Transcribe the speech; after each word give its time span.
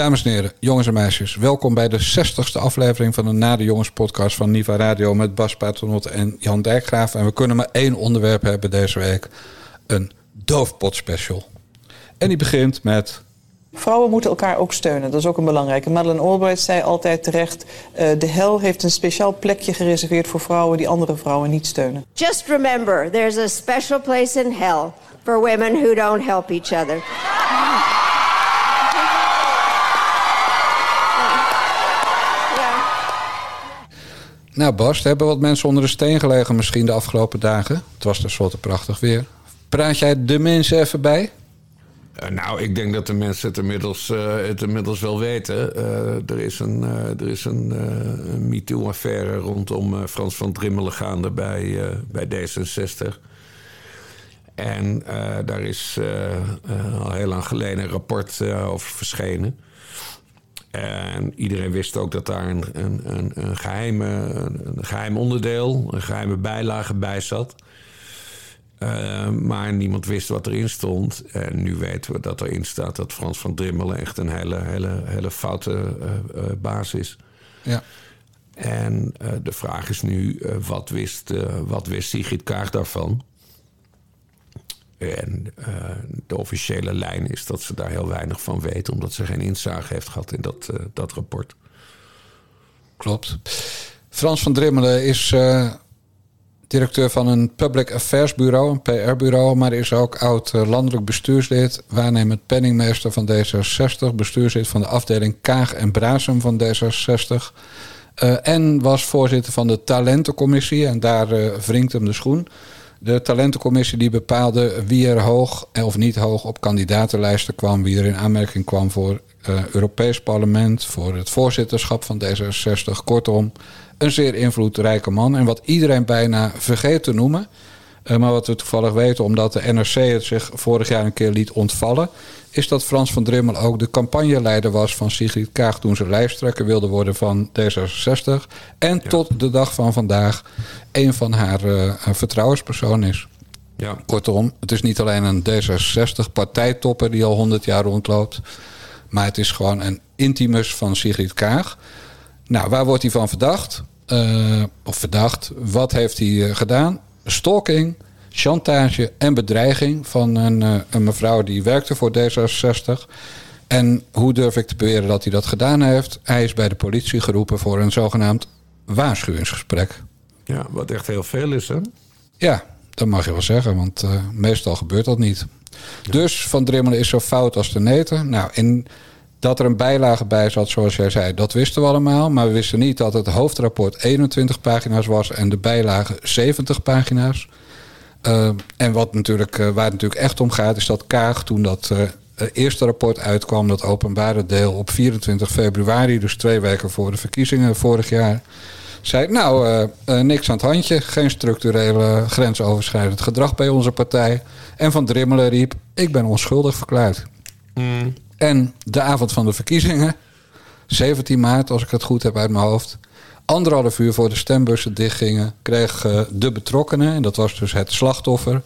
Dames 0.00 0.24
en 0.24 0.30
heren, 0.30 0.52
jongens 0.60 0.86
en 0.86 0.92
meisjes, 0.92 1.36
welkom 1.36 1.74
bij 1.74 1.88
de 1.88 2.00
60ste 2.00 2.60
aflevering 2.60 3.14
van 3.14 3.24
de 3.24 3.32
Na 3.32 3.56
de 3.56 3.64
Jongens 3.64 3.90
podcast 3.90 4.36
van 4.36 4.50
Niva 4.50 4.76
Radio 4.76 5.14
met 5.14 5.34
Bas 5.34 5.56
Paternot 5.56 6.06
en 6.06 6.36
Jan 6.38 6.62
Dijkgraaf. 6.62 7.14
En 7.14 7.24
we 7.24 7.32
kunnen 7.32 7.56
maar 7.56 7.68
één 7.72 7.94
onderwerp 7.94 8.42
hebben 8.42 8.70
deze 8.70 8.98
week: 8.98 9.28
een 9.86 10.12
doofpot 10.32 10.96
special. 10.96 11.44
En 12.18 12.28
die 12.28 12.36
begint 12.36 12.82
met. 12.82 13.22
Vrouwen 13.72 14.10
moeten 14.10 14.30
elkaar 14.30 14.56
ook 14.56 14.72
steunen, 14.72 15.10
dat 15.10 15.20
is 15.20 15.26
ook 15.26 15.38
een 15.38 15.44
belangrijke. 15.44 15.90
Madeleine 15.90 16.22
Albright 16.22 16.60
zei 16.60 16.82
altijd 16.82 17.22
terecht: 17.22 17.64
uh, 17.64 18.08
de 18.18 18.26
hel 18.26 18.60
heeft 18.60 18.82
een 18.82 18.90
speciaal 18.90 19.36
plekje 19.38 19.74
gereserveerd 19.74 20.26
voor 20.26 20.40
vrouwen 20.40 20.78
die 20.78 20.88
andere 20.88 21.16
vrouwen 21.16 21.50
niet 21.50 21.66
steunen. 21.66 22.04
Just 22.12 22.46
remember, 22.46 23.10
there's 23.10 23.36
a 23.36 23.46
special 23.46 24.00
place 24.00 24.40
in 24.40 24.52
hell 24.52 24.90
for 25.22 25.40
women 25.40 25.72
who 25.72 25.94
don't 25.94 26.24
help 26.24 26.50
each 26.50 26.72
other. 26.72 27.02
Nou 34.52 34.72
Bas, 34.74 35.00
er 35.00 35.06
hebben 35.06 35.26
wat 35.26 35.40
mensen 35.40 35.68
onder 35.68 35.82
de 35.82 35.88
steen 35.88 36.20
gelegen 36.20 36.54
misschien 36.56 36.86
de 36.86 36.92
afgelopen 36.92 37.40
dagen. 37.40 37.82
Het 37.94 38.04
was 38.04 38.20
tenslotte 38.20 38.58
prachtig 38.58 39.00
weer. 39.00 39.24
Praat 39.68 39.98
jij 39.98 40.24
de 40.24 40.38
mensen 40.38 40.80
even 40.80 41.00
bij? 41.00 41.30
Uh, 42.22 42.28
nou, 42.28 42.62
ik 42.62 42.74
denk 42.74 42.92
dat 42.92 43.06
de 43.06 43.12
mensen 43.12 43.48
het 43.48 43.58
inmiddels, 43.58 44.08
uh, 44.08 44.36
het 44.36 44.62
inmiddels 44.62 45.00
wel 45.00 45.18
weten. 45.18 45.72
Uh, 45.76 46.30
er 46.30 46.38
is 46.38 46.58
een, 46.58 46.82
er 47.18 47.28
is 47.28 47.44
een 47.44 47.68
MeToo-affaire 48.48 49.36
rondom 49.36 50.06
Frans 50.06 50.36
van 50.36 50.52
Drimmelen 50.52 50.92
gaande 50.92 51.30
bij, 51.30 51.78
bij 52.10 52.26
D66. 52.26 53.18
En 54.54 55.02
daar 55.44 55.60
is 55.60 55.98
al 57.02 57.12
heel 57.12 57.26
lang 57.26 57.46
geleden 57.46 57.84
een 57.84 57.90
rapport 57.90 58.42
over 58.42 58.90
verschenen. 58.90 59.58
En 60.70 61.32
iedereen 61.36 61.70
wist 61.70 61.96
ook 61.96 62.10
dat 62.10 62.26
daar 62.26 62.48
een, 62.48 62.64
een, 62.72 63.00
een, 63.04 63.32
een, 63.34 63.56
geheime, 63.56 64.06
een 64.64 64.84
geheim 64.84 65.16
onderdeel, 65.16 65.90
een 65.94 66.02
geheime 66.02 66.36
bijlage 66.36 66.94
bij 66.94 67.20
zat. 67.20 67.54
Uh, 68.78 69.28
maar 69.28 69.72
niemand 69.72 70.06
wist 70.06 70.28
wat 70.28 70.46
erin 70.46 70.68
stond. 70.68 71.24
En 71.32 71.62
nu 71.62 71.74
weten 71.74 72.12
we 72.12 72.20
dat 72.20 72.40
erin 72.40 72.64
staat 72.64 72.96
dat 72.96 73.12
Frans 73.12 73.38
van 73.38 73.54
Drimmelen 73.54 73.98
echt 73.98 74.18
een 74.18 74.28
hele, 74.28 74.60
hele, 74.62 75.02
hele 75.04 75.30
foute 75.30 75.96
uh, 76.00 76.42
uh, 76.42 76.42
baas 76.60 76.94
is. 76.94 77.16
Ja. 77.62 77.82
En 78.54 79.12
de 79.42 79.52
vraag 79.52 79.88
is 79.88 80.02
nu, 80.02 80.42
wat, 80.66 80.88
wist, 80.88 81.32
wat 81.66 81.86
wist 81.86 82.08
Sigrid 82.08 82.42
Kaag 82.42 82.70
daarvan? 82.70 83.22
En 85.00 85.46
uh, 85.58 85.66
de 86.26 86.36
officiële 86.36 86.94
lijn 86.94 87.26
is 87.26 87.46
dat 87.46 87.60
ze 87.60 87.74
daar 87.74 87.90
heel 87.90 88.08
weinig 88.08 88.42
van 88.42 88.60
weet, 88.60 88.90
omdat 88.90 89.12
ze 89.12 89.26
geen 89.26 89.40
inzage 89.40 89.94
heeft 89.94 90.08
gehad 90.08 90.32
in 90.32 90.40
dat, 90.40 90.68
uh, 90.72 90.80
dat 90.92 91.12
rapport. 91.12 91.54
Klopt. 92.96 93.38
Frans 94.08 94.42
van 94.42 94.52
Drimmelen 94.52 95.04
is 95.04 95.32
uh, 95.34 95.72
directeur 96.66 97.10
van 97.10 97.26
een 97.26 97.54
public 97.54 97.92
affairs 97.92 98.34
bureau, 98.34 98.70
een 98.70 98.82
PR-bureau, 98.82 99.56
maar 99.56 99.72
is 99.72 99.92
ook 99.92 100.16
oud 100.16 100.52
landelijk 100.52 101.04
bestuurslid, 101.04 101.82
waarnemend 101.88 102.46
penningmeester 102.46 103.12
van 103.12 103.28
D66, 103.30 104.14
bestuurslid 104.14 104.68
van 104.68 104.80
de 104.80 104.86
afdeling 104.86 105.36
Kaag 105.40 105.72
en 105.72 105.90
Brasem 105.90 106.40
van 106.40 106.62
D66. 106.62 107.54
en 108.42 108.82
was 108.82 109.04
voorzitter 109.04 109.52
van 109.52 109.66
de 109.66 109.84
talentencommissie 109.84 110.86
en 110.86 111.00
daar 111.00 111.28
wringt 111.66 111.92
hem 111.92 112.04
de 112.04 112.12
schoen. 112.12 112.48
De 113.02 113.22
talentencommissie 113.22 113.98
die 113.98 114.10
bepaalde 114.10 114.84
wie 114.86 115.08
er 115.08 115.20
hoog 115.20 115.68
of 115.82 115.96
niet 115.96 116.16
hoog 116.16 116.44
op 116.44 116.60
kandidatenlijsten 116.60 117.54
kwam, 117.54 117.82
wie 117.82 117.98
er 117.98 118.04
in 118.04 118.16
aanmerking 118.16 118.64
kwam 118.64 118.90
voor 118.90 119.20
uh, 119.48 119.66
Europees 119.72 120.20
Parlement, 120.20 120.84
voor 120.84 121.16
het 121.16 121.30
voorzitterschap 121.30 122.04
van 122.04 122.22
D66. 122.24 123.04
Kortom, 123.04 123.52
een 123.98 124.10
zeer 124.10 124.34
invloedrijke 124.34 125.10
man. 125.10 125.36
En 125.36 125.44
wat 125.44 125.60
iedereen 125.64 126.04
bijna 126.04 126.52
vergeet 126.56 127.02
te 127.02 127.12
noemen, 127.12 127.46
uh, 128.04 128.16
maar 128.16 128.30
wat 128.30 128.46
we 128.46 128.54
toevallig 128.54 128.92
weten 128.92 129.24
omdat 129.24 129.52
de 129.52 129.72
NRC 129.72 129.94
het 129.94 130.24
zich 130.24 130.50
vorig 130.54 130.88
jaar 130.88 131.04
een 131.04 131.12
keer 131.12 131.30
liet 131.30 131.52
ontvallen, 131.52 132.08
is 132.50 132.68
dat 132.68 132.84
Frans 132.84 133.12
van 133.12 133.24
Drimmel 133.24 133.56
ook 133.56 133.78
de 133.78 133.90
campagneleider 133.90 134.70
was 134.70 134.96
van 134.96 135.10
Sigrid 135.10 135.48
Kaag 135.52 135.80
toen 135.80 135.96
ze 135.96 136.08
lijsttrekker 136.08 136.66
wilde 136.66 136.86
worden 136.86 137.14
van 137.14 137.48
D66. 137.48 138.46
En 138.78 139.00
ja. 139.02 139.08
tot 139.08 139.40
de 139.40 139.50
dag 139.50 139.74
van 139.74 139.92
vandaag 139.92 140.44
een 140.92 141.14
van 141.14 141.32
haar 141.32 141.64
uh, 141.64 141.92
vertrouwenspersonen 142.12 143.08
is. 143.08 143.28
Ja. 143.76 143.96
Kortom, 144.06 144.52
het 144.60 144.72
is 144.72 144.82
niet 144.82 145.00
alleen 145.00 145.24
een 145.24 145.44
D66-partijtopper 145.50 147.10
die 147.10 147.24
al 147.24 147.34
100 147.34 147.64
jaar 147.64 147.84
rondloopt. 147.84 148.40
Maar 149.08 149.24
het 149.24 149.38
is 149.38 149.50
gewoon 149.50 149.80
een 149.80 150.00
intimus 150.16 150.74
van 150.74 150.96
Sigrid 150.96 151.34
Kaag. 151.34 151.78
Nou, 152.46 152.68
waar 152.68 152.84
wordt 152.84 153.02
hij 153.02 153.10
van 153.10 153.28
verdacht? 153.28 153.82
Uh, 154.06 154.62
of 154.84 154.96
verdacht. 154.96 155.50
Wat 155.56 155.92
heeft 155.92 156.18
hij 156.18 156.54
gedaan? 156.54 157.00
Stalking, 157.30 157.96
chantage 158.28 159.12
en 159.18 159.34
bedreiging 159.34 160.06
van 160.06 160.34
een, 160.34 160.60
uh, 160.60 160.74
een 160.90 161.04
mevrouw 161.04 161.42
die 161.42 161.62
werkte 161.62 161.94
voor 161.94 162.12
D66. 162.18 163.08
En 163.66 164.02
hoe 164.12 164.32
durf 164.32 164.56
ik 164.56 164.66
te 164.66 164.76
beweren 164.76 165.08
dat 165.08 165.22
hij 165.22 165.32
dat 165.32 165.46
gedaan 165.46 165.82
heeft? 165.82 166.20
Hij 166.22 166.44
is 166.44 166.54
bij 166.54 166.68
de 166.68 166.74
politie 166.74 167.20
geroepen 167.20 167.58
voor 167.58 167.80
een 167.80 167.92
zogenaamd 167.92 168.46
waarschuwingsgesprek. 168.84 170.02
Ja, 170.44 170.66
wat 170.70 170.90
echt 170.90 171.06
heel 171.06 171.22
veel 171.22 171.52
is, 171.52 171.68
hè? 171.68 171.78
Ja, 172.36 172.64
dat 172.90 173.08
mag 173.08 173.24
je 173.24 173.32
wel 173.32 173.42
zeggen, 173.42 173.76
want 173.76 174.02
uh, 174.02 174.10
meestal 174.32 174.76
gebeurt 174.76 175.04
dat 175.04 175.18
niet. 175.18 175.46
Ja. 176.02 176.10
Dus 176.10 176.46
Van 176.46 176.64
Drimmelen 176.64 176.98
is 176.98 177.08
zo 177.08 177.20
fout 177.20 177.56
als 177.56 177.72
de 177.72 177.80
neten. 177.80 178.28
Nou, 178.28 178.50
in 178.52 178.86
dat 179.40 179.58
er 179.58 179.66
een 179.66 179.76
bijlage 179.76 180.24
bij 180.24 180.50
zat, 180.50 180.68
zoals 180.68 180.96
jij 180.96 181.10
zei, 181.10 181.34
dat 181.34 181.52
wisten 181.52 181.82
we 181.82 181.88
allemaal. 181.88 182.30
Maar 182.30 182.46
we 182.46 182.52
wisten 182.52 182.78
niet 182.78 182.96
dat 182.96 183.12
het 183.12 183.26
hoofdrapport 183.26 184.02
21 184.02 184.60
pagina's 184.60 185.06
was 185.06 185.30
en 185.30 185.48
de 185.48 185.58
bijlage 185.58 186.18
70 186.22 186.82
pagina's. 186.82 187.48
Uh, 188.26 188.48
en 188.76 188.92
wat 188.92 189.14
natuurlijk, 189.14 189.58
uh, 189.58 189.68
waar 189.68 189.84
het 189.84 189.92
natuurlijk 189.92 190.20
echt 190.20 190.40
om 190.40 190.50
gaat, 190.50 190.76
is 190.76 190.86
dat 190.86 191.06
Kaag 191.06 191.44
toen 191.44 191.62
dat 191.62 191.90
uh, 191.92 192.00
eerste 192.52 192.84
rapport 192.84 193.18
uitkwam, 193.18 193.68
dat 193.68 193.82
openbare 193.82 194.46
deel 194.46 194.72
op 194.72 194.90
24 194.90 195.50
februari, 195.50 196.18
dus 196.18 196.36
twee 196.36 196.60
weken 196.60 196.90
voor 196.90 197.10
de 197.10 197.16
verkiezingen 197.16 197.76
vorig 197.76 198.08
jaar, 198.08 198.42
zei: 199.00 199.28
Nou, 199.28 199.88
niks 200.04 200.50
aan 200.50 200.56
het 200.56 200.64
handje, 200.64 201.00
geen 201.00 201.30
structurele 201.30 202.24
grensoverschrijdend 202.28 203.20
gedrag 203.20 203.54
bij 203.54 203.68
onze 203.68 203.92
partij. 203.92 204.42
En 204.76 204.92
Van 204.92 205.04
Drimmelen 205.04 205.48
riep: 205.48 205.74
Ik 205.94 206.12
ben 206.12 206.24
onschuldig 206.24 206.74
verklaard. 206.74 207.22
Mm. 207.74 208.14
En 208.40 208.74
de 208.84 209.00
avond 209.00 209.32
van 209.32 209.46
de 209.46 209.52
verkiezingen, 209.52 210.16
17 210.86 211.40
maart, 211.40 211.70
als 211.70 211.82
ik 211.82 211.90
het 211.90 212.02
goed 212.02 212.22
heb 212.22 212.36
uit 212.36 212.50
mijn 212.50 212.64
hoofd. 212.64 212.98
Anderhalf 213.44 213.98
uur 213.98 214.12
voor 214.12 214.28
de 214.28 214.36
stembussen 214.36 214.94
dichtgingen, 214.94 215.54
kreeg 215.62 216.04
uh, 216.04 216.20
de 216.30 216.52
betrokkenen, 216.52 217.14
en 217.14 217.22
dat 217.22 217.36
was 217.36 217.58
dus 217.58 217.72
het 217.72 217.92
slachtoffer 217.92 218.62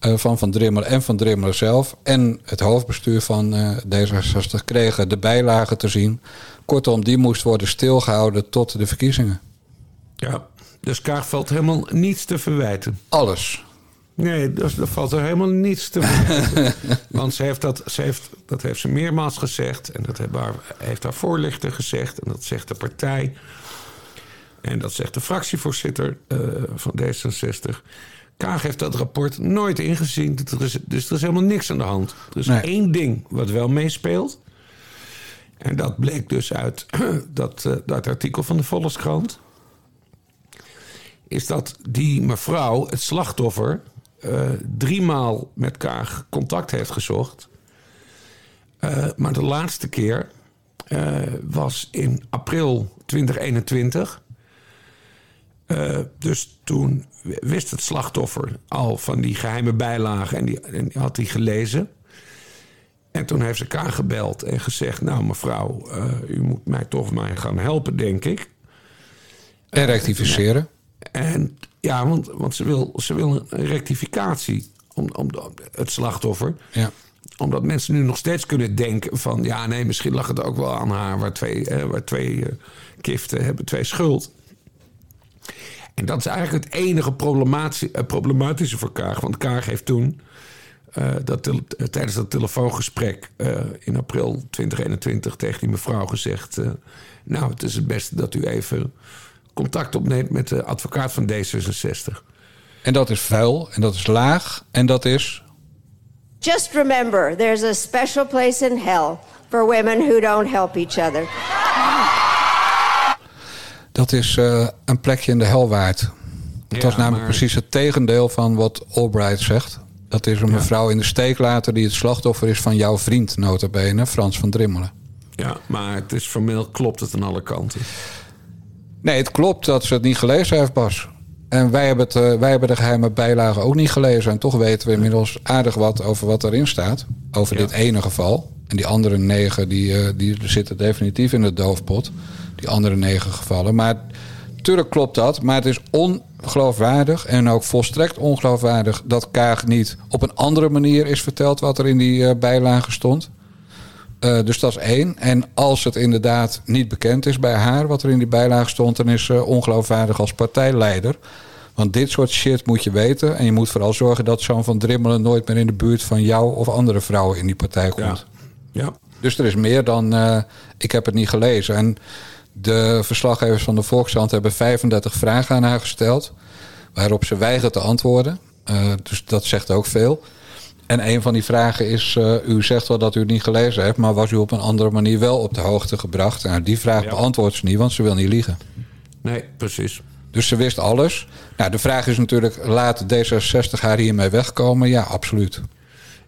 uh, 0.00 0.16
van 0.16 0.38
Van 0.38 0.50
Drimmelen 0.50 0.88
en 0.88 1.02
Van 1.02 1.16
Drimmelen 1.16 1.54
zelf, 1.54 1.96
en 2.02 2.40
het 2.44 2.60
hoofdbestuur 2.60 3.20
van 3.20 3.54
uh, 3.54 3.76
D66, 3.76 4.64
kregen 4.64 5.08
de 5.08 5.18
bijlagen 5.18 5.78
te 5.78 5.88
zien. 5.88 6.20
Kortom, 6.64 7.04
die 7.04 7.16
moest 7.16 7.42
worden 7.42 7.68
stilgehouden 7.68 8.50
tot 8.50 8.78
de 8.78 8.86
verkiezingen. 8.86 9.40
Ja, 10.16 10.46
dus 10.80 11.00
Kaag 11.00 11.28
valt 11.28 11.48
helemaal 11.48 11.86
niets 11.90 12.24
te 12.24 12.38
verwijten. 12.38 12.98
Alles. 13.08 13.64
Nee, 14.18 14.52
dus 14.52 14.78
er 14.78 14.86
valt 14.86 15.12
er 15.12 15.22
helemaal 15.22 15.48
niets 15.48 15.88
te 15.88 16.02
verwijten. 16.02 16.74
Want 17.20 17.34
ze 17.34 17.42
heeft 17.42 17.60
dat, 17.60 17.82
ze 17.86 18.02
heeft, 18.02 18.30
dat 18.46 18.62
heeft 18.62 18.80
ze 18.80 18.88
meermaals 18.88 19.38
gezegd. 19.38 19.90
En 19.90 20.02
dat 20.02 20.18
heeft 20.18 20.34
haar, 20.34 20.54
heeft 20.78 21.02
haar 21.02 21.14
voorlichter 21.14 21.72
gezegd. 21.72 22.18
En 22.18 22.32
dat 22.32 22.44
zegt 22.44 22.68
de 22.68 22.74
partij. 22.74 23.34
En 24.60 24.78
dat 24.78 24.92
zegt 24.92 25.14
de 25.14 25.20
fractievoorzitter 25.20 26.16
uh, 26.28 26.38
van 26.74 26.94
D66. 27.02 27.76
Kaag 28.36 28.62
heeft 28.62 28.78
dat 28.78 28.94
rapport 28.94 29.38
nooit 29.38 29.78
ingezien. 29.78 30.38
Er 30.58 30.62
is, 30.62 30.78
dus 30.86 31.06
er 31.08 31.14
is 31.14 31.20
helemaal 31.20 31.42
niks 31.42 31.70
aan 31.70 31.78
de 31.78 31.84
hand. 31.84 32.14
Er 32.30 32.38
is 32.38 32.46
nee. 32.46 32.60
één 32.60 32.92
ding 32.92 33.26
wat 33.28 33.50
wel 33.50 33.68
meespeelt. 33.68 34.40
En 35.58 35.76
dat 35.76 35.98
bleek 35.98 36.28
dus 36.28 36.52
uit 36.52 36.86
dat, 37.28 37.64
uh, 37.66 37.76
dat 37.86 38.06
artikel 38.06 38.42
van 38.42 38.56
de 38.56 38.62
Volkskrant. 38.62 39.40
Is 41.28 41.46
dat 41.46 41.76
die 41.88 42.22
mevrouw, 42.22 42.86
het 42.86 43.00
slachtoffer, 43.00 43.82
uh, 44.20 44.50
driemaal 44.78 45.50
met 45.54 45.76
Kaag 45.76 46.26
contact 46.30 46.70
heeft 46.70 46.90
gezocht. 46.90 47.48
Uh, 48.80 49.06
maar 49.16 49.32
de 49.32 49.42
laatste 49.42 49.88
keer 49.88 50.30
uh, 50.88 51.22
was 51.42 51.88
in 51.90 52.22
april 52.30 52.94
2021. 53.06 54.22
dus 56.18 56.60
toen 56.64 57.04
wist 57.40 57.70
het 57.70 57.80
slachtoffer 57.80 58.56
al 58.68 58.96
van 58.96 59.20
die 59.20 59.34
geheime 59.34 59.72
bijlagen 59.72 60.38
en 60.38 60.44
die, 60.44 60.60
en 60.60 60.88
die 60.88 60.98
had 60.98 61.16
hij 61.16 61.26
gelezen. 61.26 61.90
En 63.10 63.26
toen 63.26 63.42
heeft 63.42 63.58
ze 63.58 63.66
Kaag 63.66 63.94
gebeld 63.94 64.42
en 64.42 64.60
gezegd: 64.60 65.00
Nou, 65.00 65.24
mevrouw, 65.24 65.88
u 66.28 66.42
moet 66.42 66.66
mij 66.66 66.84
toch 66.84 67.10
maar 67.10 67.36
gaan 67.36 67.58
helpen, 67.58 67.96
denk 67.96 68.24
ik. 68.24 68.50
En 69.70 69.86
rectificeren. 69.86 70.68
En 71.12 71.58
ja, 71.80 72.08
want, 72.08 72.26
want 72.26 72.54
ze, 72.54 72.64
wil, 72.64 72.92
ze 72.96 73.14
wil 73.14 73.46
een 73.48 73.66
rectificatie 73.66 74.70
om, 74.94 75.10
om 75.12 75.30
het 75.72 75.90
slachtoffer. 75.90 76.54
Ja. 76.72 76.90
omdat 77.36 77.62
mensen 77.62 77.94
nu 77.94 78.02
nog 78.02 78.16
steeds 78.16 78.46
kunnen 78.46 78.74
denken 78.74 79.18
van... 79.18 79.42
ja, 79.42 79.66
nee, 79.66 79.84
misschien 79.84 80.14
lag 80.14 80.28
het 80.28 80.42
ook 80.42 80.56
wel 80.56 80.74
aan 80.74 80.90
haar... 80.90 81.18
waar 81.18 81.32
twee, 81.32 81.68
eh, 81.68 81.84
waar 81.84 82.04
twee 82.04 82.44
eh, 82.44 82.52
kiften 83.00 83.44
hebben 83.44 83.64
twee 83.64 83.84
schuld. 83.84 84.32
En 85.94 86.06
dat 86.06 86.18
is 86.18 86.26
eigenlijk 86.26 86.64
het 86.64 86.74
enige 86.74 87.12
problematische, 87.12 87.90
eh, 87.90 88.04
problematische 88.06 88.78
voor 88.78 88.92
Kaag. 88.92 89.20
Want 89.20 89.36
Kaag 89.36 89.66
heeft 89.66 89.84
toen... 89.84 90.20
eh, 90.92 91.14
dat 91.24 91.50
tijdens 91.90 92.14
dat 92.14 92.30
telefoongesprek 92.30 93.30
in 93.78 93.96
april 93.96 94.44
2021 94.50 95.36
tegen 95.36 95.60
die 95.60 95.68
mevrouw 95.68 96.06
gezegd... 96.06 96.58
nou, 97.24 97.50
het 97.50 97.62
is 97.62 97.74
het 97.74 97.86
beste 97.86 98.16
dat 98.16 98.34
u 98.34 98.42
even 98.42 98.92
contact 99.62 99.94
opneemt 99.94 100.30
met 100.30 100.48
de 100.48 100.64
advocaat 100.64 101.12
van 101.12 101.30
D66. 101.32 102.22
En 102.82 102.92
dat 102.92 103.10
is 103.10 103.20
vuil 103.20 103.68
en 103.72 103.80
dat 103.80 103.94
is 103.94 104.06
laag 104.06 104.64
en 104.70 104.86
dat 104.86 105.04
is... 105.04 105.42
Just 106.38 106.72
remember, 106.72 107.36
there's 107.36 107.62
a 107.62 107.72
special 107.72 108.26
place 108.26 108.66
in 108.66 108.78
hell 108.78 109.16
for 109.48 109.66
women 109.66 109.98
who 110.08 110.20
don't 110.20 110.50
help 110.50 110.74
each 110.76 110.98
other. 110.98 111.26
Dat 113.92 114.12
is 114.12 114.36
eh, 114.36 114.66
een 114.84 115.00
plekje 115.00 115.32
in 115.32 115.38
de 115.38 115.44
hel 115.44 115.68
waard. 115.68 116.00
Het 116.68 116.82
Ja, 116.82 116.88
was 116.88 116.96
namelijk 116.96 117.22
maar- 117.22 117.30
precies 117.30 117.54
het 117.54 117.70
tegendeel 117.70 118.28
van 118.28 118.54
wat 118.54 118.84
Albright 118.94 119.40
zegt. 119.40 119.78
Dat 120.08 120.26
is 120.26 120.40
een 120.40 120.50
mevrouw 120.50 120.88
in 120.90 120.98
de 120.98 121.04
steek 121.04 121.38
laten 121.38 121.74
die 121.74 121.84
het 121.84 121.92
slachtoffer 121.92 122.48
is 122.48 122.60
van 122.60 122.76
jouw 122.76 122.98
vriend, 122.98 123.36
nota 123.36 123.68
bene, 123.68 124.06
Frans 124.06 124.38
van 124.38 124.50
Drimmelen. 124.50 124.90
Ja, 125.30 125.56
maar 125.66 125.94
het 125.94 126.12
is 126.12 126.26
formeel 126.26 126.66
klopt 126.68 127.00
het 127.00 127.14
aan 127.14 127.22
alle 127.22 127.42
kanten. 127.42 127.80
Nee, 129.02 129.16
het 129.16 129.30
klopt 129.30 129.66
dat 129.66 129.84
ze 129.84 129.94
het 129.94 130.02
niet 130.02 130.18
gelezen 130.18 130.58
heeft, 130.58 130.72
Bas. 130.72 131.08
En 131.48 131.70
wij 131.70 131.86
hebben, 131.86 132.04
het, 132.04 132.16
eh, 132.16 132.34
wij 132.34 132.50
hebben 132.50 132.68
de 132.68 132.76
geheime 132.76 133.10
bijlagen 133.10 133.62
ook 133.62 133.74
niet 133.74 133.90
gelezen. 133.90 134.30
En 134.32 134.38
toch 134.38 134.54
weten 134.56 134.88
we 134.88 134.94
inmiddels 134.94 135.38
aardig 135.42 135.74
wat 135.74 136.02
over 136.02 136.26
wat 136.26 136.44
erin 136.44 136.66
staat. 136.66 137.06
Over 137.32 137.56
Ja. 137.58 137.62
dit 137.62 137.72
ene 137.72 138.02
geval. 138.02 138.50
En 138.66 138.76
die 138.76 138.86
andere 138.86 139.18
negen 139.18 139.68
die, 139.68 140.02
eh, 140.02 140.08
die 140.16 140.36
zitten 140.44 140.76
definitief 140.76 141.32
in 141.32 141.42
de 141.42 141.52
doofpot. 141.52 142.10
Die 142.56 142.68
andere 142.68 142.96
negen 142.96 143.32
gevallen. 143.32 143.74
Maar 143.74 143.96
tuurlijk 144.62 144.90
klopt 144.90 145.14
dat. 145.14 145.42
Maar 145.42 145.54
het 145.54 145.66
is 145.66 145.80
ongeloofwaardig 145.90 147.26
en 147.26 147.48
ook 147.48 147.62
volstrekt 147.62 148.18
ongeloofwaardig... 148.18 149.02
dat 149.04 149.30
Kaag 149.30 149.66
niet 149.66 149.96
op 150.08 150.22
een 150.22 150.34
andere 150.34 150.68
manier 150.68 151.06
is 151.06 151.22
verteld... 151.22 151.60
wat 151.60 151.78
er 151.78 151.86
in 151.86 151.98
die 151.98 152.26
eh, 152.28 152.36
bijlagen 152.38 152.92
stond. 152.92 153.30
Eh, 154.18 154.44
dus 154.44 154.58
dat 154.58 154.70
is 154.70 154.76
één. 154.76 155.18
En 155.18 155.44
als 155.54 155.84
het 155.84 155.96
inderdaad 155.96 156.60
niet 156.64 156.88
bekend 156.88 157.26
is 157.26 157.38
bij 157.38 157.54
haar 157.54 157.86
wat 157.86 158.02
er 158.02 158.10
in 158.10 158.18
die 158.18 158.26
bijlage 158.26 158.68
stond, 158.68 158.96
dan 158.96 159.08
is 159.08 159.24
ze 159.24 159.44
ongeloofwaardig 159.44 160.20
als 160.20 160.32
partijleider. 160.32 161.16
Want 161.74 161.92
dit 161.92 162.10
soort 162.10 162.30
shit 162.30 162.66
moet 162.66 162.84
je 162.84 162.90
weten. 162.90 163.36
En 163.36 163.44
je 163.44 163.52
moet 163.52 163.68
vooral 163.68 163.92
zorgen 163.92 164.24
dat 164.24 164.40
zo'n 164.40 164.64
van 164.64 164.78
Drimmelen 164.78 165.22
nooit 165.22 165.48
meer 165.48 165.56
in 165.56 165.66
de 165.66 165.72
buurt 165.72 166.02
van 166.02 166.22
jou 166.22 166.56
of 166.56 166.68
andere 166.68 167.00
vrouwen 167.00 167.38
in 167.38 167.46
die 167.46 167.54
partij 167.54 167.88
komt. 167.88 168.26
Ja. 168.72 168.82
ja. 168.82 168.92
Dus 169.20 169.38
er 169.38 169.44
is 169.44 169.54
meer 169.54 169.84
dan 169.84 170.14
eh, 170.14 170.38
ik 170.78 170.92
heb 170.92 171.04
het 171.06 171.14
niet 171.14 171.28
gelezen. 171.28 171.76
En 171.76 171.96
de 172.52 173.00
verslaggevers 173.02 173.62
van 173.62 173.74
de 173.74 173.82
Volkskrant 173.82 174.30
hebben 174.30 174.52
35 174.52 175.14
vragen 175.14 175.56
aan 175.56 175.62
haar 175.62 175.80
gesteld. 175.80 176.32
Waarop 176.94 177.24
ze 177.24 177.36
weigert 177.36 177.72
te 177.72 177.80
antwoorden. 177.80 178.38
Eh, 178.64 178.92
dus 179.02 179.24
dat 179.24 179.44
zegt 179.44 179.70
ook 179.70 179.86
veel. 179.86 180.22
En 180.88 181.08
een 181.08 181.22
van 181.22 181.32
die 181.32 181.44
vragen 181.44 181.88
is: 181.88 182.14
eh, 182.18 182.34
U 182.48 182.62
zegt 182.62 182.88
wel 182.88 182.98
dat 182.98 183.14
u 183.14 183.20
het 183.20 183.28
niet 183.30 183.42
gelezen 183.42 183.84
hebt, 183.84 183.96
maar 183.96 184.14
was 184.14 184.30
u 184.30 184.36
op 184.36 184.50
een 184.50 184.60
andere 184.60 184.90
manier 184.90 185.18
wel 185.18 185.38
op 185.38 185.54
de 185.54 185.60
hoogte 185.60 185.98
gebracht? 185.98 186.44
Nou, 186.44 186.62
die 186.62 186.78
vraag 186.78 187.02
Ja. 187.04 187.10
beantwoordt 187.10 187.56
ze 187.56 187.64
niet, 187.64 187.76
want 187.76 187.92
ze 187.92 188.02
wil 188.02 188.14
niet 188.14 188.28
liegen. 188.28 188.58
Nee, 189.22 189.44
precies. 189.56 190.00
Dus 190.30 190.48
ze 190.48 190.56
wist 190.56 190.78
alles. 190.78 191.26
Nou, 191.56 191.70
de 191.70 191.78
vraag 191.78 192.06
is 192.06 192.18
natuurlijk: 192.18 192.66
laat 192.66 193.04
D66 193.14 193.80
haar 193.80 193.98
hiermee 193.98 194.28
wegkomen? 194.28 194.88
Ja, 194.88 195.02
absoluut. 195.02 195.60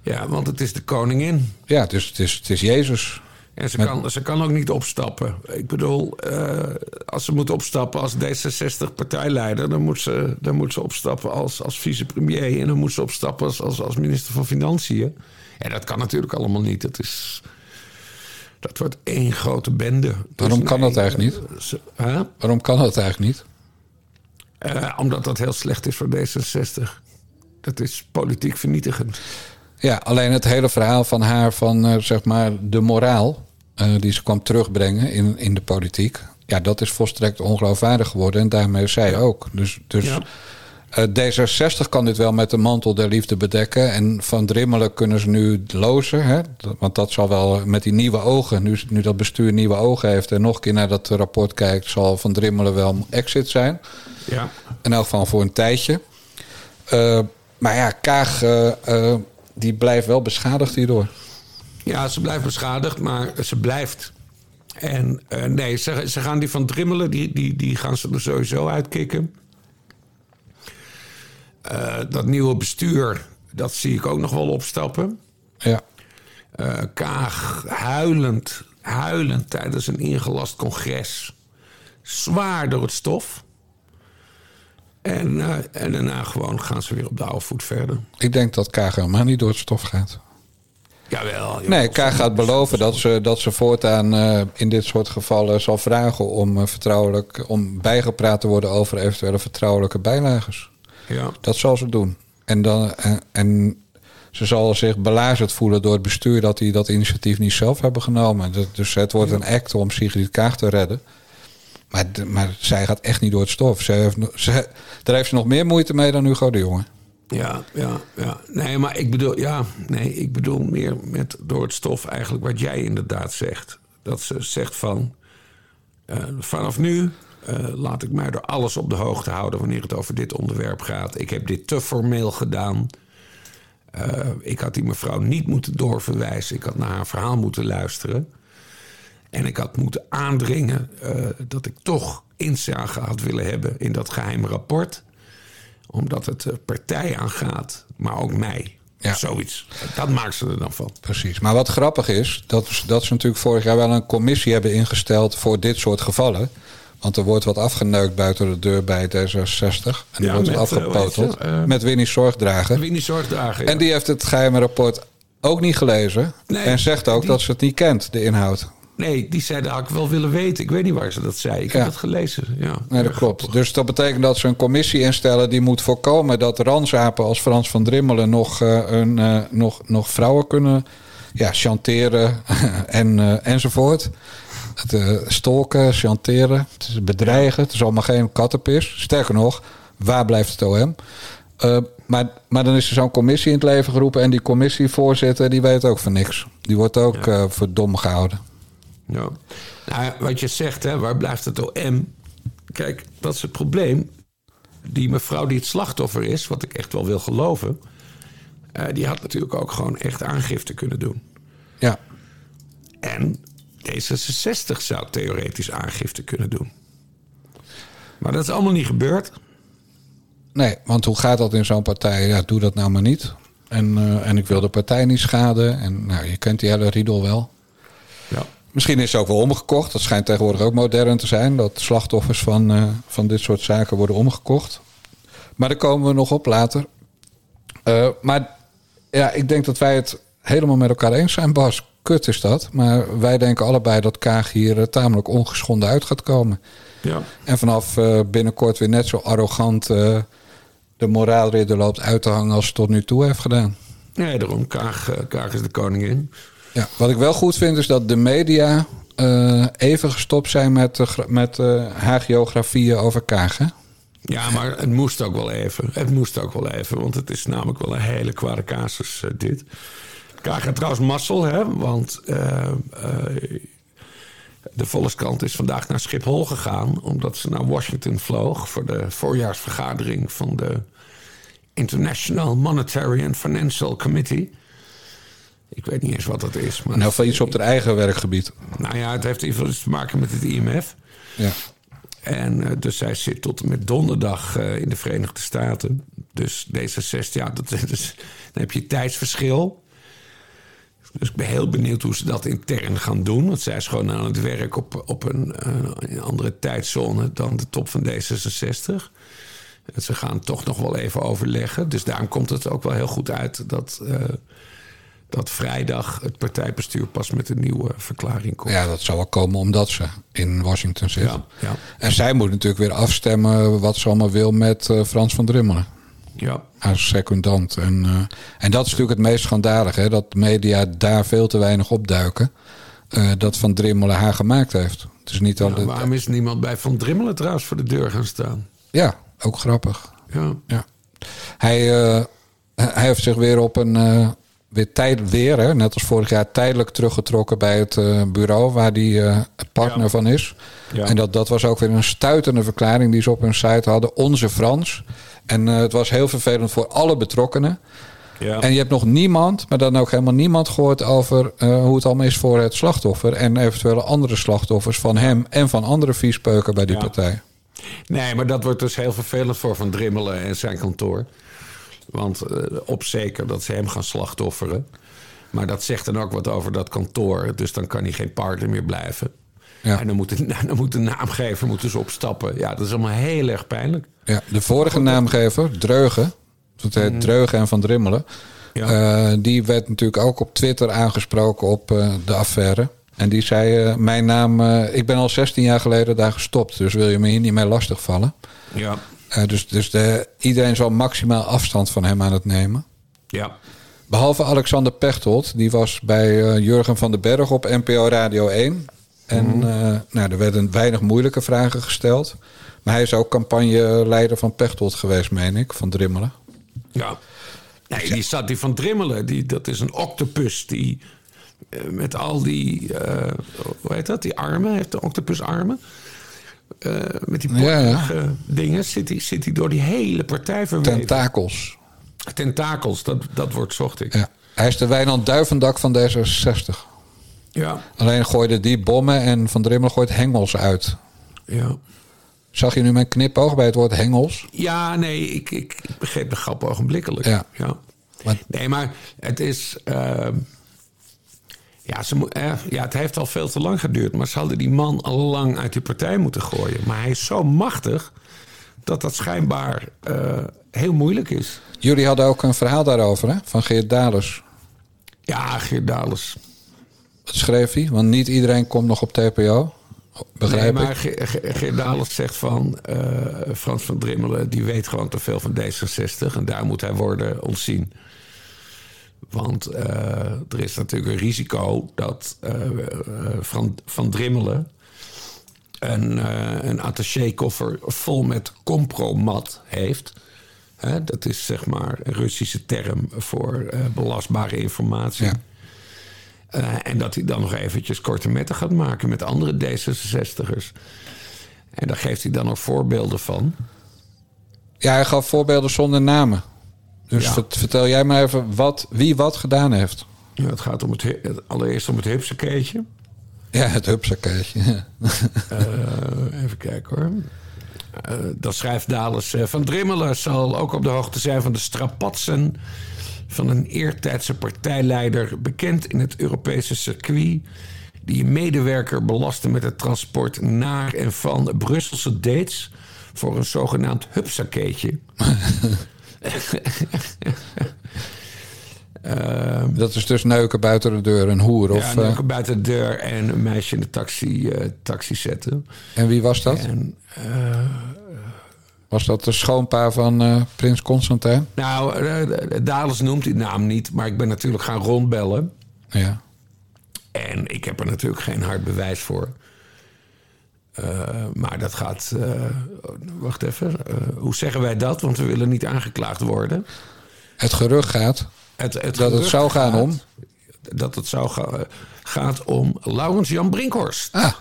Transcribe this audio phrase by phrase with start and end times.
[0.03, 1.53] Ja, want het is de koningin.
[1.65, 3.21] Ja, dus het is, het is Jezus.
[3.55, 5.35] En ze, kan, ze kan ook niet opstappen.
[5.47, 6.75] Ik bedoel, eh,
[7.07, 9.69] als ze moet opstappen als D66-partijleider...
[9.69, 12.61] Dan, moet ze, dan moet ze opstappen als, als vicepremier...
[12.61, 15.17] en dan moet ze opstappen als, als, als minister van Financiën.
[15.59, 16.81] En dat kan natuurlijk allemaal niet.
[16.83, 17.43] Dat, is,
[18.61, 20.09] dat wordt één grote bende.
[20.09, 21.51] Dus Waarom kan dat eigenlijk niet?
[21.51, 21.81] eh, ze-?
[22.39, 23.45] Waarom kan dat eigenlijk niet?
[24.59, 26.83] Eh, omdat dat heel slecht is voor D66.
[27.61, 29.21] Dat is politiek vernietigend.
[29.81, 34.13] Ja, alleen het hele verhaal van haar van eh, zeg maar de moraal eh, die
[34.13, 36.19] ze kwam terugbrengen in, in de politiek.
[36.47, 39.47] Ja, dat is volstrekt ongeloofwaardig geworden en daarmee zij ook.
[39.53, 40.19] Dus, dus Ja.
[40.91, 43.93] eh, D66 kan dit wel met de mantel der liefde bedekken.
[43.93, 46.25] En van Drimmelen kunnen ze nu lozen.
[46.25, 46.41] Hè?
[46.79, 50.33] Want dat zal wel met die nieuwe ogen, nu, nu dat bestuur nieuwe ogen heeft
[50.33, 53.81] en nog een keer naar dat rapport kijkt, zal van Drimmelen wel exit zijn.
[54.25, 54.49] Ja.
[54.83, 56.01] In elk geval voor een tijdje.
[57.59, 58.43] Maar ja, Kaag
[59.55, 61.07] die blijft wel beschadigd hierdoor.
[61.85, 64.13] Ja, ze blijft beschadigd, maar ze blijft.
[64.75, 68.21] En eh, nee, ze, ze gaan die van Drimmelen, die, die, die gaan ze er
[68.21, 69.35] sowieso uitkicken.
[71.63, 75.19] Eh, dat nieuwe bestuur, dat zie ik ook nog wel opstappen.
[75.59, 75.81] Ja.
[76.51, 81.35] Eh, Kaag huilend, huilend tijdens een ingelast congres.
[82.03, 83.45] Zwaar door het stof.
[85.03, 88.01] En, eh, en daarna gewoon gaan ze weer op de oude voet verder.
[88.19, 90.19] Ik denk dat Kaag helemaal niet door het stof gaat.
[91.09, 91.61] Jawel.
[91.67, 95.79] Nee, Kaag gaat beloven dat ze, dat ze voortaan eh, in dit soort gevallen zal
[95.79, 100.71] vragen om, eh, vertrouwelijk, om bijgepraat te worden over eventuele vertrouwelijke bijlagers.
[101.09, 101.31] Ja.
[101.41, 102.17] Dat zal ze doen.
[102.45, 103.77] En, dan, en, en
[104.31, 108.03] ze zal zich belazerd voelen door het bestuur dat die dat initiatief niet zelf hebben
[108.03, 108.53] genomen.
[108.73, 111.01] Dus het wordt een act om Sigrid Kaag te redden.
[111.91, 113.81] Maar, maar zij gaat echt niet door het stof.
[113.81, 114.17] Zij heeft,
[115.03, 116.85] daar heeft ze nog meer moeite mee dan Hugo de Jonge.
[117.29, 118.41] Ja, ja, ja.
[118.47, 122.61] Nee, maar ik bedoel, ja, nee, ik bedoel meer met door het stof eigenlijk wat
[122.61, 123.79] jij inderdaad zegt.
[124.03, 125.15] Dat ze zegt van,
[126.05, 127.11] eh, vanaf nu
[127.45, 130.81] eh, laat ik mij door alles op de hoogte houden wanneer het over dit onderwerp
[130.81, 131.21] gaat.
[131.21, 132.87] Ik heb dit te formeel gedaan.
[133.91, 136.57] Eh, ik had die mevrouw niet moeten doorverwijzen.
[136.57, 138.29] Ik had naar haar verhaal moeten luisteren.
[139.31, 141.13] En ik had moeten aandringen eh,
[141.49, 145.03] dat ik toch inzage had willen hebben in dat geheime rapport
[145.93, 148.75] omdat het eh, partij aangaat, maar ook mij.
[148.99, 149.15] Ja.
[149.15, 149.69] Zoiets.
[149.97, 150.91] Dat maakt ze er dan van.
[151.01, 151.41] Precies.
[151.41, 155.35] Maar wat grappig is, dat, dat ze natuurlijk vorig jaar wel een commissie hebben ingesteld
[155.35, 156.51] voor dit soort gevallen.
[157.01, 159.11] Want er wordt wat afgeneukt buiten de deur bij D66.
[159.11, 161.39] En er Ja, wordt met, eh, afgepoteld.
[161.67, 162.79] met Winnie Zorgdrager.
[162.79, 163.65] Winnie Zorgdagen.
[163.65, 163.71] ja.
[163.71, 165.01] En die heeft het geheime rapport
[165.41, 166.33] ook niet gelezen.
[166.47, 168.71] Nee, en zegt ook die- dat ze het niet kent, de inhoud.
[169.01, 170.65] Nee, die zei dat had ik wel willen weten.
[170.65, 171.63] Ik weet niet waar ze dat zei.
[171.63, 171.79] Ik Ja.
[171.79, 172.45] heb het gelezen.
[172.59, 173.53] Ja, Nee, dat klopt.
[173.53, 177.71] Dus dat betekent dat ze een commissie instellen die moet voorkomen dat ransapen als Frans
[177.71, 180.85] van Drimmelen nog, eh, een, eh, nog, nog vrouwen kunnen
[181.33, 182.43] ja, chanteren
[182.87, 184.11] en, eh, enzovoort.
[184.75, 187.63] Het, stolken, chanteren, het bedreigen.
[187.63, 188.95] Het is allemaal geen kattenpis.
[188.97, 189.63] Sterker nog,
[189.97, 190.95] waar blijft het OM?
[192.07, 195.61] Maar, maar dan is er zo'n commissie in het leven geroepen en die commissievoorzitter die
[195.63, 196.47] weet ook van niks.
[196.61, 198.41] Die wordt ook eh, voor dom gehouden.
[199.13, 199.29] Ja.
[199.87, 202.13] Nou, wat je zegt, hè, waar blijft het OM?
[202.73, 204.11] Kijk, dat is het probleem.
[204.87, 207.81] Die mevrouw die het slachtoffer is, wat ik echt wel wil geloven...
[208.73, 211.23] eh, die had natuurlijk ook gewoon echt aangifte kunnen doen.
[211.79, 211.99] Ja,
[213.01, 213.37] En
[213.89, 216.71] D66 zou theoretisch aangifte kunnen doen.
[218.19, 219.33] Maar dat is allemaal niet gebeurd.
[220.53, 222.27] Nee, want hoe gaat dat in zo'n partij?
[222.29, 223.35] Ja, doe dat nou maar niet.
[223.69, 225.79] En, eh, en ik wil de partij niet schaden.
[225.81, 227.51] En nou, je kent die hele riedel wel.
[228.29, 228.47] Ja.
[228.71, 229.93] Misschien is het ook wel omgekocht.
[229.93, 231.57] Dat schijnt tegenwoordig ook modern te zijn.
[231.57, 234.81] Dat slachtoffers van, eh, van dit soort zaken worden omgekocht.
[235.57, 236.87] Maar daar komen we nog op later.
[237.83, 238.57] Eh, maar
[239.11, 241.89] ja, ik denk dat wij het helemaal met elkaar eens zijn, Bas.
[242.03, 242.69] Kut is dat.
[242.73, 246.61] Maar wij denken allebei dat Kaag hier eh, tamelijk ongeschonden uit gaat komen.
[247.03, 247.23] Ja.
[247.45, 252.75] En vanaf binnenkort weer net zo arrogant de moraalridder loopt uit te hangen als het
[252.75, 253.77] tot nu toe heeft gedaan.
[254.15, 256.31] Nee, daarom, Kaag, Kaag is de koningin.
[256.73, 258.87] Ja, wat ik wel goed vind is dat de media
[259.21, 263.59] eh, even gestopt zijn met, eh, met eh, hagiografieën over Kaag.
[263.59, 263.67] hè?
[264.21, 265.91] Ja, maar het moest ook wel even.
[265.93, 269.65] Het moest ook wel even, want het is namelijk wel een hele kwade casus, dit.
[270.43, 272.21] Had trouwens mazzel, hè, want
[274.73, 277.01] de Volkskrant is vandaag naar Schiphol gegaan...
[277.03, 280.81] omdat ze naar Washington vloog voor de voorjaarsvergadering van de
[281.75, 284.53] International Monetary and Financial Committee.
[285.73, 286.83] Ik weet niet eens wat dat is.
[286.83, 288.53] Maar heel veel iets op haar eigen werkgebied.
[288.79, 290.97] Nou ja, het heeft iets te maken met het IMF.
[291.37, 291.51] Ja.
[292.21, 296.05] En eh, dus zij zit tot en met donderdag eh, in de Verenigde Staten.
[296.33, 298.15] Dus D66, ja, dat, dus,
[298.53, 299.83] dan heb je tijdsverschil.
[301.19, 303.47] Dus ik ben heel benieuwd hoe ze dat intern gaan doen.
[303.47, 307.71] Want zij is gewoon aan het werk op, op een, eh, andere tijdzone dan de
[307.71, 309.11] top van D66.
[309.95, 311.89] En ze gaan toch nog wel even overleggen.
[311.89, 314.01] Dus daarom komt het ook wel heel goed uit dat,
[315.33, 318.71] dat vrijdag het partijbestuur pas met een nieuwe verklaring komt.
[318.75, 321.23] ja, dat zou wel komen omdat ze in Washington zit.
[321.25, 321.75] ja, ja.
[321.99, 325.87] En zij moet natuurlijk weer afstemmen wat ze allemaal wil met eh, Frans van Drimmelen.
[326.37, 326.63] ja.
[326.81, 327.77] Als secondant.
[327.77, 328.11] En, eh,
[328.59, 330.01] en dat is natuurlijk het meest schandalige.
[330.01, 330.09] Hè?
[330.09, 332.51] Dat de media daar veel te weinig opduiken.
[333.09, 335.07] eh, dat Van Drimmelen haar gemaakt heeft.
[335.21, 338.11] Het is niet Ja, al waarom is niemand bij Van Drimmelen trouwens voor de deur
[338.11, 338.67] gaan staan?
[338.91, 340.13] Ja, ook grappig.
[340.33, 340.85] Ja, Ja.
[341.59, 341.81] Hij,
[342.75, 343.97] hij heeft zich weer op een.
[344.71, 348.91] Weer tijd, weer, hè, net als vorig jaar, tijdelijk teruggetrokken bij het eh, bureau waar
[348.93, 349.39] hij eh,
[349.73, 350.09] partner Ja.
[350.09, 350.55] van is.
[350.93, 351.05] Ja.
[351.05, 354.17] En dat, dat was ook weer een stuitende verklaring die ze op hun site hadden.
[354.17, 355.05] Onze Frans.
[355.47, 357.79] En eh, het was heel vervelend voor alle betrokkenen.
[358.39, 358.61] ja.
[358.61, 362.27] En je hebt nog niemand, maar dan ook helemaal niemand gehoord over hoe het allemaal
[362.27, 363.33] is voor het slachtoffer.
[363.33, 367.41] En eventuele andere slachtoffers van hem en van andere viespeuken bij die partij.
[368.07, 371.25] Nee, maar dat wordt dus heel vervelend voor Van Drimmelen en zijn kantoor.
[372.11, 374.87] Want eh, op zeker dat ze hem gaan slachtofferen.
[375.51, 377.53] Maar dat zegt dan ook wat over dat kantoor.
[377.57, 379.31] Dus dan kan hij geen partner meer blijven.
[379.83, 380.01] Ja.
[380.01, 382.59] En dan moet, de, dan moet de naamgever moet dus opstappen.
[382.59, 384.07] Ja, dat is allemaal heel erg pijnlijk.
[384.25, 386.33] Ja, de vorige naamgever, Dreugen,
[386.81, 388.25] het heet Dreugen en Van Drimmelen,
[388.73, 388.87] Ja.
[389.31, 392.89] eh, die werd natuurlijk ook op Twitter aangesproken op eh, de affaire.
[393.17, 394.61] En die zei, mijn naam,
[394.93, 397.67] ik ben al 16 jaar geleden daar gestopt, dus wil je me hier niet mee
[397.67, 398.35] lastigvallen.
[398.75, 398.99] Ja.
[399.31, 402.85] Eh, dus dus de, iedereen zal maximaal afstand van hem aan het nemen.
[403.27, 403.57] Ja.
[404.07, 408.85] Behalve Alexander Pechtold, die was bij eh, Jurgen van den Berg op NPO Radio 1.
[409.27, 412.37] En eh, nou, er werden weinig moeilijke vragen gesteld.
[412.83, 416.33] Maar hij is ook campagneleider van Pechtold geweest, meen ik, van Drimmelen.
[416.93, 417.19] Ja.
[417.89, 419.27] Nee, die zat die van Drimmelen.
[419.27, 420.99] Die, dat is een octopus die
[421.91, 422.91] met al die,
[423.81, 425.81] hoe heet dat, die armen, heeft de octopus armen.
[426.79, 426.93] Eh,
[427.25, 428.07] met die Ja,
[428.47, 430.99] dingen zit hij zit hij door die hele partij verweven.
[430.99, 431.77] Tentakels.
[432.35, 434.15] Tentakels, dat, dat woord zocht ik.
[434.15, 434.29] Ja.
[434.55, 436.77] Hij is de Wijnand Duivendak van D66.
[437.53, 440.97] Ja, Alleen gooide die bommen en Van Drimmelen gooit hengels uit.
[441.45, 441.77] ja.
[442.51, 444.47] Zag je nu mijn knipoog bij het woord hengels?
[444.51, 447.27] Ja, nee, ik, ik, ik begreep de grap ogenblikkelijk.
[447.27, 447.45] Ja.
[447.57, 447.77] ja.
[448.25, 449.77] Maar- Nee, maar het is.
[449.85, 450.35] ehm,
[451.95, 454.13] ja, ze eh, ja, het heeft al veel te lang geduurd.
[454.17, 456.81] Maar ze hadden die man al lang uit die partij moeten gooien.
[456.87, 458.13] Maar hij is zo machtig
[458.85, 461.61] dat dat schijnbaar eh, heel moeilijk is.
[461.79, 463.35] Jullie hadden ook een verhaal daarover, hè?
[463.45, 464.43] Van Geert Dalers.
[465.21, 465.89] Ja, Geert.
[465.89, 466.37] Het, sch-
[467.25, 467.89] schreef hij.
[467.93, 469.75] Want niet iedereen komt nog op TPO.
[470.33, 470.97] Begrijp nee, maar ik.
[470.97, 472.79] Ge- Ge- Geert Dales zegt van...
[472.83, 472.99] eh,
[473.55, 476.37] Frans van Drimmelen, die weet gewoon te veel van D66...
[476.37, 477.93] en daar moet hij worden ontzien.
[479.29, 482.87] Want eh, er is natuurlijk een risico dat eh, eh,
[483.41, 484.69] van, van Drimmelen...
[485.79, 490.13] een, eh, een attachekoffer vol met compromat heeft...
[490.77, 495.27] Hè, dat is zeg maar een Russische term voor belastbare informatie.
[496.51, 496.83] Ja.
[496.83, 500.73] En dat hij dan nog eventjes korte metten gaat maken met andere D66'ers.
[501.71, 503.55] En daar geeft hij dan ook voorbeelden van.
[504.79, 506.43] Ja, hij gaf voorbeelden zonder namen.
[507.11, 507.45] Dus Ja.
[507.49, 510.07] vertel jij maar even wat, wie wat gedaan heeft.
[510.35, 511.05] Ja, het gaat om het,
[511.47, 512.85] allereerst om het hupsakeetje.
[513.51, 514.61] Ja, het hupsakeetje.
[515.49, 517.11] Eh, even kijken hoor.
[518.03, 519.35] Eh, dan schrijft Dales...
[519.35, 522.55] eh, van Drimmelen zal ook op de hoogte zijn van de strapatsen...
[523.27, 525.41] van een eertijdse partijleider...
[525.41, 527.41] bekend in het Europese circuit...
[528.05, 532.71] die een medewerker belastte met het transport naar en van Brusselse dates...
[533.13, 534.99] voor een zogenaamd hupsakeetje.
[539.69, 541.71] Dat is dus neuken buiten de deur, een hoer.
[541.71, 545.15] Of, ja, eh, en buiten de deur en een meisje in de taxi, eh, taxi
[545.15, 545.67] zetten.
[545.95, 546.59] en wie was dat?
[546.59, 547.25] En eh,
[548.89, 551.47] Was dat de schoonpa van eh, prins Constantijn?
[551.55, 552.27] Nou, eh,
[552.63, 555.53] Dales noemt die naam niet, maar ik ben natuurlijk gaan rondbellen.
[555.89, 556.21] Ja.
[557.11, 559.29] En ik heb er natuurlijk geen hard bewijs voor.
[560.73, 560.99] Eh,
[561.33, 562.13] maar dat gaat.
[562.21, 562.31] eh,
[563.19, 563.87] wacht even.
[563.87, 565.01] eh, hoe zeggen wij dat?
[565.01, 566.67] Want we willen niet aangeklaagd worden.
[567.37, 570.01] Het gerucht gaat Het, het dat het zou gaan gaat- om...
[570.75, 571.65] Dat het zou ga-
[572.03, 574.09] gaat om Laurens Jan Brinkhorst.
[574.15, 574.33] Ah,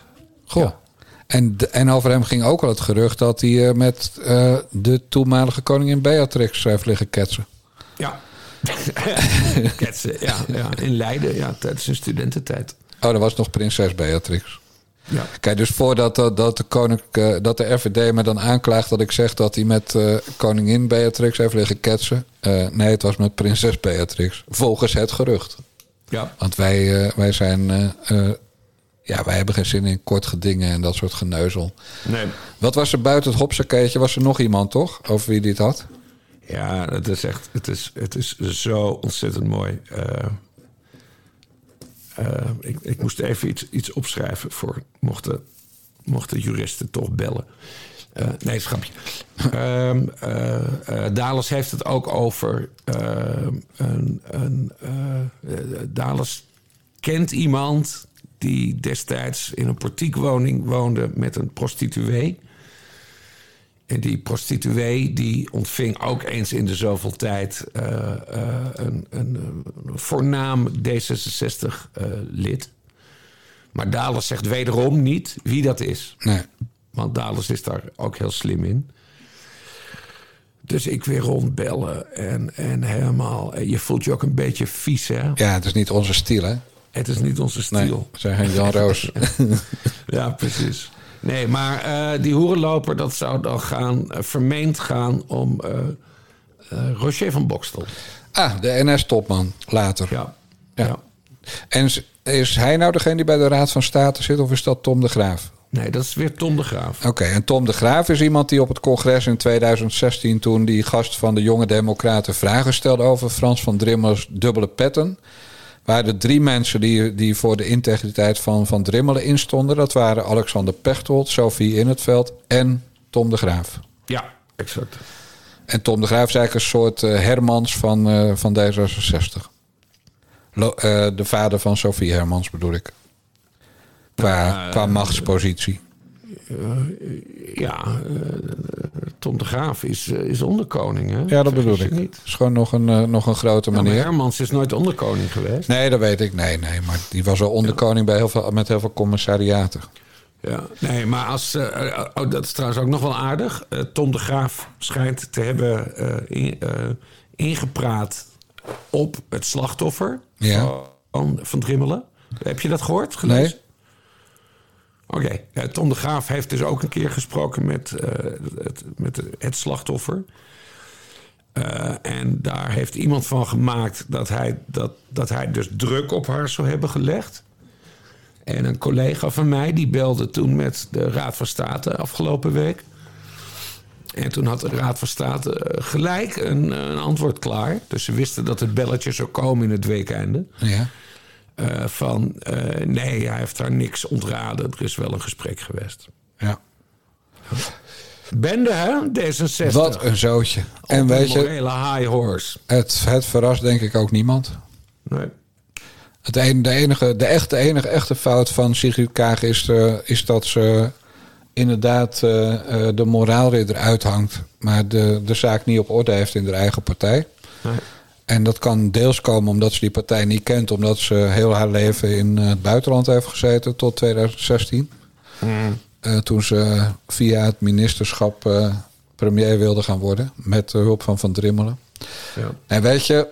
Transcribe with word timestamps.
goh. 0.46 0.72
En, 1.28 1.56
en 1.72 1.90
over 1.92 2.10
hem 2.10 2.24
ging 2.24 2.44
ook 2.44 2.64
al 2.64 2.70
het 2.70 2.80
gerucht 2.80 3.18
dat 3.18 3.42
hij 3.42 3.74
met 3.74 4.12
de 4.70 5.02
toenmalige 5.10 5.62
koningin 5.62 6.02
Beatrix 6.02 6.64
heeft 6.64 6.86
liggen 6.86 7.10
ketsen. 7.10 7.46
Ja. 7.98 8.20
Ketsen, 9.78 10.16
ja, 10.20 10.36
ja. 10.48 10.70
In 10.76 10.96
Leiden, 10.98 11.36
ja, 11.36 11.56
tijdens 11.60 11.84
zijn 11.84 11.96
studententijd. 11.96 12.76
Oh, 13.02 13.12
dat 13.12 13.20
was 13.22 13.36
nog 13.36 13.50
prinses 13.50 13.96
Beatrix. 13.96 14.60
Ja. 15.10 15.26
Kijk, 15.40 15.58
dus 15.58 15.70
voordat 15.70 16.16
dat, 16.16 16.38
dat, 16.38 16.58
de, 16.58 16.64
koning, 16.64 17.02
eh, 17.12 17.36
dat 17.42 17.58
de 17.58 17.74
RVD 17.74 18.14
me 18.14 18.24
dan 18.24 18.40
aanklaagt 18.40 18.90
dat 18.90 19.02
ik 19.02 19.12
zeg 19.12 19.34
dat 19.34 19.56
hij 19.56 19.64
met 19.64 19.96
eh, 19.96 20.16
koningin 20.38 20.88
Beatrix 20.88 21.38
heeft 21.38 21.54
liggen 21.54 21.80
ketsen. 21.80 22.26
Eh, 22.40 22.68
nee, 22.68 22.90
het 22.90 23.02
was 23.02 23.18
met 23.18 23.36
prinses 23.36 23.80
Beatrix. 23.80 24.44
Volgens 24.48 24.94
het 24.94 25.12
gerucht. 25.12 25.58
Ja. 26.10 26.34
Want 26.38 26.56
wij, 26.56 27.12
wij 27.16 27.32
zijn. 27.32 27.94
ja, 29.04 29.24
wij 29.24 29.36
hebben 29.36 29.56
geen 29.56 29.66
zin 29.66 29.86
in 29.86 30.04
kort 30.04 30.26
gedingen 30.26 30.72
en 30.72 30.82
dat 30.82 30.96
soort 30.96 31.14
geneuzel. 31.14 31.74
Nee. 32.04 32.26
Wat 32.58 32.76
was 32.76 32.92
er 32.92 33.02
buiten 33.02 33.32
het 33.32 33.40
hopsakeetje? 33.40 34.00
Was 34.00 34.16
er 34.16 34.22
nog 34.22 34.40
iemand, 34.40 34.72
toch? 34.72 35.00
Over 35.08 35.30
wie 35.30 35.42
dit 35.42 35.58
had? 35.58 35.86
Ja, 36.46 36.88
het 36.92 37.08
is 37.08 37.24
echt, 37.24 37.50
het 37.52 37.68
is, 37.68 37.92
het 37.94 38.16
is 38.16 38.38
zo 38.62 38.88
ontzettend 38.88 39.48
mooi. 39.48 39.80
Eh, 42.20 42.50
ik, 42.60 42.80
ik 42.82 43.02
moest 43.02 43.20
even 43.20 43.50
iets, 43.50 43.70
iets 43.70 43.94
opschrijven 43.94 44.52
voor 44.52 44.84
mochten, 45.00 45.44
mochten 46.04 46.40
juristen 46.40 46.92
toch 46.92 47.12
bellen. 47.12 47.46
Eh, 48.14 48.28
nee, 48.40 48.60
schapje. 48.60 48.92
Ehm 49.52 50.08
eh, 50.20 51.06
Dales 51.14 51.50
heeft 51.50 51.72
het 51.72 51.86
ook 51.86 52.08
over. 52.08 52.70
ehm, 52.84 53.54
een, 53.76 54.22
een, 54.30 54.72
Dales 55.88 56.46
kent 57.00 57.32
iemand 57.32 58.08
die 58.38 58.76
destijds 58.80 59.52
in 59.54 59.68
een 59.68 59.78
portiekwoning 59.78 60.66
woonde 60.66 61.10
met 61.14 61.36
een 61.36 61.54
prostituee. 61.54 62.40
En 63.90 64.00
die 64.00 64.18
prostituee 64.18 65.14
die 65.14 65.52
ontving 65.52 66.02
ook 66.02 66.24
eens 66.24 66.54
in 66.54 66.66
de 66.66 66.76
zoveel 66.76 67.12
tijd 67.12 67.66
eh, 67.74 68.12
eh, 68.12 68.20
een, 68.74 69.06
een, 69.10 69.36
een 69.86 70.00
voornaam 70.00 70.68
D66-lid. 70.70 72.70
maar 73.72 73.90
Dales 73.90 74.28
zegt 74.28 74.48
wederom 74.48 75.02
niet 75.02 75.36
wie 75.44 75.62
dat 75.62 75.80
is. 75.80 76.16
Nee. 76.20 76.42
Want 76.90 77.16
Dales 77.16 77.50
is 77.50 77.64
daar 77.64 77.82
ook 77.96 78.18
heel 78.18 78.32
slim 78.32 78.64
in. 78.64 78.90
Dus 80.62 80.88
ik 80.88 81.06
weer 81.06 81.20
rondbellen 81.20 82.16
en, 82.16 82.56
en 82.56 82.84
helemaal... 82.84 83.54
en 83.54 83.70
Je 83.70 83.80
voelt 83.80 84.04
je 84.04 84.12
ook 84.12 84.24
een 84.24 84.36
beetje 84.36 84.68
vies, 84.68 85.08
hè? 85.08 85.32
Ja, 85.36 85.54
het 85.54 85.66
is 85.66 85.74
niet 85.74 85.90
onze 85.90 86.14
stijl, 86.14 86.44
hè? 86.44 86.56
Het 86.92 87.08
is 87.08 87.18
niet 87.20 87.40
onze 87.40 87.64
Nee, 87.70 87.86
stil. 87.86 88.10
we 88.12 88.20
zijn 88.20 88.36
geen 88.38 88.52
Jan 88.52 88.72
Roos. 88.72 89.12
Ja, 90.08 90.30
precies. 90.30 90.92
Nee, 91.20 91.48
maar 91.48 91.84
eh, 91.84 92.22
die 92.24 92.34
hoerenloper, 92.34 92.96
dat 92.96 93.14
zou 93.14 93.42
dan 93.42 93.62
gaan, 93.62 94.12
eh, 94.12 94.22
vermeend 94.22 94.80
gaan 94.80 95.24
om 95.28 95.60
eh, 95.60 96.78
Roger 96.96 97.32
van 97.32 97.48
Bokstel. 97.48 97.86
ah, 98.32 98.52
de 98.62 98.80
NS-topman, 98.84 99.54
later. 99.68 100.08
Ja. 100.12 100.34
Ja. 100.76 100.86
ja. 100.86 100.96
En 101.70 101.86
is- 101.86 102.04
is 102.24 102.56
hij 102.56 102.78
nou 102.78 102.92
degene 102.92 103.16
die 103.16 103.26
bij 103.26 103.38
de 103.38 103.48
Raad 103.48 103.72
van 103.72 103.84
State 103.84 104.24
zit 104.24 104.40
of 104.40 104.52
is 104.52 104.64
dat 104.64 104.84
Tom 104.84 105.02
de 105.02 105.08
Graaf? 105.10 105.52
Nee, 105.70 105.90
dat 105.92 106.04
is 106.04 106.14
weer 106.14 106.34
Tom 106.34 106.56
de 106.56 106.64
Graaf. 106.64 107.06
Oké, 107.06 107.24
en 107.24 107.44
Tom 107.44 107.66
de 107.66 107.74
Graaf 107.74 108.10
is 108.10 108.22
iemand 108.22 108.50
die 108.50 108.62
op 108.62 108.68
het 108.68 108.80
congres 108.80 109.28
in 109.28 109.38
2016... 109.38 110.40
toen 110.40 110.66
die 110.66 110.84
gast 110.84 111.18
van 111.18 111.36
de 111.36 111.42
Jonge 111.42 111.66
Democraten 111.66 112.36
vragen 112.36 112.74
stelde 112.74 113.04
over 113.04 113.30
Frans 113.30 113.62
van 113.64 113.78
Drimmels 113.78 114.28
dubbele 114.30 114.68
petten... 114.68 115.18
waren 115.90 116.06
er 116.14 116.18
drie 116.18 116.42
mensen 116.42 116.82
die, 116.82 117.16
die 117.16 117.36
voor 117.36 117.58
de 117.58 117.66
integriteit 117.68 118.40
van 118.40 118.68
Van 118.68 118.84
Drimmelen 118.84 119.24
instonden. 119.24 119.76
Dat 119.76 119.94
waren 119.94 120.26
Alexander 120.26 120.74
Pechtold, 120.74 121.28
Sophie 121.30 121.76
In 121.76 121.88
het 121.88 122.02
Veld 122.02 122.34
en 122.48 122.84
Tom 123.10 123.30
de 123.30 123.38
Graaf. 123.38 123.80
Ja, 124.06 124.24
exact. 124.56 124.96
En 125.66 125.82
Tom 125.82 126.02
de 126.02 126.08
Graaf 126.08 126.28
is 126.28 126.36
eigenlijk 126.36 126.54
een 126.54 126.70
soort 126.80 127.04
eh, 127.04 127.20
Hermans 127.20 127.78
van, 127.78 128.10
eh, 128.10 128.32
van 128.36 128.58
D66. 128.60 129.50
Lo- 130.54 130.74
eh, 130.76 131.08
de 131.16 131.26
vader 131.26 131.60
van 131.60 131.78
Sophie 131.78 132.12
Hermans 132.14 132.50
bedoel 132.50 132.74
ik. 132.74 132.92
Qua, 134.16 134.68
qua 134.70 134.86
machtspositie. 134.86 135.80
Ja, 137.54 137.86
eh, 137.86 138.22
Tom 139.20 139.38
de 139.38 139.46
Graaf 139.46 139.84
is, 139.84 140.12
eh, 140.12 140.20
is 140.20 140.42
onderkoning, 140.42 141.12
hè? 141.12 141.24
Ja, 141.36 141.44
dat 141.44 141.54
bedoel 141.54 141.80
ik. 141.80 141.92
Niet. 141.92 142.22
is 142.26 142.36
gewoon 142.36 142.54
nog 142.54 142.72
een, 142.74 142.90
eh, 142.90 143.04
nog 143.04 143.26
een 143.28 143.36
grote 143.36 143.70
Ja, 143.70 143.76
maar 143.76 143.86
meneer. 143.86 144.04
Hermans 144.04 144.40
is 144.40 144.52
nooit 144.52 144.74
onderkoning 144.74 145.32
geweest. 145.32 145.68
Nee, 145.68 145.90
dat 145.90 146.00
weet 146.00 146.22
ik. 146.22 146.34
Nee, 146.34 146.58
nee, 146.58 146.82
maar 146.82 147.00
die 147.10 147.24
was 147.24 147.42
al 147.42 147.50
onderkoning 147.52 148.06
bij 148.06 148.16
heel 148.16 148.30
veel, 148.30 148.52
met 148.52 148.68
heel 148.68 148.80
veel 148.80 148.94
commissariaten. 148.94 149.82
Ja, 150.42 150.64
nee, 150.80 151.06
maar 151.06 151.26
als. 151.26 151.54
eh, 151.56 151.88
eh, 151.98 152.06
oh, 152.14 152.30
dat 152.32 152.44
is 152.44 152.52
trouwens 152.52 152.82
ook 152.82 152.88
nog 152.88 153.02
wel 153.02 153.16
aardig. 153.16 153.66
Eh, 153.70 153.80
Tom 153.80 154.12
de 154.12 154.18
Graaf 154.18 154.70
schijnt 154.78 155.32
te 155.32 155.42
hebben 155.42 155.96
eh, 155.96 156.16
in- 156.28 156.60
eh, 156.60 156.70
ingepraat 157.36 158.26
op 158.90 159.16
het 159.30 159.46
slachtoffer 159.46 160.20
Ja. 160.38 160.70
van, 161.12 161.40
van 161.42 161.60
Drimmelen. 161.60 162.04
Heb 162.44 162.60
je 162.60 162.68
dat 162.70 162.82
gehoord? 162.82 163.16
Gelezen? 163.16 163.42
Nee? 163.44 163.56
Oké, 165.12 165.40
eh, 165.54 165.64
Tom 165.64 165.90
de 165.90 165.96
Graaf 165.96 166.28
heeft 166.28 166.50
dus 166.50 166.64
ook 166.64 166.84
een 166.84 166.90
keer 166.90 167.10
gesproken 167.10 167.66
met, 167.66 167.92
eh, 167.92 168.32
het, 168.64 168.84
met 168.96 169.22
het 169.40 169.56
slachtoffer. 169.56 170.24
Eh, 171.52 171.94
en 172.02 172.38
daar 172.42 172.72
heeft 172.72 172.96
iemand 172.96 173.28
van 173.28 173.48
gemaakt 173.48 174.06
dat 174.08 174.30
hij, 174.30 174.58
dat, 174.66 174.92
dat 175.10 175.30
hij 175.30 175.52
dus 175.52 175.70
druk 175.78 176.12
op 176.12 176.28
haar 176.28 176.50
zou 176.50 176.70
hebben 176.70 176.90
gelegd. 176.90 177.44
En 178.44 178.66
een 178.66 178.78
collega 178.78 179.30
van 179.30 179.50
mij 179.50 179.74
die 179.74 179.88
belde 179.88 180.30
toen 180.30 180.56
met 180.56 180.88
de 180.92 181.10
Raad 181.10 181.38
van 181.38 181.46
State 181.46 181.98
afgelopen 181.98 182.52
week. 182.52 182.84
En 184.14 184.30
toen 184.30 184.46
had 184.46 184.60
de 184.60 184.68
Raad 184.68 185.00
van 185.00 185.08
State 185.08 185.56
eh, 185.56 185.84
gelijk 185.84 186.36
een, 186.36 186.72
een 186.72 187.00
antwoord 187.00 187.40
klaar. 187.40 187.80
Dus 187.88 188.04
ze 188.04 188.12
wisten 188.12 188.46
dat 188.46 188.60
het 188.60 188.74
belletje 188.74 189.12
zou 189.12 189.30
komen 189.30 189.64
in 189.64 189.72
het 189.72 189.86
weekende. 189.86 190.46
Ja. 190.58 190.88
Eh, 191.60 191.86
van 191.88 192.36
eh, 192.40 192.86
nee, 192.86 193.28
hij 193.28 193.38
heeft 193.38 193.58
daar 193.58 193.72
niks 193.72 194.06
ontraden. 194.06 194.72
Er 194.78 194.84
is 194.84 194.96
wel 194.96 195.14
een 195.14 195.22
gesprek 195.22 195.60
geweest. 195.60 196.08
Ja. 196.38 196.60
Bende, 198.36 198.72
hè? 198.74 199.00
D66. 199.20 199.72
Wat 199.72 200.04
een 200.04 200.18
zootje. 200.18 200.62
En 200.86 201.02
Op 201.02 201.08
weet 201.08 201.22
een 201.22 201.28
je, 201.28 201.38
morele 201.38 201.72
high 201.72 202.08
horse. 202.08 202.60
het, 202.66 203.04
het 203.06 203.26
verrast 203.26 203.62
denk 203.62 203.82
ik 203.82 203.96
ook 203.96 204.12
niemand. 204.12 204.52
Nee. 205.04 205.28
Het 206.22 206.34
de, 206.64 206.70
enige, 206.70 207.16
de 207.16 207.26
echte, 207.26 207.58
enige 207.58 207.88
echte 207.88 208.16
fout 208.16 208.50
van 208.50 208.76
Sigrid 208.76 209.12
Kaag 209.12 209.44
is, 209.44 209.70
eh, 209.70 209.94
is 210.04 210.26
dat 210.26 210.46
ze 210.46 210.90
inderdaad 211.54 212.20
de 212.20 213.04
moraalridder 213.06 213.76
uithangt, 213.76 214.42
maar 214.60 214.88
de, 214.88 215.22
de 215.26 215.34
zaak 215.34 215.66
niet 215.66 215.80
op 215.80 215.90
orde 215.90 216.12
heeft 216.12 216.36
in 216.36 216.46
haar 216.46 216.54
eigen 216.54 216.84
partij. 216.84 217.28
Nee. 217.62 217.76
En 218.30 218.44
dat 218.44 218.60
kan 218.60 218.92
deels 218.92 219.22
komen 219.22 219.50
omdat 219.50 219.74
ze 219.74 219.80
die 219.80 219.92
partij 219.92 220.26
niet 220.26 220.44
kent, 220.44 220.72
omdat 220.72 220.98
ze 220.98 221.14
heel 221.14 221.56
haar 221.56 221.70
leven 221.70 222.18
in 222.18 222.38
eh, 222.38 222.48
het 222.48 222.62
buitenland 222.62 223.06
heeft 223.06 223.28
gezeten 223.28 223.76
tot 223.76 223.96
2016. 223.96 224.90
Eh, 226.00 226.18
toen 226.18 226.44
ze 226.44 226.88
via 227.08 227.44
het 227.44 227.62
ministerschap 227.62 228.46
eh, 228.46 228.76
premier 229.16 229.58
wilde 229.58 229.84
gaan 229.84 230.00
worden, 230.00 230.32
met 230.36 230.70
de 230.70 230.78
hulp 230.78 231.04
van 231.04 231.20
Van 231.20 231.32
Drimmelen. 231.32 231.80
Ja. 232.36 232.52
En 232.68 232.82
weet 232.82 233.06
je, 233.06 233.28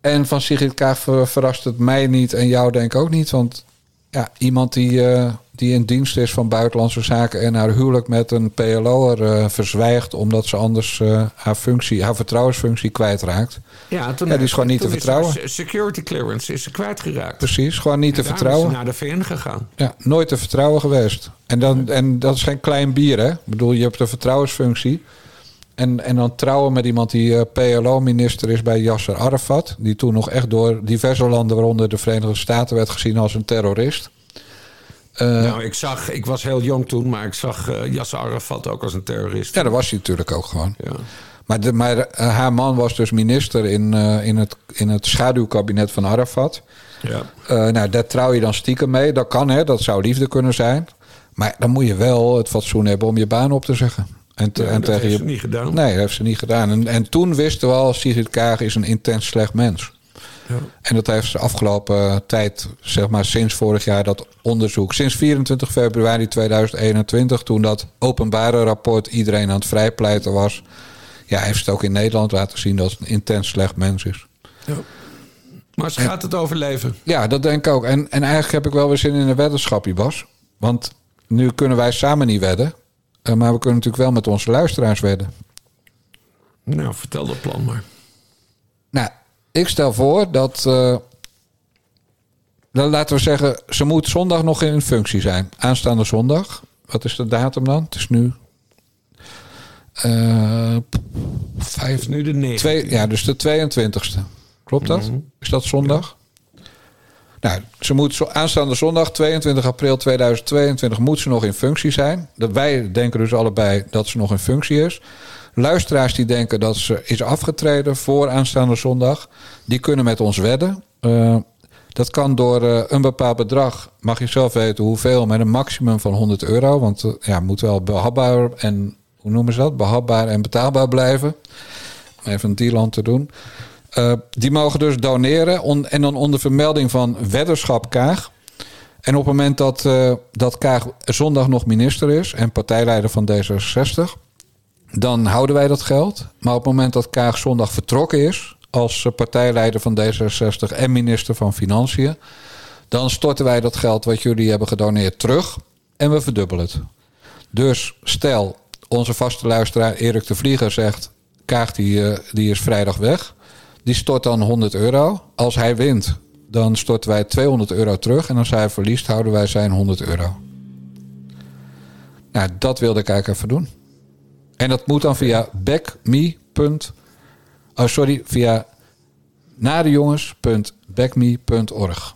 en 0.00 0.26
van 0.26 0.40
Sigrid 0.40 0.74
Kaag 0.74 0.98
ver- 0.98 1.28
verrast 1.28 1.64
het 1.64 1.78
mij 1.78 2.06
niet 2.06 2.32
en 2.32 2.46
jou 2.48 2.72
denk 2.72 2.94
ik 2.94 3.00
ook 3.00 3.10
niet. 3.10 3.30
Want 3.30 3.64
ja, 4.10 4.28
iemand 4.38 4.72
die, 4.72 5.02
die 5.56 5.72
in 5.74 5.84
dienst 5.84 6.16
is 6.16 6.32
van 6.32 6.48
buitenlandse 6.48 7.00
zaken 7.00 7.40
en 7.40 7.54
haar 7.54 7.72
huwelijk 7.72 8.08
met 8.08 8.30
een 8.30 8.50
PLO'er 8.50 9.22
eh 9.22 9.48
verzwijgt 9.48 10.14
omdat 10.14 10.46
ze 10.46 10.56
anders 10.56 11.00
eh, 11.00 11.22
haar 11.34 11.54
functie, 11.54 12.04
haar 12.04 12.14
vertrouwensfunctie 12.16 12.90
kwijtraakt. 12.90 13.60
Ja, 13.88 14.14
toen 14.14 14.28
Ja, 14.28 14.34
die 14.34 14.44
is 14.44 14.52
gewoon 14.52 14.68
niet 14.68 14.80
te 14.80 14.88
vertrouwen. 14.88 15.34
security 15.44 16.02
clearance 16.02 16.52
is 16.52 16.62
ze 16.62 16.70
kwijtgeraakt. 16.70 17.38
Precies, 17.38 17.78
gewoon 17.78 17.98
niet 17.98 18.14
te 18.14 18.20
En 18.20 18.26
vertrouwen. 18.26 18.64
is 18.66 18.70
ze 18.70 18.76
naar 18.76 18.84
de 18.84 18.92
VN 18.92 19.20
gegaan. 19.22 19.68
Ja, 19.76 19.94
nooit 19.98 20.28
te 20.28 20.36
vertrouwen 20.36 20.80
geweest. 20.80 21.30
En, 21.46 21.58
dan, 21.58 21.88
en 21.88 22.18
dat 22.18 22.34
is 22.34 22.42
geen 22.42 22.60
klein 22.60 22.92
bier, 22.92 23.18
hè? 23.18 23.30
Ik 23.30 23.36
bedoel, 23.44 23.72
je 23.72 23.82
hebt 23.82 24.00
een 24.00 24.08
vertrouwensfunctie. 24.08 25.02
En, 25.74 26.04
en 26.04 26.16
dan 26.16 26.34
trouwen 26.34 26.72
met 26.72 26.84
iemand 26.86 27.10
die 27.10 27.36
eh, 27.36 27.42
PLO-minister 27.52 28.50
is 28.50 28.62
bij 28.62 28.80
Yasser 28.80 29.16
Arafat. 29.16 29.74
Die 29.78 29.96
toen 29.96 30.14
nog 30.14 30.30
echt 30.30 30.50
door 30.50 30.80
diverse 30.84 31.28
landen, 31.28 31.56
waaronder 31.56 31.88
de 31.88 31.98
Verenigde 31.98 32.34
Staten, 32.34 32.76
werd 32.76 32.90
gezien 32.90 33.16
als 33.18 33.34
een 33.34 33.44
terrorist. 33.44 34.10
Eh, 35.16 35.26
nou, 35.26 35.64
ik 35.64 35.74
zag, 35.74 36.10
ik 36.10 36.26
was 36.26 36.42
heel 36.42 36.62
jong 36.62 36.88
toen, 36.88 37.08
maar 37.08 37.26
ik 37.26 37.34
zag 37.34 37.70
eh 37.70 37.92
Yasser 37.92 38.18
Arafat 38.18 38.68
ook 38.68 38.82
als 38.82 38.94
een 38.94 39.02
terrorist. 39.02 39.54
ja, 39.54 39.62
dat 39.62 39.72
was 39.72 39.90
hij 39.90 39.98
natuurlijk 39.98 40.32
ook 40.32 40.44
gewoon. 40.44 40.74
Ja. 40.84 40.92
Maar, 41.46 41.60
de, 41.60 41.72
maar 41.72 41.98
eh, 41.98 42.36
haar 42.36 42.52
man 42.52 42.76
was 42.76 42.96
dus 42.96 43.10
minister 43.10 43.64
in, 43.64 43.94
in, 44.22 44.36
het, 44.36 44.56
in 44.72 44.88
het 44.88 45.06
schaduwkabinet 45.06 45.90
van 45.90 46.06
Arafat. 46.06 46.62
Ja. 47.02 47.22
Nou, 47.70 47.88
daar 47.88 48.06
trouw 48.06 48.32
je 48.32 48.40
dan 48.40 48.54
stiekem 48.54 48.90
mee. 48.90 49.12
Dat 49.12 49.28
kan, 49.28 49.50
hè? 49.50 49.64
Dat 49.64 49.80
zou 49.80 50.02
liefde 50.02 50.28
kunnen 50.28 50.54
zijn. 50.54 50.88
Maar 51.34 51.54
dan 51.58 51.70
moet 51.70 51.86
je 51.86 51.94
wel 51.94 52.36
het 52.36 52.48
fatsoen 52.48 52.86
hebben 52.86 53.08
om 53.08 53.16
je 53.16 53.26
baan 53.26 53.52
op 53.52 53.64
te 53.64 53.74
zeggen. 53.74 54.06
En, 54.34 54.52
te, 54.52 54.62
Ja, 54.62 54.68
en 54.68 54.80
dat 54.80 54.84
tegen 54.84 55.00
heeft 55.00 55.12
je... 55.12 55.18
ze 55.18 55.24
niet 55.24 55.40
gedaan. 55.40 55.74
Nee, 55.74 55.90
dat 55.90 56.00
heeft 56.00 56.14
ze 56.14 56.22
niet 56.22 56.38
gedaan. 56.38 56.70
En, 56.70 56.86
en 56.86 57.10
toen 57.10 57.34
wisten 57.34 57.68
we 57.68 57.74
al, 57.74 57.92
Sigrid 57.94 58.30
Kaag 58.30 58.60
is 58.60 58.74
een 58.74 58.84
intens 58.84 59.26
slecht 59.26 59.54
mens. 59.54 59.92
Ja. 60.48 60.54
En 60.82 60.94
dat 60.94 61.06
heeft 61.06 61.30
ze 61.30 61.38
afgelopen 61.38 62.26
tijd, 62.26 62.68
zeg 62.80 63.08
maar 63.08 63.24
sinds 63.24 63.54
vorig 63.54 63.84
jaar, 63.84 64.04
dat 64.04 64.26
onderzoek. 64.42 64.92
Sinds 64.92 65.14
24 65.16 65.72
februari 65.72 66.28
2021, 66.28 67.42
toen 67.42 67.62
dat 67.62 67.86
openbare 67.98 68.62
rapport 68.62 69.06
iedereen 69.06 69.48
aan 69.48 69.54
het 69.56 69.66
vrijpleiten 69.66 70.32
was. 70.32 70.62
Ja, 71.26 71.40
heeft 71.40 71.54
ze 71.58 71.64
het 71.64 71.74
ook 71.74 71.82
in 71.82 71.92
Nederland 71.92 72.32
laten 72.32 72.58
zien 72.58 72.76
dat 72.76 72.90
het 72.90 73.00
een 73.00 73.06
intens 73.06 73.48
slecht 73.48 73.76
mens 73.76 74.04
is. 74.04 74.26
Maar 75.74 75.90
ze 75.90 76.00
gaat 76.00 76.22
het 76.22 76.34
overleven. 76.34 76.96
Ja, 77.02 77.26
dat 77.26 77.42
denk 77.42 77.66
ik 77.66 77.72
ook. 77.72 77.84
En, 77.84 78.10
en 78.10 78.22
eigenlijk 78.22 78.52
heb 78.52 78.66
ik 78.66 78.72
wel 78.72 78.88
weer 78.88 78.98
zin 78.98 79.14
in 79.14 79.28
een 79.28 79.36
weddenschapje, 79.36 79.94
Bas. 79.94 80.24
Want 80.58 80.92
nu 81.26 81.50
kunnen 81.52 81.76
wij 81.76 81.92
samen 81.92 82.26
niet 82.26 82.40
wedden. 82.40 82.74
eh, 83.22 83.34
Maar 83.34 83.52
we 83.52 83.58
kunnen 83.58 83.74
natuurlijk 83.78 84.02
wel 84.02 84.12
met 84.12 84.26
onze 84.26 84.50
luisteraars 84.50 85.00
wedden. 85.00 85.30
Nou, 86.64 86.94
vertel 86.94 87.26
dat 87.26 87.40
plan 87.40 87.64
maar. 87.64 87.82
Nou, 88.90 89.08
ik 89.56 89.68
stel 89.68 89.92
voor 89.92 90.30
dat. 90.30 90.64
eh, 90.66 90.96
dan 92.72 92.90
laten 92.90 93.16
we 93.16 93.22
zeggen, 93.22 93.62
ze 93.68 93.84
moet 93.84 94.08
zondag 94.08 94.42
nog 94.42 94.62
in 94.62 94.82
functie 94.82 95.20
zijn. 95.20 95.48
Aanstaande 95.58 96.04
zondag. 96.04 96.62
Wat 96.86 97.04
is 97.04 97.16
de 97.16 97.26
datum 97.26 97.64
dan? 97.64 97.82
Het 97.84 97.94
is 97.94 98.08
nu. 98.08 98.32
eh 99.92 100.76
vijf, 101.58 102.00
is 102.00 102.08
nu 102.08 102.22
de 102.22 102.32
9. 102.32 102.56
twee, 102.56 102.90
ja, 102.90 103.06
dus 103.06 103.24
de 103.24 103.36
22e. 103.36 104.20
Klopt 104.64 104.86
dat? 104.86 105.10
Is 105.40 105.48
dat 105.48 105.64
zondag? 105.64 106.16
Nou, 107.40 107.60
ze 107.80 107.94
moet 107.94 108.14
zo, 108.14 108.24
aanstaande 108.32 108.74
zondag, 108.74 109.12
22 109.12 109.66
april 109.66 109.96
2022, 109.96 110.98
moet 110.98 111.18
ze 111.18 111.28
nog 111.28 111.44
in 111.44 111.52
functie 111.52 111.90
zijn. 111.90 112.28
Dat 112.36 112.52
wij 112.52 112.92
denken 112.92 113.20
dus 113.20 113.34
allebei 113.34 113.84
dat 113.90 114.06
ze 114.06 114.18
nog 114.18 114.30
in 114.30 114.38
functie 114.38 114.80
is. 114.84 115.00
Luisteraars 115.58 116.14
die 116.14 116.24
denken 116.24 116.60
dat 116.60 116.76
ze 116.76 117.02
is 117.04 117.22
afgetreden 117.22 117.96
voor 117.96 118.28
aanstaande 118.28 118.74
zondag, 118.74 119.28
die 119.64 119.78
kunnen 119.78 120.04
met 120.04 120.20
ons 120.20 120.36
wedden. 120.36 120.84
Eh, 121.00 121.36
dat 121.88 122.10
kan 122.10 122.34
door 122.34 122.62
eh, 122.62 122.82
een 122.88 123.00
bepaald 123.00 123.36
bedrag, 123.36 123.90
mag 124.00 124.18
je 124.18 124.26
zelf 124.26 124.52
weten 124.52 124.84
hoeveel, 124.84 125.26
met 125.26 125.40
een 125.40 125.50
maximum 125.50 126.00
van 126.00 126.12
100 126.14 126.44
euro. 126.44 126.80
Want 126.80 127.04
eh, 127.04 127.12
ja, 127.20 127.40
moet 127.40 127.60
wel 127.60 127.82
behapbaar 127.82 128.50
en, 128.52 128.96
hoe 129.16 129.30
noemen 129.30 129.52
ze 129.52 129.58
dat? 129.58 129.76
Behapbaar 129.76 130.28
en 130.28 130.42
betaalbaar 130.42 130.88
blijven. 130.88 131.34
Even 132.24 132.48
een 132.48 132.56
deal 132.56 132.88
te 132.88 133.02
doen. 133.02 133.30
Die 134.30 134.50
mogen 134.50 134.78
dus 134.78 134.96
doneren 134.96 135.62
on- 135.62 135.86
en 135.86 136.02
dan 136.02 136.14
onder 136.14 136.40
vermelding 136.40 136.90
van 136.90 137.16
weddenschap 137.30 137.90
Kaag. 137.90 138.30
En 139.00 139.16
op 139.16 139.26
het 139.26 139.34
moment 139.34 139.58
dat, 139.58 139.88
dat 140.32 140.58
Kaag 140.58 140.86
zondag 141.04 141.48
nog 141.48 141.66
minister 141.66 142.10
is 142.10 142.32
en 142.32 142.52
partijleider 142.52 143.10
van 143.10 143.28
D66, 143.30 144.25
dan 144.92 145.26
houden 145.26 145.54
wij 145.54 145.68
dat 145.68 145.82
geld. 145.82 146.26
Maar 146.38 146.54
op 146.54 146.64
het 146.64 146.74
moment 146.74 146.92
dat 146.92 147.10
Kaag 147.10 147.38
zondag 147.38 147.72
vertrokken 147.72 148.20
is 148.20 148.56
als 148.70 149.04
eh, 149.04 149.12
partijleider 149.12 149.80
van 149.80 149.98
D66 150.00 150.76
en 150.76 150.92
minister 150.92 151.34
van 151.34 151.54
Financiën, 151.54 152.16
dan 152.88 153.10
storten 153.10 153.44
wij 153.44 153.60
dat 153.60 153.76
geld 153.76 154.04
wat 154.04 154.22
jullie 154.22 154.50
hebben 154.50 154.68
gedoneerd 154.68 155.18
terug 155.18 155.58
en 155.96 156.10
we 156.10 156.20
verdubbelen 156.20 156.64
het. 156.64 156.80
Dus 157.50 157.94
stel, 158.02 158.56
onze 158.88 159.14
vaste 159.14 159.46
luisteraar 159.46 159.94
Erik 159.94 160.26
de 160.26 160.34
Vlieger 160.34 160.70
zegt... 160.70 161.14
Kaag 161.44 161.72
die, 161.72 162.10
eh, 162.10 162.18
die 162.32 162.50
is 162.50 162.60
vrijdag 162.60 162.96
weg. 162.96 163.34
Die 163.82 163.94
stort 163.94 164.22
dan 164.22 164.42
100 164.42 164.74
euro. 164.74 165.22
Als 165.34 165.54
hij 165.54 165.76
wint, 165.76 166.16
dan 166.50 166.76
storten 166.76 167.10
wij 167.10 167.24
200 167.24 167.70
euro 167.70 167.98
terug. 167.98 168.28
En 168.28 168.36
als 168.36 168.50
hij 168.50 168.70
verliest, 168.70 169.06
houden 169.06 169.32
wij 169.32 169.46
zijn 169.46 169.70
100 169.70 170.00
euro. 170.00 170.36
Nou, 172.32 172.48
dat 172.58 172.78
wilde 172.78 173.00
ik 173.00 173.08
eigenlijk 173.08 173.38
even 173.38 173.48
doen. 173.48 173.68
En 174.56 174.68
dat 174.68 174.86
moet 174.86 175.02
dan 175.02 175.16
via 175.16 175.48
backme. 175.52 176.36
Oh, 177.74 177.86
sorry, 177.86 178.22
via 178.24 178.66
nadejongens.backme.org. 179.54 182.14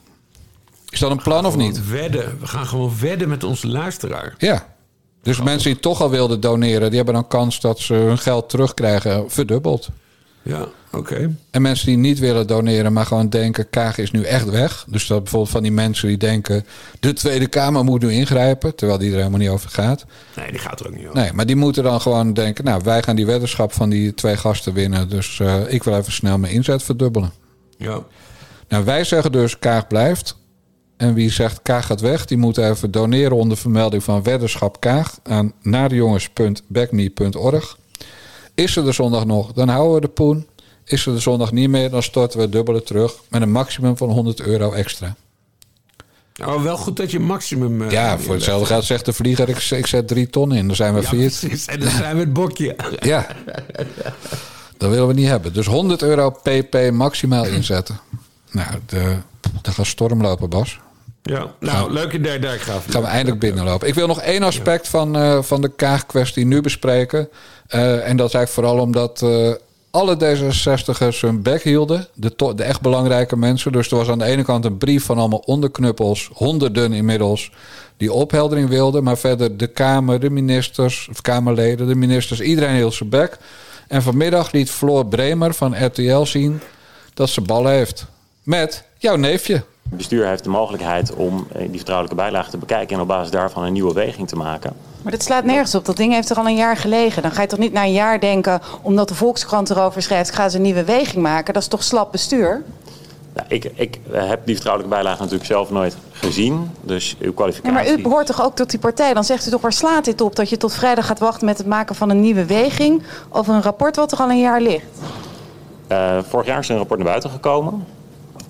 Is 0.91 0.99
dat 0.99 1.11
een 1.11 1.23
plan 1.23 1.47
of 1.47 1.57
niet? 1.57 1.89
Wedden. 1.89 2.39
We 2.41 2.47
gaan 2.47 2.67
gewoon 2.67 2.93
wedden 3.01 3.29
met 3.29 3.45
onze 3.45 3.69
luisteraar. 3.69 4.35
Ja. 4.39 4.75
Dus 5.23 5.41
mensen 5.41 5.73
die 5.73 5.81
toch 5.81 6.01
al 6.01 6.11
wilden 6.11 6.41
doneren, 6.41 6.89
die 6.89 6.97
hebben 6.97 7.15
dan 7.15 7.27
kans 7.27 7.61
dat 7.61 7.79
ze 7.79 7.95
hun 7.95 8.19
geld 8.19 8.49
terugkrijgen 8.49 9.31
verdubbeld. 9.31 9.89
Ja, 10.43 10.69
oké. 10.93 11.37
En 11.51 11.63
mensen 11.63 11.87
die 11.87 11.97
niet 11.97 12.19
willen 12.19 12.47
doneren, 12.47 12.93
maar 12.93 13.07
gewoon 13.07 13.29
denken: 13.29 13.71
Kaag 13.71 13.99
is 13.99 14.11
nu 14.11 14.23
echt 14.23 14.51
weg. 14.51 14.85
Dus 14.89 15.07
dat 15.07 15.23
bijvoorbeeld 15.23 15.53
van 15.53 15.63
die 15.63 15.73
mensen 15.73 16.09
die 16.09 16.17
denken: 16.17 16.67
de 17.01 17.13
Tweede 17.13 17.47
Kamer 17.47 17.85
moet 17.85 18.03
nu 18.03 18.13
ingrijpen, 18.13 18.75
terwijl 18.75 18.99
die 18.99 19.11
er 19.11 19.17
helemaal 19.17 19.39
niet 19.39 19.49
over 19.49 19.71
gaat. 19.71 20.07
Nee, 20.37 20.51
die 20.51 20.61
gaat 20.61 20.81
er 20.81 20.87
ook 20.87 20.95
niet 20.95 21.07
over. 21.07 21.21
Nee, 21.21 21.33
maar 21.33 21.47
die 21.47 21.57
moeten 21.57 21.83
dan 21.83 22.01
gewoon 22.01 22.33
denken: 22.33 22.65
nou, 22.65 22.81
wij 22.85 23.03
gaan 23.03 23.17
die 23.17 23.27
weddenschap 23.27 23.73
van 23.73 23.91
die 23.91 24.15
twee 24.15 24.37
gasten 24.37 24.73
winnen. 24.73 25.09
Dus 25.09 25.41
eh, 25.41 25.73
ik 25.73 25.85
wil 25.85 25.97
even 25.97 26.13
snel 26.13 26.39
mijn 26.39 26.53
inzet 26.53 26.83
verdubbelen. 26.83 27.33
Ja. 27.77 28.03
Nou, 28.69 28.85
wij 28.85 29.05
zeggen 29.05 29.33
dus: 29.33 29.59
Kaag 29.59 29.87
blijft. 29.87 30.39
En 30.97 31.15
wie 31.15 31.31
zegt 31.31 31.63
Kaag 31.63 31.87
gaat 31.87 32.01
weg, 32.01 32.25
die 32.25 32.39
moet 32.39 32.59
even 32.59 32.91
doneren 32.91 33.37
onder 33.37 33.57
vermelding 33.57 34.05
van 34.05 34.23
weddenschap 34.23 34.81
Kaag 34.81 35.19
aan 35.23 35.53
nadejongens.backme.org. 35.63 37.79
Is 38.61 38.77
er 38.77 38.85
de 38.85 38.93
zondag 38.93 39.27
nog, 39.27 39.53
dan 39.53 39.69
houden 39.69 39.95
we 39.95 40.01
de 40.01 40.09
poen. 40.09 40.47
Is 40.85 41.07
er 41.07 41.13
de 41.13 41.19
zondag 41.21 41.53
niet 41.53 41.69
meer, 41.69 41.91
dan 41.91 42.03
storten 42.03 42.37
we 42.39 42.43
het 42.45 42.53
dubbele 42.53 42.83
terug 42.83 43.15
met 43.29 43.43
een 43.43 43.53
maximum 43.53 43.97
van 43.97 44.09
100 44.11 44.41
euro 44.41 44.73
extra. 44.73 45.15
Nou, 46.35 46.63
wel 46.63 46.77
goed 46.77 46.97
dat 46.97 47.11
je 47.11 47.21
maximum... 47.21 47.83
eh, 47.83 47.91
Ja, 47.91 48.19
voor 48.19 48.35
hetzelfde 48.35 48.67
geld 48.67 48.85
zegt 48.85 49.05
de 49.05 49.13
vlieger, 49.13 49.49
ik, 49.49 49.57
ik 49.71 49.87
zet 49.87 50.09
drie 50.09 50.31
ton 50.31 50.53
in, 50.55 50.67
dan 50.67 50.77
zijn 50.77 50.95
we 50.95 51.01
Ja, 51.01 51.09
vier. 51.09 51.19
precies. 51.19 51.67
En 51.67 51.81
dan 51.81 51.91
zijn 51.91 52.15
we 52.15 52.21
het 52.21 52.33
bokje. 52.33 52.77
Ja, 53.01 53.27
dat 54.77 54.91
willen 54.91 55.07
we 55.07 55.15
niet 55.15 55.27
hebben. 55.29 55.53
Dus 55.53 55.67
100 55.67 56.03
euro 56.03 56.31
pp 56.31 56.91
maximaal 56.93 57.45
inzetten. 57.47 58.01
Nou, 58.51 58.69
de, 58.87 59.17
dat 59.63 59.75
gaat 59.75 59.87
storm 59.87 60.23
lopen, 60.23 60.49
Bas. 60.51 60.79
Ja, 61.23 61.55
nou, 61.61 61.93
leuk 61.93 62.13
idee, 62.13 62.39
Dijkgraaf. 62.39 62.85
Gaan 62.89 63.03
we 63.03 63.09
eindelijk 63.09 63.41
binnenlopen. 63.41 63.89
Ik 63.89 63.95
wil 63.95 64.07
nog 64.07 64.21
één 64.21 64.43
aspect 64.43 64.89
van, 64.89 65.17
eh, 65.17 65.43
van 65.43 65.61
de 65.61 65.69
Kaag-kwestie 65.69 66.45
nu 66.47 66.61
bespreken. 66.61 67.29
Eh, 67.71 68.09
en 68.09 68.17
dat 68.17 68.29
is 68.29 68.35
eigenlijk 68.35 68.49
vooral 68.49 68.79
omdat 68.79 69.23
eh, 69.23 69.53
alle 69.91 70.17
D66'ers 70.17 71.21
hun 71.21 71.43
bek 71.43 71.63
hielden. 71.63 72.07
De, 72.15 72.53
de 72.55 72.63
echt 72.63 72.81
belangrijke 72.81 73.37
mensen. 73.37 73.73
Dus 73.73 73.91
er 73.91 73.97
was 73.97 74.09
aan 74.09 74.19
de 74.19 74.25
ene 74.25 74.43
kant 74.43 74.65
een 74.65 74.79
brief 74.79 75.05
van 75.05 75.19
allemaal 75.19 75.43
onderknuppels. 75.47 76.31
Honderden 76.33 76.93
inmiddels. 76.93 77.53
Die 77.97 78.13
opheldering 78.13 78.69
wilden. 78.69 79.05
Maar 79.05 79.19
verder 79.19 79.57
de 79.57 79.67
Kamer, 79.67 80.21
de 80.21 80.31
ministers, 80.31 81.09
of 81.11 81.21
Kamerleden, 81.21 81.87
de 81.87 81.95
ministers. 81.95 82.41
Iedereen 82.41 82.75
hield 82.75 82.95
zijn 82.95 83.09
bek. 83.09 83.39
En 83.89 84.03
vanmiddag 84.03 84.53
liet 84.53 84.71
Floor 84.71 85.07
Bremer 85.07 85.55
van 85.55 85.85
RTL 85.85 86.25
zien 86.25 86.61
dat 87.15 87.29
ze 87.29 87.41
ballen 87.41 87.73
heeft. 87.73 88.07
Met 88.43 88.85
jouw 88.99 89.17
neefje. 89.17 89.55
Het 89.55 89.99
bestuur 89.99 90.27
heeft 90.27 90.45
de 90.45 90.51
mogelijkheid 90.51 91.15
om 91.15 91.47
eh, 91.53 91.61
die 91.61 91.77
vertrouwelijke 91.77 92.17
bijlage 92.23 92.51
te 92.51 92.59
bekijken 92.59 92.97
en 92.97 93.03
op 93.03 93.09
basis 93.09 93.31
daarvan 93.31 93.65
een 93.65 93.73
nieuwe 93.73 93.93
weging 93.93 94.29
te 94.29 94.37
maken. 94.37 94.73
Maar 95.03 95.13
dat 95.13 95.23
slaat 95.23 95.45
nergens 95.45 95.75
op. 95.75 95.85
Dat 95.85 95.97
ding 95.97 96.13
heeft 96.13 96.31
er 96.31 96.37
al 96.37 96.47
een 96.47 96.57
jaar 96.57 96.77
gelegen. 96.77 97.23
Dan 97.23 97.31
ga 97.31 97.43
je 97.43 97.49
toch 97.49 97.59
niet 97.59 97.73
na 97.73 97.83
een 97.85 97.93
jaar 97.93 98.21
denken, 98.21 98.61
omdat 98.83 99.09
de 99.09 99.15
Volkskrant 99.15 99.71
erover 99.71 100.03
schrijft, 100.03 100.29
ik 100.29 100.35
ga 100.35 100.49
ze 100.49 100.57
een 100.57 100.63
nieuwe 100.63 100.85
weging 100.85 101.23
maken. 101.23 101.55
Dat 101.55 101.63
is 101.63 101.69
toch 101.69 101.83
slap 101.83 102.13
bestuur? 102.13 102.63
Nou, 103.35 103.47
ik, 103.49 103.65
ik 103.75 103.99
eh, 104.13 104.29
heb 104.29 104.41
die 104.45 104.55
vertrouwelijke 104.55 104.97
bijlage 104.97 105.19
natuurlijk 105.21 105.47
zelf 105.51 105.71
nooit 105.71 105.97
gezien. 106.13 106.71
Dus 106.83 107.17
uw 107.21 107.27
Ja, 107.29 107.35
kwalificatie. 107.35 107.73
maar 107.73 107.89
u 107.91 108.03
behoort 108.03 108.27
toch 108.27 108.43
ook 108.45 108.55
tot 108.57 108.71
die 108.71 108.79
partij? 108.79 109.15
Dan 109.15 109.25
zegt 109.25 109.47
u 109.47 109.51
toch, 109.51 109.61
waar 109.61 109.73
slaat 109.73 110.05
dit 110.05 110.21
op? 110.21 110.37
Dat 110.37 110.49
je 110.49 110.57
tot 110.57 110.75
vrijdag 110.75 111.07
gaat 111.07 111.19
wachten 111.19 111.47
met 111.47 111.59
het 111.59 111.67
maken 111.67 111.95
van 111.95 112.11
een 112.11 112.21
nieuwe 112.21 112.45
weging 112.45 113.03
over 113.29 113.55
een 113.55 113.63
rapport 113.63 113.97
wat 113.97 114.13
er 114.13 114.19
al 114.19 114.31
een 114.31 114.41
jaar 114.41 114.61
ligt. 114.61 114.85
Eh, 115.87 116.19
vorig 116.29 116.47
jaar 116.47 116.59
is 116.59 116.67
er 116.67 116.73
een 116.73 116.79
rapport 116.79 116.99
naar 117.01 117.09
buiten 117.09 117.31
gekomen. 117.31 117.85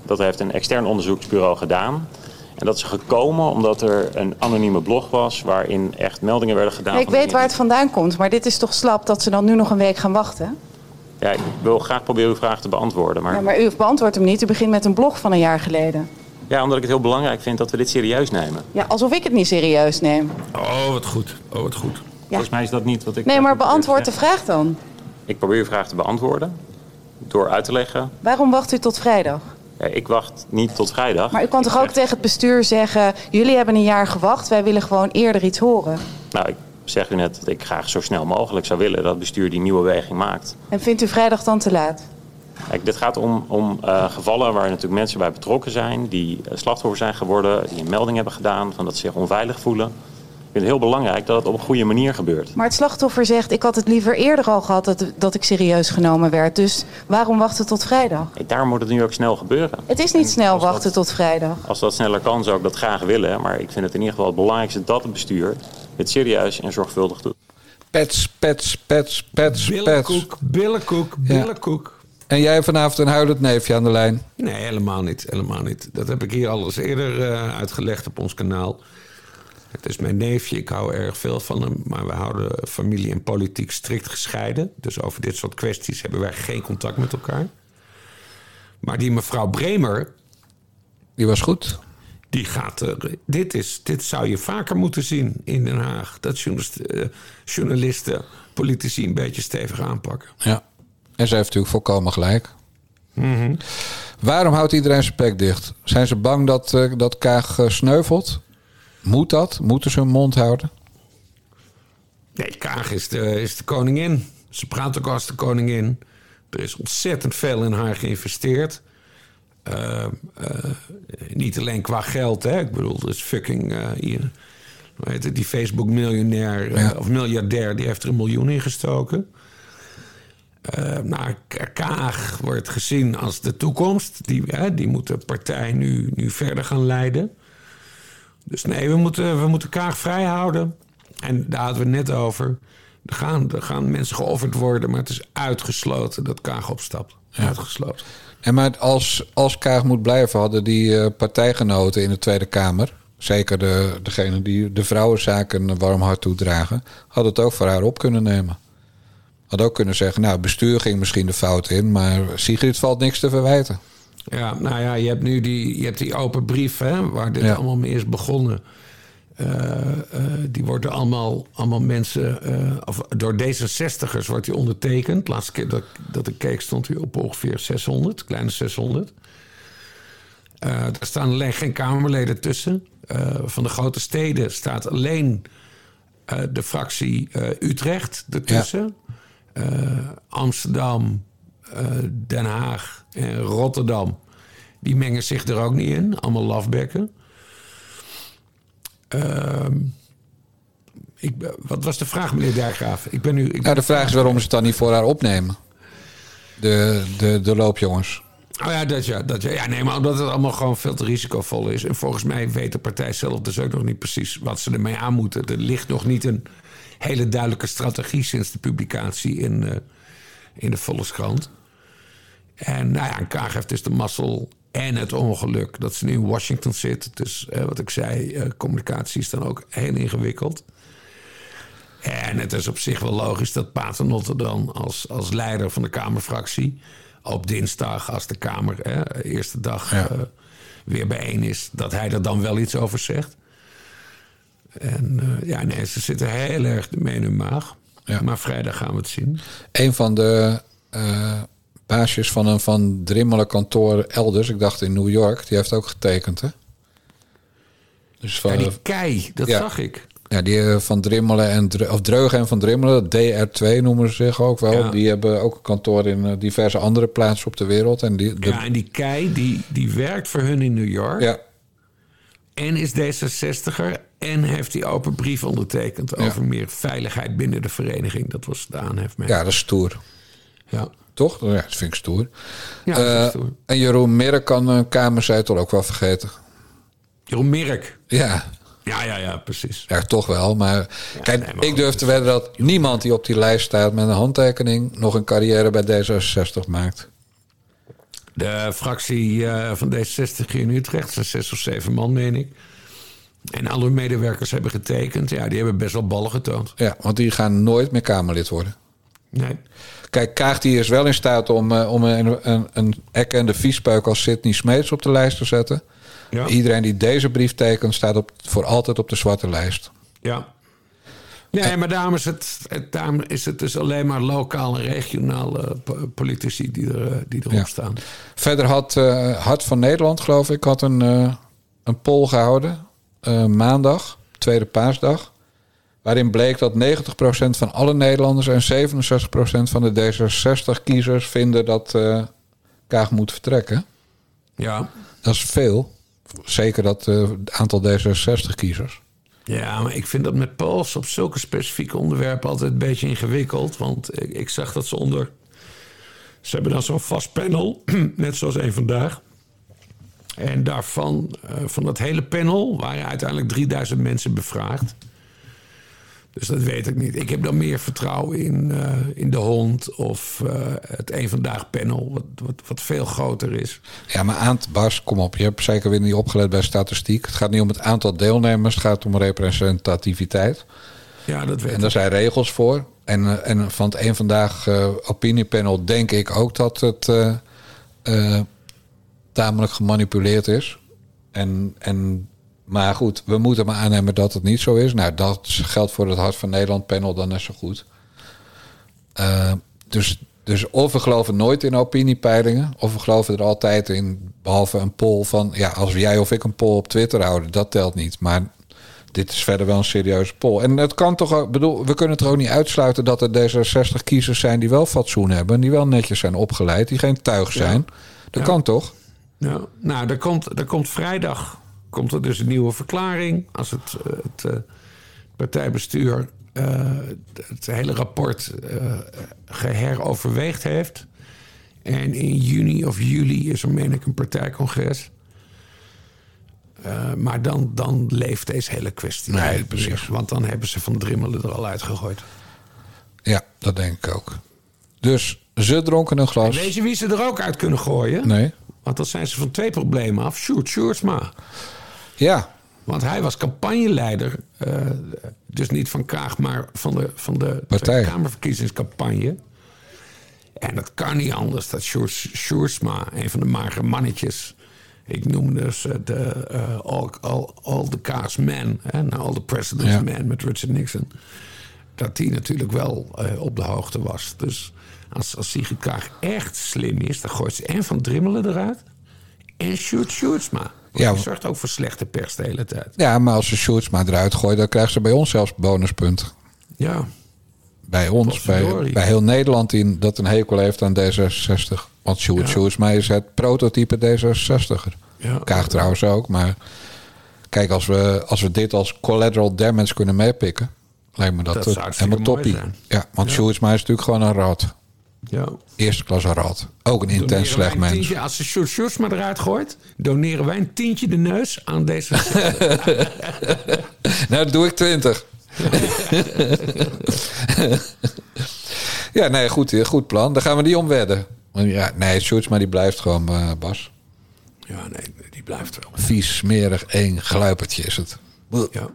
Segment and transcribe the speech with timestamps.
[0.02, 2.08] Dat heeft een extern onderzoeksbureau gedaan.
[2.60, 6.98] En dat is gekomen omdat er een anonieme blog was waarin echt meldingen werden gedaan.
[6.98, 9.54] ik weet waar het vandaan komt, maar dit is toch slap dat ze dan nu
[9.54, 10.58] nog een week gaan wachten?
[11.18, 13.22] Ja, ik wil graag proberen uw vraag te beantwoorden.
[13.22, 13.34] Maar...
[13.34, 14.42] Ja, maar u beantwoordt hem niet.
[14.42, 16.08] U begint met een blog van een jaar geleden.
[16.46, 18.62] Ja, omdat ik het heel belangrijk vind dat we dit serieus nemen.
[18.72, 20.30] Ja, alsof ik het niet serieus neem.
[20.54, 21.36] Oh, wat goed.
[21.52, 22.02] Oh, wat goed.
[22.28, 23.24] Volgens mij is dat niet wat ik...
[23.24, 24.76] Nee, maar beantwoord de vraag dan.
[25.24, 26.56] Ik probeer uw vraag te beantwoorden
[27.18, 28.10] door uit te leggen.
[28.20, 29.40] Waarom wacht u tot vrijdag?
[29.80, 31.30] Ja, ik wacht niet tot vrijdag.
[31.30, 33.14] Maar u kan Ik toch ook tegen het bestuur zeggen...
[33.30, 35.98] jullie hebben een jaar gewacht, wij willen gewoon eerder iets horen.
[36.30, 39.18] Nou, ik zeg u net dat ik graag zo snel mogelijk zou willen dat het
[39.18, 40.56] bestuur die nieuwe weging maakt.
[40.68, 42.02] En vindt u vrijdag dan te laat?
[42.68, 46.56] Kijk, dit gaat om, om eh, gevallen waar natuurlijk mensen bij betrokken zijn, die eh,
[46.56, 49.92] slachtoffer zijn geworden, die een melding hebben gedaan van dat ze zich onveilig voelen.
[50.52, 52.54] Ik vind het heel belangrijk dat het op een goede manier gebeurt.
[52.54, 53.50] Maar het slachtoffer zegt...
[53.52, 56.56] ik had het liever eerder al gehad dat, dat ik serieus genomen werd.
[56.56, 58.26] Dus waarom wachten tot vrijdag?
[58.34, 59.78] Kijk, daarom moet het nu ook snel gebeuren.
[59.86, 61.56] Het is niet En snel dat- wachten tot vrijdag.
[61.68, 63.40] Als dat sneller kan, zou ik dat graag willen.
[63.40, 65.56] Maar ik vind het in ieder geval het belangrijkste dat het bestuur
[65.96, 67.34] dit serieus en zorgvuldig doet.
[67.90, 69.68] Pets, pets, pets, pets, pets.
[69.68, 71.98] Billenkoek, billenkoek, billenkoek.
[72.26, 74.22] En jij vanavond een huilend neefje aan de lijn.
[74.36, 75.26] Nee, helemaal niet.
[75.28, 75.88] Helemaal niet.
[75.92, 78.76] Dat heb ik hier al eens eerder eh, uitgelegd op ons kanaal.
[79.70, 81.82] Het is mijn neefje, ik hou erg veel van hem.
[81.84, 84.72] Maar we houden familie en politiek strikt gescheiden.
[84.76, 87.48] Dus over dit soort kwesties hebben wij geen contact met elkaar.
[88.80, 90.12] Maar die mevrouw Bremer,
[91.14, 91.78] Die was goed.
[92.30, 93.14] die gaat er.
[93.26, 96.18] Dit, is, dit zou je vaker moeten zien in Den Haag.
[96.20, 97.04] Dat eh,
[97.44, 100.28] journalisten, politici een beetje stevig aanpakken.
[100.38, 100.62] Ja.
[101.16, 102.48] En ze heeft natuurlijk volkomen gelijk.
[104.20, 105.72] Waarom houdt iedereen zijn bek dicht?
[105.84, 108.40] Zijn ze bang dat, eh, dat Kaag eh, sneuvelt?
[109.02, 109.60] Moet dat?
[109.62, 110.70] Moeten ze hun mond houden?
[112.34, 114.24] Nee, Kaag is de, is de koningin.
[114.50, 115.98] Ze praat ook als de koningin.
[116.50, 118.82] Er is ontzettend veel in haar geïnvesteerd.
[119.62, 120.10] Eh, eh,
[121.28, 122.60] niet alleen qua geld, hè.
[122.60, 123.72] Ik bedoel, is fucking...
[123.72, 124.30] eh, hier,
[125.02, 126.92] het, die Facebook-miljonair Ja.
[126.98, 127.76] of miljardair...
[127.76, 129.26] die heeft er een miljoen in gestoken.
[131.04, 131.34] Nou,
[131.74, 134.26] Kaag wordt gezien als de toekomst.
[134.26, 137.30] Die, die moet de partij nu, nu verder gaan leiden.
[138.44, 140.76] Dus nee, we moeten, we moeten Kaag vrij houden.
[141.20, 142.58] En daar hadden we het net over.
[143.04, 147.14] Er gaan, er gaan mensen geofferd worden, maar het is uitgesloten dat Kaag opstapt.
[147.32, 148.06] Uitgesloten.
[148.40, 152.94] En maar als, als Kaag moet blijven, hadden die eh, partijgenoten in de Tweede Kamer...
[153.18, 156.84] zeker de, degene die de vrouwenzaken een warm hart toedragen...
[157.08, 158.58] hadden het ook voor haar op kunnen nemen.
[159.46, 161.92] Had ook kunnen zeggen, nou, bestuur ging misschien de fout in...
[161.92, 163.78] maar Sigrid valt niks te verwijten.
[164.24, 167.42] Ja, nou ja, je hebt nu die, je hebt die open brief hè, waar dit
[167.42, 167.54] Ja.
[167.54, 168.60] allemaal mee is begonnen.
[169.34, 169.98] Eh, eh,
[170.50, 175.26] die worden allemaal, allemaal mensen, eh, of door D66'ers wordt die ondertekend.
[175.26, 179.12] De laatste keer dat, ik- dat ik keek stond hij op ongeveer 600, kleine 600.
[180.58, 182.86] Eh er staan alleen geen Kamerleden tussen.
[183.44, 185.42] Van de grote steden staat alleen
[186.50, 187.28] de fractie
[187.60, 188.94] Utrecht ertussen.
[189.52, 191.24] Eh, Amsterdam,
[192.26, 194.18] Den Haag en Rotterdam.
[194.80, 196.18] Die mengen zich er ook niet in.
[196.18, 197.10] Allemaal lafbekken.
[199.08, 199.76] Ehm,
[201.16, 203.06] ik, wat was de vraag, meneer Dijkgraaf?
[203.06, 203.48] Ik ben nu...
[203.48, 205.56] Ik Nou, de vraag is waarom ze het dan niet voor haar opnemen.
[206.60, 208.22] De, de, de loopjongens.
[208.64, 209.50] Oh ja, dat ja, dat ja.
[209.50, 209.66] ja.
[209.66, 211.84] Nee, maar omdat het allemaal gewoon veel te risicovol is.
[211.84, 214.96] En volgens mij weet de partij zelf dus ook nog niet precies wat ze ermee
[214.96, 215.44] aan moeten.
[215.44, 216.42] Er ligt nog niet een
[216.98, 219.76] hele duidelijke strategie sinds de publicatie in, eh,
[220.54, 221.50] in de Volkskrant.
[222.60, 226.12] En nou ja, en Kaag heeft dus de mazzel en het ongeluk dat ze nu
[226.12, 227.16] in Washington zit.
[227.16, 230.64] Dus eh, wat ik zei, eh, communicatie is dan ook heel ingewikkeld.
[232.00, 235.88] En het is op zich wel logisch dat Paternotte dan als, als leider van de
[235.88, 236.80] Kamerfractie...
[237.22, 240.08] op dinsdag, als de Kamer hè, eerste dag Ja.
[240.08, 240.18] eh,
[240.84, 241.68] weer bijeen is...
[241.72, 243.36] dat hij er dan wel iets over zegt.
[244.78, 247.76] En ja, nee, ze zitten heel erg mee in hun maag.
[248.04, 248.20] Ja.
[248.20, 249.40] Maar vrijdag gaan we het zien.
[249.72, 250.62] Een van de
[251.96, 254.48] baasjes van een Van Drimmelen kantoor elders.
[254.48, 255.48] Ik dacht in New York.
[255.48, 256.48] Die heeft ook getekend, hè?
[258.20, 259.58] Dus van, Ja, die kei, dat Ja.
[259.58, 260.06] zag ik.
[260.28, 264.42] Ja, die eh, van Drimmelen en of Dreugen en van Drimmelen, DR2 noemen ze zich
[264.42, 264.72] ook wel.
[264.72, 264.90] Ja.
[264.90, 268.02] Die hebben ook een kantoor in eh, diverse andere plaatsen op de wereld.
[268.02, 271.20] En die, de- Ja, en die kei, die, die werkt voor hun in New York.
[271.20, 271.38] ja,
[272.54, 274.00] En is D66er.
[274.18, 276.24] En heeft die open brief ondertekend Ja.
[276.26, 278.30] over meer veiligheid binnen de vereniging.
[278.30, 280.00] Dat was de aanhef ja, dat is stoer.
[280.68, 280.88] ja.
[281.20, 281.38] Toch?
[281.40, 282.28] Ja, dat vind ik stoer.
[282.84, 283.52] Ja, dat is Eh, stoer.
[283.66, 286.30] en Jeroen Mirk kan een kamerzetel ook wel vergeten.
[287.24, 287.98] Jeroen Mirk.
[288.06, 288.44] Ja,
[288.84, 289.84] Ja, ja, ja, precies.
[289.88, 290.56] ja toch wel.
[290.56, 290.86] Maar
[291.22, 294.04] kijk, nee, maar ik durf te wedden dat niemand die op die lijst staat met
[294.08, 297.08] een handtekening nog een carrière bij D66 maakt.
[298.34, 302.48] De fractie eh, van D66 hier in Utrecht, zijn zes of zeven man, meen ik.
[303.50, 305.30] En alle medewerkers hebben getekend.
[305.30, 306.72] Ja, die hebben best wel ballen getoond.
[306.76, 308.74] Ja, want die gaan nooit meer Kamerlid worden.
[309.30, 309.56] Nee.
[310.10, 314.06] Kijk, Kaag die is wel in staat om, eh, om een, een, een erkende viespeuk
[314.06, 315.82] als Sidney Smeets op de lijst te zetten.
[316.30, 316.46] Ja.
[316.46, 319.90] Iedereen die deze brief tekent, staat op, voor altijd op de zwarte lijst.
[320.20, 320.46] Ja.
[321.50, 325.76] Nee, maar daarom is, het, het, daarom is het dus alleen maar lokaal en regionale
[325.84, 327.64] po- politici die, er, eh, die erop Ja.
[327.64, 327.94] staan.
[328.34, 331.34] Verder had eh, Hart van Nederland, geloof ik, had een, eh,
[331.84, 332.86] een poll gehouden.
[333.20, 335.32] eh, maandag, tweede paasdag.
[336.02, 336.76] Waarin bleek dat 90%
[337.50, 342.22] van alle Nederlanders en 67% van de D66-kiezers vinden dat eh,
[342.86, 343.84] Kaag moet vertrekken.
[344.56, 344.90] Ja.
[345.20, 345.94] Dat is veel.
[346.44, 349.00] Zeker dat eh, aantal D66-kiezers.
[349.44, 353.76] Ja, maar ik vind dat met polls op zulke specifieke onderwerpen altijd een beetje ingewikkeld.
[353.76, 355.30] Want ik, ik zag dat ze onder.
[356.40, 357.82] Ze hebben dan zo'n vast panel,
[358.16, 359.20] net zoals een vandaag.
[360.36, 364.94] En daarvan, eh, van dat hele panel, waren uiteindelijk 3000 mensen bevraagd.
[366.32, 367.16] Dus dat weet ik niet.
[367.16, 370.52] Ik heb dan meer vertrouwen in, eh, in de hond of eh,
[370.86, 373.80] het een vandaag panel, wat, wat, wat veel groter is.
[374.06, 375.36] Ja, maar aan Bas, kom op.
[375.36, 377.26] Je hebt zeker weer niet opgelet bij statistiek.
[377.26, 380.66] Het gaat niet om het aantal deelnemers, het gaat om representativiteit.
[381.24, 382.84] Ja, dat weet En daar zijn regels voor.
[383.04, 387.08] En, eh, en van het een vandaag eh, opiniepanel denk ik ook dat het
[389.32, 390.78] tamelijk gemanipuleerd is.
[391.30, 392.28] En, en,
[392.70, 394.94] maar goed, we moeten maar aannemen dat het niet zo is.
[394.94, 397.84] Nou, dat geldt voor het Hart van Nederland panel dan net zo goed.
[399.12, 399.52] Eh,
[399.88, 404.78] dus, dus of we geloven nooit in opiniepeilingen, of we geloven er altijd in, behalve
[404.78, 407.94] een poll van, ja, als jij of ik een poll op Twitter houden, dat telt
[407.94, 408.16] niet.
[408.20, 408.50] Maar
[409.12, 410.62] dit is verder wel een serieuze poll.
[410.62, 413.28] En het kan toch, ook- bedoel, we kunnen het er ook niet uitsluiten dat er
[413.30, 417.52] D66 kiezers zijn die wel fatsoen hebben, die wel netjes zijn opgeleid, die geen tuig
[417.52, 417.84] zijn.
[418.30, 418.48] Dat Ja.
[418.48, 418.92] kan toch?
[419.38, 421.59] Ja, nou, er komt, er komt vrijdag
[421.90, 423.46] komt er dus een nieuwe verklaring.
[423.52, 424.56] Als het, eh, het eh,
[425.36, 426.98] partijbestuur eh,
[427.46, 428.98] het hele rapport eh,
[429.44, 431.06] geheroverweegd heeft.
[431.82, 435.10] En in juni of juli is er, meen ik, een partijcongres.
[437.16, 439.32] Maar dan, dan leeft deze hele kwestie.
[439.32, 440.06] Nee, precies.
[440.06, 442.20] Want dan hebben ze van Drimmelen er al uitgegooid.
[443.22, 444.38] Ja, dat denk ik ook.
[445.00, 446.56] Dus ze dronken een glas.
[446.56, 448.26] Weet je wie ze er ook uit kunnen gooien?
[448.26, 448.52] Nee.
[448.82, 450.38] Want dan zijn ze van twee problemen af.
[450.38, 451.32] Sjoerd Sjoerdsma.
[452.20, 452.50] Ja,
[452.84, 454.86] Want hij was campagneleider, eh,
[455.46, 458.02] dus niet van Kaag, maar van de, van de Partij.
[458.02, 459.36] Kamerverkiezingscampagne.
[460.52, 464.54] En dat kan niet anders dat Sjoerd Sjoerdsma, een van de magere mannetjes...
[465.06, 470.00] ik noemde ze de eh, all, all, all the men, nou, All the President's Ja.
[470.00, 471.08] men met Richard Nixon...
[471.94, 474.34] dat die natuurlijk wel eh, op de hoogte was.
[474.36, 474.72] Dus
[475.12, 478.82] als, als Sigrid Kaag echt slim is, dan gooit ze en Van Drimmelen eruit...
[479.56, 480.72] en Sjoerd Sjoerdsma.
[480.92, 482.86] Ja, die zorgt ook voor slechte pers de hele tijd.
[482.96, 486.26] ja maar als ze Shorts maar eruit gooien, dan krijgen ze bij ons zelfs bonuspunten.
[486.76, 487.04] Ja,
[487.80, 491.74] Bij ons, bij, bij heel Nederland die dat een hekel heeft aan D66.
[492.02, 492.52] Want Sjoerd Ja.
[492.52, 494.92] Sjoerdsma is het prototype D66er.
[495.16, 495.40] Ja.
[495.44, 496.54] Kaag trouwens ook, maar
[497.48, 500.70] kijk, als we, als we dit als collateral damage kunnen meepikken,
[501.14, 502.56] lijkt me dat, Dat helemaal toppie.
[502.88, 503.34] Ja, want Ja.
[503.34, 504.74] Sjoerdsma is natuurlijk gewoon een rat.
[505.28, 505.48] Ja.
[505.76, 506.66] Eerste klasse rat.
[506.82, 507.92] Ook een intens slecht mens.
[507.92, 512.14] tientje- als ze Sjoerd Sjoerdsma eruit gooit, doneren wij een tientje de neus aan deze.
[514.28, 515.24] Nou, doe ik 20.
[519.12, 520.32] ja, nee, goed, goed plan.
[520.32, 521.26] Dan gaan we die omwedden.
[521.52, 523.90] Ja, nee, Sjoerdsma die blijft gewoon, eh, Bas.
[524.58, 525.90] ja, nee, die blijft wel.
[525.94, 528.16] Vies, smerig, één gluipertje is het.
[528.50, 528.90] Ja.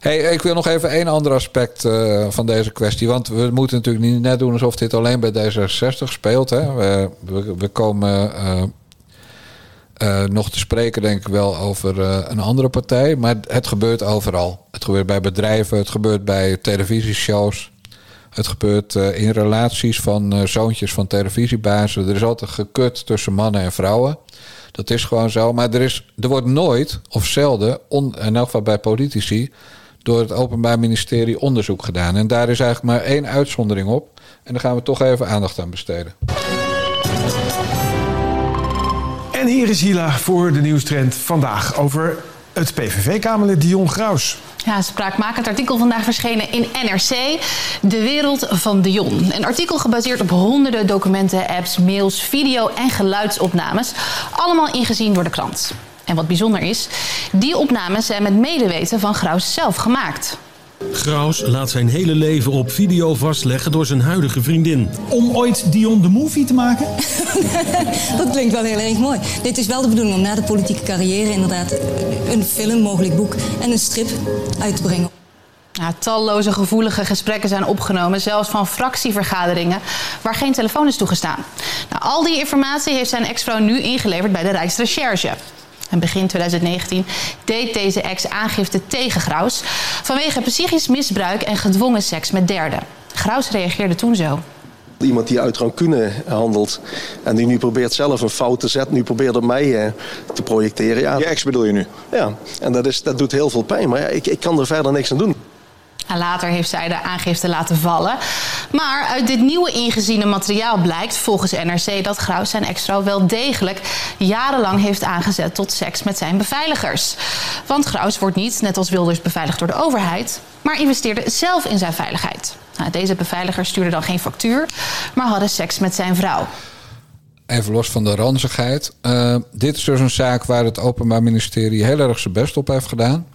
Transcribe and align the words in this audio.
Hey, 0.00 0.18
ik 0.18 0.42
wil 0.42 0.54
nog 0.54 0.66
even 0.66 0.90
één 0.90 1.08
ander 1.08 1.32
aspect 1.32 1.84
eh, 1.84 2.26
van 2.30 2.46
deze 2.46 2.70
kwestie. 2.72 3.08
Want 3.08 3.28
we 3.28 3.50
moeten 3.52 3.76
natuurlijk 3.76 4.04
niet 4.04 4.20
net 4.20 4.38
doen 4.38 4.52
alsof 4.52 4.76
dit 4.76 4.94
alleen 4.94 5.20
bij 5.20 5.32
D66 5.32 6.04
speelt. 6.04 6.50
Hè. 6.50 6.74
We, 6.74 7.10
we, 7.20 7.54
we 7.58 7.68
komen 7.68 8.34
eh, 8.34 8.62
eh, 9.94 10.28
nog 10.28 10.50
te 10.50 10.58
spreken, 10.58 11.02
denk 11.02 11.20
ik 11.20 11.28
wel, 11.28 11.56
over 11.56 12.00
een 12.30 12.40
andere 12.40 12.68
partij. 12.68 13.16
Maar 13.16 13.36
het 13.46 13.66
gebeurt 13.66 14.02
overal. 14.02 14.66
Het 14.70 14.84
gebeurt 14.84 15.06
bij 15.06 15.20
bedrijven, 15.20 15.78
het 15.78 15.88
gebeurt 15.88 16.24
bij 16.24 16.56
televisieshows. 16.56 17.70
Het 18.30 18.46
gebeurt 18.46 18.94
in 18.94 19.30
relaties 19.30 20.00
van 20.00 20.48
zoontjes 20.48 20.92
van 20.92 21.06
televisiebazen. 21.06 22.08
Er 22.08 22.14
is 22.14 22.24
altijd 22.24 22.50
gekut 22.50 23.06
tussen 23.06 23.32
mannen 23.32 23.60
en 23.60 23.72
vrouwen. 23.72 24.18
Dat 24.70 24.90
is 24.90 25.04
gewoon 25.04 25.30
zo. 25.30 25.52
Maar 25.52 25.74
er, 25.74 25.80
is, 25.80 26.12
er 26.18 26.28
wordt 26.28 26.46
nooit 26.46 27.00
of 27.08 27.26
zelden, 27.26 27.78
on, 27.88 28.14
in 28.20 28.36
elk 28.36 28.44
geval 28.44 28.62
bij 28.62 28.78
politici, 28.78 29.50
door 30.02 30.20
het 30.20 30.32
Openbaar 30.32 30.78
Ministerie 30.78 31.40
onderzoek 31.40 31.84
gedaan. 31.84 32.16
En 32.16 32.26
daar 32.26 32.48
is 32.48 32.60
eigenlijk 32.60 32.96
maar 32.96 33.06
één 33.06 33.26
uitzondering 33.26 33.88
op. 33.88 34.20
En 34.42 34.52
daar 34.52 34.62
gaan 34.62 34.74
we 34.74 34.82
toch 34.82 35.02
even 35.02 35.28
aandacht 35.28 35.58
aan 35.58 35.70
besteden. 35.70 36.14
En 39.32 39.46
hier 39.46 39.68
is 39.68 39.80
Hila 39.80 40.10
voor 40.10 40.52
de 40.52 40.60
nieuwstrend 40.60 41.14
vandaag 41.14 41.78
over 41.78 42.16
het 42.52 42.74
PVV-Kamerlid 42.74 43.60
Dion 43.60 43.88
Graus. 43.88 44.38
Ja, 44.64 44.82
spraakmakend 44.82 45.48
artikel 45.48 45.78
vandaag 45.78 46.04
verschenen 46.04 46.52
in 46.52 46.66
NRC. 46.72 47.40
De 47.80 48.02
wereld 48.02 48.46
van 48.50 48.80
Dion. 48.80 49.32
Een 49.32 49.44
artikel 49.44 49.78
gebaseerd 49.78 50.20
op 50.20 50.30
honderden 50.30 50.86
documenten, 50.86 51.46
apps, 51.46 51.78
mails, 51.78 52.22
video 52.22 52.68
en 52.68 52.90
geluidsopnames. 52.90 53.92
Allemaal 54.30 54.72
ingezien 54.72 55.12
door 55.12 55.24
de 55.24 55.30
krant. 55.30 55.72
En 56.04 56.16
wat 56.16 56.26
bijzonder 56.26 56.60
is, 56.62 56.88
die 57.32 57.56
opnames 57.56 58.06
zijn 58.06 58.22
met 58.22 58.34
medeweten 58.34 59.00
van 59.00 59.14
Graus 59.14 59.54
zelf 59.54 59.76
gemaakt. 59.76 60.38
Graus 60.92 61.42
laat 61.46 61.70
zijn 61.70 61.88
hele 61.88 62.14
leven 62.14 62.52
op 62.52 62.70
video 62.70 63.14
vastleggen 63.14 63.72
door 63.72 63.86
zijn 63.86 64.00
huidige 64.00 64.42
vriendin. 64.42 64.88
Om 65.08 65.36
ooit 65.36 65.72
Dion 65.72 66.02
de 66.02 66.08
Movie 66.08 66.44
te 66.44 66.54
maken? 66.54 66.86
dat 68.18 68.30
klinkt 68.30 68.52
wel 68.52 68.64
heel 68.64 68.78
erg 68.78 68.98
mooi. 68.98 69.20
Dit 69.42 69.58
is 69.58 69.66
wel 69.66 69.82
de 69.82 69.88
bedoeling 69.88 70.14
om 70.14 70.22
na 70.22 70.34
de 70.34 70.42
politieke 70.42 70.82
carrière 70.82 71.30
inderdaad 71.30 71.74
een 72.28 72.44
film, 72.44 72.80
mogelijk 72.80 73.16
boek 73.16 73.34
en 73.60 73.70
een 73.70 73.78
strip 73.78 74.08
uit 74.60 74.76
te 74.76 74.82
brengen. 74.82 75.10
Ja, 75.72 75.94
talloze 75.98 76.52
gevoelige 76.52 77.04
gesprekken 77.04 77.48
zijn 77.48 77.64
opgenomen, 77.64 78.20
zelfs 78.20 78.48
van 78.48 78.66
fractievergaderingen 78.66 79.80
waar 80.22 80.34
geen 80.34 80.52
telefoon 80.52 80.86
is 80.86 80.96
toegestaan. 80.96 81.44
Nou, 81.90 82.02
al 82.02 82.24
die 82.24 82.38
informatie 82.38 82.94
heeft 82.94 83.10
zijn 83.10 83.26
ex-vrouw 83.26 83.58
nu 83.58 83.80
ingeleverd 83.80 84.32
bij 84.32 84.42
de 84.42 84.50
Rijksrecherche. 84.50 85.30
En 85.90 85.98
begin 85.98 86.26
2019 86.26 87.04
deed 87.44 87.74
deze 87.74 88.00
ex 88.00 88.28
aangifte 88.28 88.80
tegen 88.86 89.20
Graus 89.20 89.60
vanwege 90.02 90.40
psychisch 90.40 90.88
misbruik 90.88 91.42
en 91.42 91.56
gedwongen 91.56 92.02
seks 92.02 92.30
met 92.30 92.48
derden. 92.48 92.80
Graus 93.14 93.50
reageerde 93.50 93.94
toen 93.94 94.16
zo. 94.16 94.38
Iemand 94.98 95.28
die 95.28 95.40
uit 95.40 95.56
rancune 95.56 96.10
handelt 96.26 96.80
en 97.22 97.36
die 97.36 97.46
nu 97.46 97.58
probeert 97.58 97.92
zelf 97.92 98.20
een 98.20 98.30
fout 98.30 98.60
te 98.60 98.68
zetten, 98.68 98.94
nu 98.94 99.02
probeert 99.02 99.36
op 99.36 99.44
mij 99.44 99.84
eh, 99.84 99.92
te 100.34 100.42
projecteren. 100.42 101.02
Ja. 101.02 101.18
Je 101.18 101.24
ex 101.24 101.44
bedoel 101.44 101.64
je 101.64 101.72
nu? 101.72 101.86
Ja, 102.12 102.34
en 102.60 102.72
dat, 102.72 102.86
is, 102.86 103.02
dat 103.02 103.18
doet 103.18 103.32
heel 103.32 103.50
veel 103.50 103.62
pijn, 103.62 103.88
maar 103.88 104.00
ja, 104.00 104.06
ik, 104.06 104.26
ik 104.26 104.40
kan 104.40 104.58
er 104.58 104.66
verder 104.66 104.92
niks 104.92 105.10
aan 105.12 105.18
doen. 105.18 105.34
Later 106.18 106.48
heeft 106.48 106.68
zij 106.68 106.88
de 106.88 107.02
aangifte 107.02 107.48
laten 107.48 107.76
vallen. 107.76 108.16
Maar 108.70 109.06
uit 109.06 109.26
dit 109.26 109.40
nieuwe 109.40 109.70
ingeziene 109.72 110.24
materiaal 110.24 110.78
blijkt 110.78 111.16
volgens 111.16 111.52
NRC 111.52 112.04
dat 112.04 112.16
Graus 112.16 112.50
zijn 112.50 112.64
ex-vrouw 112.64 113.02
wel 113.02 113.26
degelijk 113.26 113.80
jarenlang 114.16 114.82
heeft 114.82 115.04
aangezet 115.04 115.54
tot 115.54 115.72
seks 115.72 116.02
met 116.02 116.18
zijn 116.18 116.38
beveiligers. 116.38 117.16
Want 117.66 117.84
Graus 117.84 118.18
wordt 118.18 118.36
niet, 118.36 118.60
net 118.60 118.76
als 118.76 118.90
Wilders, 118.90 119.22
beveiligd 119.22 119.58
door 119.58 119.68
de 119.68 119.82
overheid, 119.82 120.40
maar 120.62 120.80
investeerde 120.80 121.22
zelf 121.30 121.64
in 121.64 121.78
zijn 121.78 121.92
veiligheid. 121.92 122.56
Nou, 122.76 122.90
deze 122.90 123.14
beveiligers 123.14 123.68
stuurden 123.68 123.92
dan 123.92 124.02
geen 124.02 124.18
factuur, 124.18 124.66
maar 125.14 125.26
hadden 125.26 125.48
seks 125.48 125.78
met 125.78 125.94
zijn 125.94 126.16
vrouw. 126.16 126.46
Even 127.46 127.72
los 127.72 127.90
van 127.90 128.04
de 128.04 128.14
ranzigheid. 128.14 128.92
Uh, 129.02 129.36
dit 129.52 129.76
is 129.76 129.84
dus 129.84 130.00
een 130.00 130.10
zaak 130.10 130.44
waar 130.44 130.64
het 130.64 130.78
Openbaar 130.78 131.22
Ministerie 131.22 131.84
heel 131.84 131.98
erg 131.98 132.18
zijn 132.18 132.34
best 132.34 132.56
op 132.56 132.68
heeft 132.68 132.86
gedaan. 132.86 133.26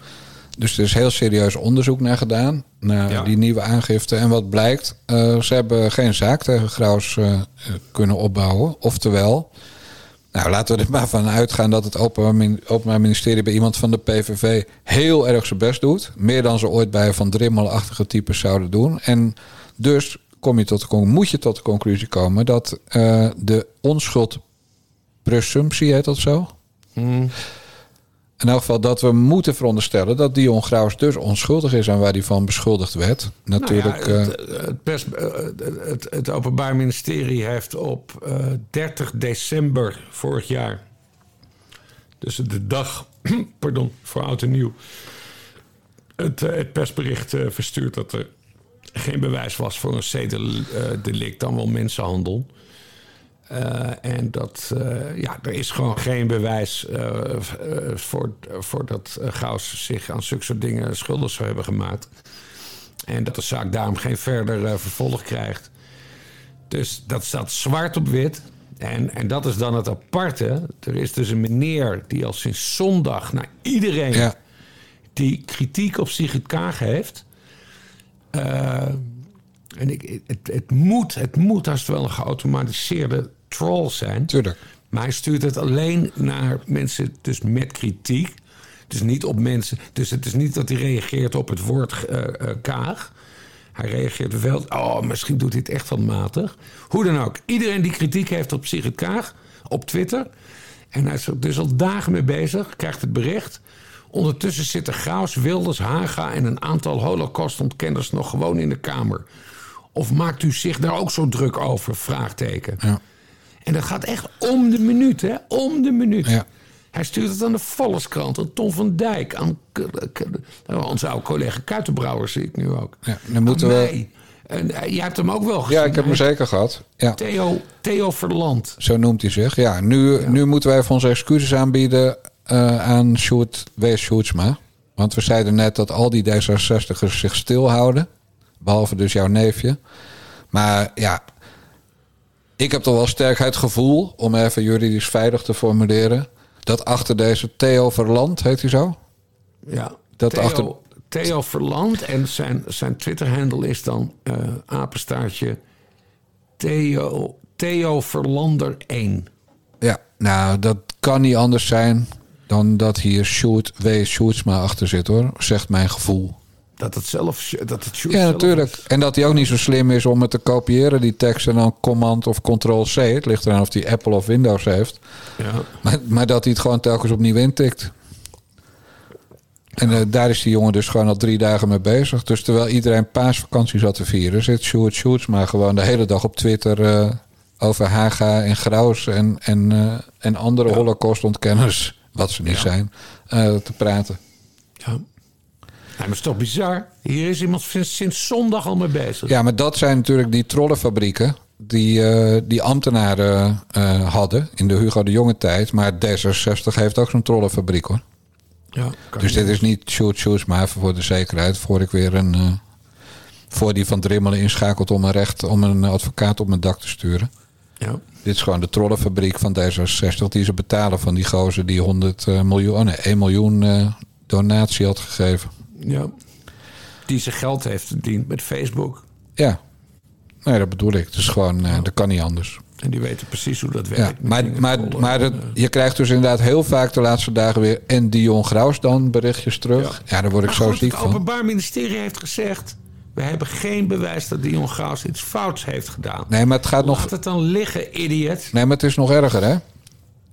Dus 0.57 0.77
er 0.77 0.83
is 0.83 0.93
heel 0.93 1.09
serieus 1.09 1.55
onderzoek 1.55 1.99
naar 1.99 2.17
gedaan, 2.17 2.63
naar 2.79 3.11
ja. 3.11 3.23
die 3.23 3.37
nieuwe 3.37 3.61
aangifte. 3.61 4.15
En 4.15 4.29
wat 4.29 4.49
blijkt, 4.49 4.95
uh, 5.07 5.41
ze 5.41 5.53
hebben 5.53 5.91
geen 5.91 6.13
zaak 6.13 6.43
tegen 6.43 6.69
Graus 6.69 7.15
uh, 7.15 7.41
kunnen 7.91 8.15
opbouwen. 8.15 8.75
Oftewel, 8.79 9.51
nou, 10.31 10.49
laten 10.49 10.77
we 10.77 10.83
er 10.83 10.89
maar 10.89 11.07
van 11.07 11.27
uitgaan 11.27 11.69
dat 11.69 11.83
het 11.83 11.97
Openbaar 11.97 13.01
Ministerie 13.01 13.43
bij 13.43 13.53
iemand 13.53 13.77
van 13.77 13.91
de 13.91 13.97
PVV 13.97 14.63
heel 14.83 15.27
erg 15.27 15.45
zijn 15.45 15.59
best 15.59 15.81
doet. 15.81 16.11
Meer 16.15 16.41
dan 16.41 16.59
ze 16.59 16.67
ooit 16.67 16.91
bij 16.91 17.13
Van 17.13 17.29
Drimmelachtige 17.29 18.07
types 18.07 18.39
zouden 18.39 18.69
doen. 18.69 18.99
En 18.99 19.33
dus 19.75 20.17
kom 20.39 20.59
je 20.59 20.65
tot 20.65 20.89
de, 20.89 20.95
moet 20.95 21.29
je 21.29 21.37
tot 21.37 21.55
de 21.55 21.61
conclusie 21.61 22.07
komen 22.07 22.45
dat 22.45 22.79
uh, 22.95 23.29
de 23.37 23.67
onschuldpresumptie, 23.81 25.93
heet 25.93 26.05
dat 26.05 26.17
zo? 26.17 26.49
Hmm. 26.93 27.29
In 28.38 28.49
elk 28.49 28.59
geval 28.59 28.79
dat 28.79 29.01
we 29.01 29.11
moeten 29.11 29.55
veronderstellen 29.55 30.17
dat 30.17 30.36
Dion 30.36 30.63
Graus 30.63 30.97
dus 30.97 31.15
onschuldig 31.15 31.73
is 31.73 31.89
aan 31.89 31.99
waar 31.99 32.11
hij 32.11 32.23
van 32.23 32.45
beschuldigd 32.45 32.93
werd. 32.93 33.31
Natuurlijk. 33.43 34.07
Nou 34.07 34.19
ja, 34.19 34.29
het, 34.29 34.65
het, 34.65 34.83
pers, 34.83 35.05
het, 35.86 36.07
het, 36.09 36.29
Openbaar 36.29 36.75
Ministerie 36.75 37.43
heeft 37.43 37.75
op 37.75 38.25
uh, 38.27 38.45
30 38.69 39.11
december 39.15 40.07
vorig 40.09 40.47
jaar, 40.47 40.83
dus 42.19 42.36
de 42.36 42.67
dag 42.67 43.07
pardon, 43.59 43.91
voor 44.01 44.23
oud 44.23 44.41
en 44.41 44.51
nieuw, 44.51 44.73
het, 46.15 46.39
het 46.39 46.73
persbericht 46.73 47.33
uh, 47.33 47.49
verstuurd 47.49 47.93
dat 47.93 48.13
er 48.13 48.27
geen 48.93 49.19
bewijs 49.19 49.55
was 49.55 49.79
voor 49.79 49.95
een 49.95 50.03
zedendelict, 50.03 51.39
dan 51.39 51.55
wel 51.55 51.67
mensenhandel. 51.67 52.45
Uh, 53.51 53.91
en 54.01 54.31
dat, 54.31 54.71
uh, 54.77 55.17
ja, 55.17 55.39
er 55.41 55.51
is 55.51 55.71
gewoon 55.71 55.97
geen 55.97 56.27
bewijs 56.27 56.87
uh, 56.89 57.39
voor, 57.95 58.33
voor 58.59 58.85
dat 58.85 59.19
Gauss 59.21 59.85
zich 59.85 60.09
aan 60.09 60.23
zulke 60.23 60.43
soort 60.43 60.61
dingen 60.61 60.97
schuldig 60.97 61.31
zou 61.31 61.47
hebben 61.47 61.63
gemaakt. 61.65 62.09
En 63.05 63.23
dat 63.23 63.35
de 63.35 63.41
zaak 63.41 63.71
daarom 63.71 63.95
geen 63.95 64.17
verder 64.17 64.79
vervolg 64.79 65.23
krijgt. 65.23 65.71
Dus 66.67 67.03
dat 67.07 67.23
staat 67.23 67.51
zwart 67.51 67.97
op 67.97 68.07
wit. 68.07 68.41
En, 68.77 69.15
en 69.15 69.27
dat 69.27 69.45
is 69.45 69.57
dan 69.57 69.75
het 69.75 69.89
aparte. 69.89 70.67
Er 70.79 70.95
is 70.95 71.13
dus 71.13 71.29
een 71.29 71.41
meneer 71.41 72.03
die 72.07 72.25
al 72.25 72.33
sinds 72.33 72.75
zondag 72.75 73.33
naar 73.33 73.49
iedereen 73.61 74.13
ja. 74.13 74.35
die 75.13 75.43
kritiek 75.45 75.97
op 75.97 76.09
Sigrid 76.09 76.47
Kaag 76.47 76.79
heeft. 76.79 77.25
En 79.77 79.89
ik, 79.89 80.21
het, 80.27 80.49
het, 80.53 80.71
moet, 80.71 81.15
het 81.15 81.35
moet 81.35 81.67
als 81.67 81.79
het 81.79 81.89
wel 81.89 82.03
een 82.03 82.11
geautomatiseerde 82.11 83.29
troll 83.47 83.89
zijn. 83.89 84.25
Tuurlijk. 84.25 84.57
Maar 84.89 85.03
hij 85.03 85.11
stuurt 85.11 85.41
het 85.41 85.57
alleen 85.57 86.11
naar 86.13 86.59
mensen 86.65 87.15
dus 87.21 87.41
met 87.41 87.71
kritiek. 87.71 88.33
Dus 88.87 89.01
niet 89.01 89.23
op 89.25 89.39
mensen. 89.39 89.77
Dus 89.93 90.09
het 90.09 90.25
is 90.25 90.33
niet 90.33 90.53
dat 90.53 90.69
hij 90.69 90.77
reageert 90.77 91.35
op 91.35 91.49
het 91.49 91.59
woord 91.59 92.05
uh, 92.09 92.17
uh, 92.17 92.49
kaag. 92.61 93.11
Hij 93.71 93.89
reageert 93.89 94.41
wel. 94.41 94.63
Oh, 94.69 95.01
misschien 95.01 95.37
doet 95.37 95.51
hij 95.51 95.61
het 95.65 95.73
echt 95.73 95.87
van 95.87 96.05
matig. 96.05 96.57
Hoe 96.87 97.03
dan 97.03 97.19
ook. 97.19 97.37
Iedereen 97.45 97.81
die 97.81 97.91
kritiek 97.91 98.29
heeft 98.29 98.51
op 98.51 98.65
Sigrid 98.65 98.95
Kaag 98.95 99.35
op 99.67 99.85
Twitter. 99.85 100.27
En 100.89 101.05
hij 101.05 101.13
is 101.13 101.27
er 101.27 101.39
dus 101.39 101.59
al 101.59 101.75
dagen 101.75 102.11
mee 102.11 102.23
bezig. 102.23 102.75
Krijgt 102.75 103.01
het 103.01 103.13
bericht. 103.13 103.61
Ondertussen 104.09 104.65
zitten 104.65 104.93
Graus, 104.93 105.35
Wilders, 105.35 105.79
Haga 105.79 106.33
en 106.33 106.45
een 106.45 106.61
aantal 106.61 107.03
holocaustontkenners 107.03 108.11
nog 108.11 108.29
gewoon 108.29 108.57
in 108.57 108.69
de 108.69 108.77
Kamer. 108.77 109.23
Of 109.91 110.11
maakt 110.11 110.43
u 110.43 110.51
zich 110.51 110.79
daar 110.79 110.97
ook 110.99 111.11
zo 111.11 111.29
druk 111.29 111.57
over? 111.57 111.95
Vraagteken. 111.95 112.77
Ja. 112.79 113.01
En 113.66 113.74
dat 113.74 113.84
gaat 113.84 114.03
echt 114.03 114.28
om 114.39 114.70
de 114.70 114.80
minuut, 114.80 115.22
hè? 115.22 115.36
Om 115.47 115.82
de 115.82 115.91
minuut. 115.91 116.30
Ja. 116.30 116.45
Hij 116.91 117.03
stuurt 117.03 117.30
het 117.30 117.43
aan 117.43 117.51
de 117.51 117.59
Volkskrant, 117.59 118.39
aan 118.39 118.53
Tom 118.53 118.72
van 118.72 118.95
Dijk, 118.95 119.36
aan 119.36 119.57
onze 120.68 121.07
oude 121.07 121.24
collega 121.24 121.59
Kuitenbrouwer, 121.66 122.30
zie 122.30 122.43
ik 122.43 122.55
nu 122.55 122.70
ook. 122.70 122.97
Ja, 123.01 123.18
dan 123.26 123.43
moeten 123.43 123.68
we. 123.68 124.07
En, 124.47 124.72
uh, 124.72 124.86
jij 124.86 125.03
hebt 125.03 125.18
hem 125.18 125.32
ook 125.32 125.43
wel 125.43 125.61
gezien. 125.61 125.80
Ja, 125.80 125.86
ik 125.86 125.95
heb 125.95 126.05
hem 126.05 126.16
zeker 126.16 126.47
gehad. 126.47 126.84
Ja. 126.97 127.13
Theo, 127.13 127.61
Theo 127.82 128.11
Verland. 128.11 128.76
Zo 128.78 128.97
noemt 128.97 129.22
hij 129.22 129.32
zich. 129.32 129.55
Ja, 129.55 129.80
nu, 129.80 130.20
ja. 130.20 130.30
nu 130.30 130.45
moeten 130.45 130.70
wij 130.70 130.80
even 130.80 130.91
onze 130.91 131.09
excuses 131.09 131.55
aanbieden 131.55 132.18
uh, 132.51 132.89
aan 132.89 133.18
Sjoerd 133.18 133.63
W. 133.74 133.95
Sjoerdsma. 133.95 134.57
Want 134.95 135.13
we 135.13 135.22
zeiden 135.22 135.55
net 135.55 135.76
dat 135.76 135.91
al 135.91 136.09
die 136.09 136.24
D66'ers 136.24 137.16
zich 137.20 137.36
stilhouden. 137.36 138.07
Behalve 138.57 138.95
dus 138.95 139.13
jouw 139.13 139.28
neefje. 139.28 139.78
Maar 140.49 140.91
ja, 140.95 141.24
ik 142.55 142.71
heb 142.71 142.81
toch 142.81 142.95
wel 142.95 143.07
sterk 143.07 143.37
het 143.37 143.55
gevoel, 143.55 144.13
om 144.15 144.35
even 144.35 144.63
juridisch 144.63 145.09
veilig 145.09 145.41
te 145.41 145.53
formuleren, 145.53 146.27
dat 146.59 146.85
achter 146.85 147.15
deze 147.15 147.55
Theo 147.55 147.89
Verland, 147.89 148.43
heet 148.43 148.61
hij 148.61 148.69
zo? 148.69 148.97
Ja, 149.67 149.91
dat 150.15 150.31
Theo, 150.31 150.41
achter... 150.41 150.75
Theo 151.07 151.41
Verland 151.41 152.01
en 152.01 152.27
zijn, 152.27 152.63
zijn 152.67 152.95
Twitter-handle 152.95 153.67
is 153.67 153.83
dan 153.83 154.13
uh, 154.23 154.35
apenstaartje 154.65 155.57
Theo, 156.57 157.37
Theo 157.55 158.01
Verlander 158.01 158.77
1. 158.87 159.25
Ja, 159.79 159.97
nou, 160.17 160.59
dat 160.59 160.77
kan 160.99 161.21
niet 161.21 161.35
anders 161.35 161.67
zijn 161.67 162.07
dan 162.47 162.77
dat 162.77 162.99
hier 162.99 163.25
Sjoerd 163.25 163.73
W. 163.77 164.03
Sjoerdsma 164.03 164.61
achter 164.61 164.87
zit, 164.87 165.07
hoor. 165.07 165.31
Zegt 165.37 165.69
mijn 165.69 165.89
gevoel. 165.89 166.35
Dat 166.76 166.95
het 166.95 167.05
zelf. 167.05 167.53
Dat 167.65 167.86
het 167.86 167.97
ja, 167.97 168.26
natuurlijk. 168.26 168.80
En 168.88 168.99
dat 168.99 169.15
hij 169.15 169.26
ook 169.26 169.34
niet 169.34 169.47
zo 169.47 169.57
slim 169.57 169.91
is 169.91 170.05
om 170.05 170.21
het 170.21 170.32
te 170.32 170.38
kopiëren, 170.38 171.01
die 171.01 171.15
tekst, 171.15 171.47
en 171.47 171.55
dan 171.55 171.76
Command 171.82 172.28
of 172.28 172.41
Ctrl-C. 172.41 172.95
Het 172.95 173.26
ligt 173.26 173.45
eraan 173.45 173.61
of 173.61 173.73
hij 173.73 173.91
Apple 173.91 174.15
of 174.15 174.26
Windows 174.26 174.63
heeft. 174.63 174.99
Ja. 175.38 175.51
Maar, 175.82 175.99
maar 176.05 176.26
dat 176.26 176.43
hij 176.43 176.53
het 176.53 176.61
gewoon 176.61 176.80
telkens 176.80 177.11
opnieuw 177.11 177.36
intikt. 177.36 177.91
En 179.76 179.91
eh, 179.91 180.01
daar 180.07 180.30
is 180.30 180.41
die 180.41 180.51
jongen 180.51 180.73
dus 180.73 180.88
gewoon 180.88 181.07
al 181.07 181.15
drie 181.15 181.38
dagen 181.38 181.67
mee 181.67 181.80
bezig. 181.80 182.23
Dus 182.23 182.43
terwijl 182.43 182.67
iedereen 182.67 183.11
paasvakantie 183.11 183.80
zat 183.80 183.95
te 183.95 184.05
vieren, 184.05 184.43
zit 184.43 184.63
Sjoerd 184.63 184.93
Sjoerds 184.93 185.26
maar 185.26 185.47
gewoon 185.47 185.76
de 185.76 185.82
hele 185.82 186.05
dag 186.05 186.23
op 186.23 186.36
Twitter 186.36 186.84
eh, 186.84 187.09
over 187.57 187.86
Haga 187.86 188.43
en 188.43 188.55
Graus 188.55 189.07
en, 189.07 189.38
en, 189.39 189.71
eh, 189.71 189.93
en 190.19 190.36
andere 190.36 190.73
holocaustontkenners, 190.73 191.99
wat 192.11 192.32
ze 192.32 192.43
niet 192.43 192.57
zijn, 192.57 192.91
te 193.63 193.73
praten. 193.78 194.17
Ja. 194.73 194.97
Maar 195.97 196.07
het 196.07 196.15
is 196.15 196.21
toch 196.21 196.37
bizar? 196.37 196.87
Hier 197.01 197.29
is 197.29 197.41
iemand 197.41 197.61
sinds, 197.61 197.95
sinds 197.95 198.27
zondag 198.27 198.67
al 198.67 198.75
mee 198.75 198.87
bezig. 198.87 199.29
Ja, 199.29 199.41
maar 199.41 199.55
dat 199.55 199.77
zijn 199.77 199.97
natuurlijk 199.97 200.31
die 200.31 200.45
trollenfabrieken 200.45 201.35
die, 201.57 202.07
eh, 202.09 202.41
die 202.45 202.61
ambtenaren 202.61 203.63
eh, 203.71 204.13
hadden 204.13 204.49
in 204.55 204.67
de 204.67 204.75
Hugo 204.75 205.03
de 205.03 205.11
Jonge 205.11 205.37
tijd. 205.37 205.71
Maar 205.71 205.91
D66 205.93 206.73
heeft 206.73 206.97
ook 206.97 207.09
zo'n 207.09 207.21
trollenfabriek 207.21 207.85
hoor. 207.85 208.01
Ja, 208.69 208.89
Dus 209.17 209.33
dit 209.33 209.47
is 209.47 209.61
niet 209.61 209.89
shoot 209.89 210.17
shoes, 210.17 210.45
maar 210.45 210.63
even 210.63 210.81
voor 210.81 210.95
de 210.95 211.01
zekerheid. 211.01 211.57
Voor 211.57 211.81
ik 211.81 211.91
weer 211.91 212.13
een. 212.13 212.33
eh, 212.33 212.51
voor 213.47 213.73
die 213.73 213.85
van 213.85 213.99
Drimmelen 213.99 214.39
inschakelt 214.39 214.91
om 214.91 215.03
een 215.03 215.11
recht 215.11 215.43
om 215.43 215.63
een 215.63 215.83
advocaat 215.83 216.39
op 216.39 216.47
mijn 216.47 216.59
dak 216.59 216.79
te 216.79 216.87
sturen. 216.87 217.31
Ja. 217.77 217.99
Dit 218.23 218.35
is 218.35 218.41
gewoon 218.41 218.59
de 218.59 218.69
trollenfabriek 218.69 219.39
van 219.39 219.57
D66 219.59 220.27
die 220.29 220.43
ze 220.43 220.53
betalen 220.53 220.99
van 220.99 221.15
die 221.15 221.25
gozer 221.25 221.65
die 221.65 221.81
100 221.81 222.27
eh, 222.27 222.41
miljoen, 222.41 222.75
oh 222.75 222.81
nee, 222.81 222.95
1 222.95 223.17
miljoen 223.17 223.93
donatie 224.25 224.85
had 224.85 224.99
gegeven. 224.99 225.49
Ja. 225.80 226.05
Die 227.05 227.19
zijn 227.19 227.36
geld 227.36 227.63
heeft 227.63 227.86
verdiend 227.88 228.28
met 228.28 228.41
Facebook. 228.41 229.03
Ja, 229.34 229.59
nee, 230.43 230.59
dat 230.59 230.69
bedoel 230.69 230.93
ik. 230.93 231.05
Het 231.05 231.15
is 231.15 231.28
gewoon, 231.28 231.65
eh, 231.65 231.73
dat 231.84 231.93
kan 231.93 232.07
niet 232.07 232.21
anders. 232.21 232.59
En 232.76 232.89
die 232.91 232.99
weten 232.99 233.28
precies 233.28 233.61
hoe 233.61 233.71
dat 233.71 233.88
Ja, 233.88 233.95
werkt. 233.95 234.21
met 234.21 234.30
maar, 234.30 234.80
maar, 234.80 234.99
maar 234.99 235.19
het- 235.19 235.34
je 235.53 235.67
krijgt 235.69 235.97
dus 235.97 236.09
inderdaad 236.09 236.41
heel 236.41 236.63
vaak 236.63 236.93
de 236.93 237.01
laatste 237.01 237.32
dagen 237.32 237.61
weer 237.61 237.82
en 237.88 238.09
Dion 238.09 238.45
Graus 238.45 238.80
dan 238.80 239.11
berichtjes 239.11 239.57
terug. 239.57 240.01
Ja, 240.05 240.21
daar 240.21 240.32
word 240.32 240.43
ik 240.43 240.49
Maar 240.49 240.57
zo 240.59 240.69
goed, 240.69 240.78
ziek 240.78 240.91
Het 240.91 240.99
van. 240.99 241.09
Openbaar 241.09 241.45
Ministerie 241.45 241.97
heeft 241.97 242.19
gezegd... 242.19 242.76
we 243.13 243.21
hebben 243.21 243.47
geen 243.47 243.88
bewijs 243.88 244.28
dat 244.28 244.41
Dion 244.43 244.67
Graus 244.67 245.05
iets 245.05 245.21
fouts 245.21 245.65
heeft 245.65 245.89
gedaan. 245.89 246.26
Nee, 246.30 246.45
maar 246.45 246.57
het 246.57 246.67
gaat 246.67 246.86
nog. 246.86 246.99
Laat 246.99 247.11
het 247.11 247.23
dan 247.23 247.39
liggen, 247.41 248.01
idiot. 248.01 248.49
Nee, 248.51 248.65
maar 248.65 248.76
het 248.78 248.86
is 248.86 248.95
nog 248.95 249.11
erger, 249.11 249.43
hè? 249.43 249.55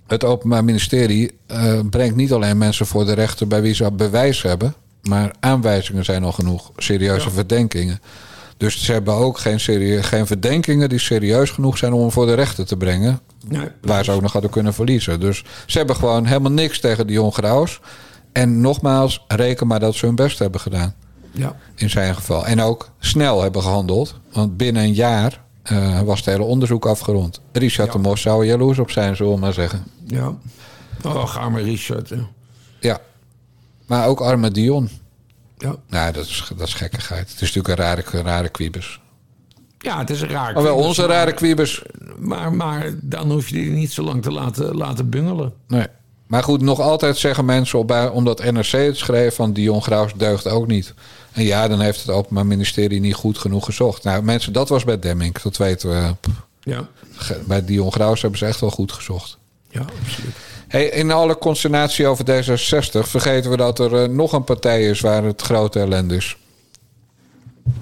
Het 0.07 0.23
Openbaar 0.23 0.63
Ministerie 0.63 1.31
eh, 1.47 1.79
brengt 1.89 2.15
niet 2.15 2.31
alleen 2.33 2.57
mensen 2.57 2.85
voor 2.85 3.05
de 3.05 3.13
rechter 3.13 3.47
bij 3.47 3.61
wie 3.61 3.73
ze 3.73 3.91
bewijs 3.91 4.41
hebben, 4.41 4.73
maar 5.03 5.31
aanwijzingen 5.39 6.05
zijn 6.05 6.23
al 6.23 6.31
genoeg, 6.31 6.71
serieuze 6.77 7.29
verdenkingen. 7.29 8.01
Dus 8.57 8.83
ze 8.83 8.91
hebben 8.91 9.13
ook 9.13 9.37
geen, 9.37 9.59
serie, 9.59 10.03
geen 10.03 10.27
verdenkingen 10.27 10.89
die 10.89 10.99
serieus 10.99 11.49
genoeg 11.49 11.77
zijn 11.77 11.93
om 11.93 12.01
hem 12.01 12.11
voor 12.11 12.25
de 12.25 12.33
rechter 12.33 12.65
te 12.65 12.77
brengen, 12.77 13.19
Nee, 13.47 13.67
waar 13.81 14.03
ze 14.03 14.11
ook 14.11 14.21
nog 14.21 14.31
hadden 14.31 14.51
kunnen 14.51 14.73
verliezen. 14.73 15.19
Dus 15.19 15.43
ze 15.65 15.77
hebben 15.77 15.95
gewoon 15.95 16.25
helemaal 16.25 16.51
niks 16.51 16.79
tegen 16.79 17.07
Dion 17.07 17.33
Graus. 17.33 17.79
En 18.31 18.61
nogmaals, 18.61 19.23
reken 19.27 19.67
maar 19.67 19.79
dat 19.79 19.95
ze 19.95 20.05
hun 20.05 20.15
best 20.15 20.39
hebben 20.39 20.61
gedaan. 20.61 20.93
Ja. 21.31 21.55
In 21.75 21.89
zijn 21.89 22.15
geval. 22.15 22.45
En 22.45 22.61
ook 22.61 22.89
snel 22.99 23.41
hebben 23.41 23.61
gehandeld. 23.61 24.19
Want 24.31 24.57
binnen 24.57 24.83
een 24.83 24.93
jaar 24.93 25.41
eh, 25.63 26.01
was 26.01 26.17
het 26.17 26.25
hele 26.25 26.43
onderzoek 26.43 26.85
afgerond. 26.85 27.41
Richard 27.51 27.91
de 27.91 27.97
Mos 27.97 28.21
zou 28.21 28.41
er 28.41 28.47
jaloers 28.47 28.79
op 28.79 28.91
zijn, 28.91 29.15
zullen 29.15 29.33
we 29.33 29.39
maar 29.39 29.53
zeggen. 29.53 29.83
Ja. 30.07 30.33
Oh, 31.05 31.27
ga 31.27 31.49
maar 31.49 31.61
Richard. 31.61 32.09
hè. 32.09 32.17
Ja. 32.79 32.99
Maar 33.85 34.07
ook 34.07 34.21
arme 34.21 34.51
Dion. 34.51 34.89
Ja. 35.57 35.75
Nou, 35.87 36.11
dat 36.11 36.25
is, 36.25 36.51
dat 36.57 36.67
is 36.67 36.73
gekkigheid. 36.73 37.31
Het 37.31 37.41
is 37.41 37.53
natuurlijk 37.53 37.67
een 37.67 37.85
rare, 37.85 38.03
een 38.11 38.23
rare 38.23 38.49
kwiebus. 38.49 38.99
Ja, 39.77 39.97
het 39.97 40.09
is 40.09 40.21
een 40.21 40.29
raar. 40.29 40.53
Maar 40.53 40.63
wel 40.63 40.77
onze 40.77 41.01
maar- 41.01 41.09
rare 41.09 41.33
kwiebus. 41.33 41.81
Maar, 42.17 42.53
maar 42.53 42.93
dan 43.01 43.31
hoef 43.31 43.47
je 43.47 43.55
die 43.55 43.71
niet 43.71 43.91
zo 43.91 44.03
lang 44.03 44.21
te 44.21 44.31
laten, 44.31 44.75
laten 44.75 45.09
bungelen. 45.09 45.53
Nee. 45.67 45.87
Maar 46.27 46.43
goed, 46.43 46.61
nog 46.61 46.79
altijd 46.79 47.17
zeggen 47.17 47.45
mensen, 47.45 47.79
op, 47.79 48.09
omdat 48.13 48.43
NRC 48.51 48.71
het 48.71 48.97
schreef... 48.97 49.35
van 49.35 49.53
Dion 49.53 49.81
Graus 49.81 50.13
deugt 50.13 50.47
ook 50.47 50.67
niet. 50.67 50.93
En 51.31 51.43
ja, 51.43 51.67
dan 51.67 51.79
heeft 51.79 51.99
het 52.01 52.09
Openbaar 52.09 52.45
Ministerie 52.45 52.99
niet 52.99 53.13
goed 53.15 53.37
genoeg 53.37 53.65
gezocht. 53.65 54.03
Nou, 54.03 54.23
mensen, 54.23 54.53
dat 54.53 54.69
was 54.69 54.83
bij 54.83 54.99
Demming. 54.99 55.39
Dat 55.41 55.57
weten 55.57 55.89
we. 55.89 56.15
Ja. 56.61 56.87
Bij 57.45 57.65
Dion 57.65 57.91
Graus 57.91 58.21
hebben 58.21 58.39
ze 58.39 58.45
echt 58.45 58.59
wel 58.59 58.69
goed 58.71 58.91
gezocht. 58.91 59.37
Ja, 59.69 59.79
absoluut. 59.79 60.35
In 60.73 61.11
alle 61.11 61.37
consternatie 61.37 62.07
over 62.07 62.25
D66 62.25 62.99
vergeten 62.99 63.51
we 63.51 63.57
dat 63.57 63.79
er 63.79 63.95
eh, 63.95 64.09
nog 64.09 64.33
een 64.33 64.43
partij 64.43 64.83
is 64.83 64.99
waar 64.99 65.23
het 65.23 65.41
grote 65.41 65.79
ellende 65.79 66.15
is. 66.15 66.37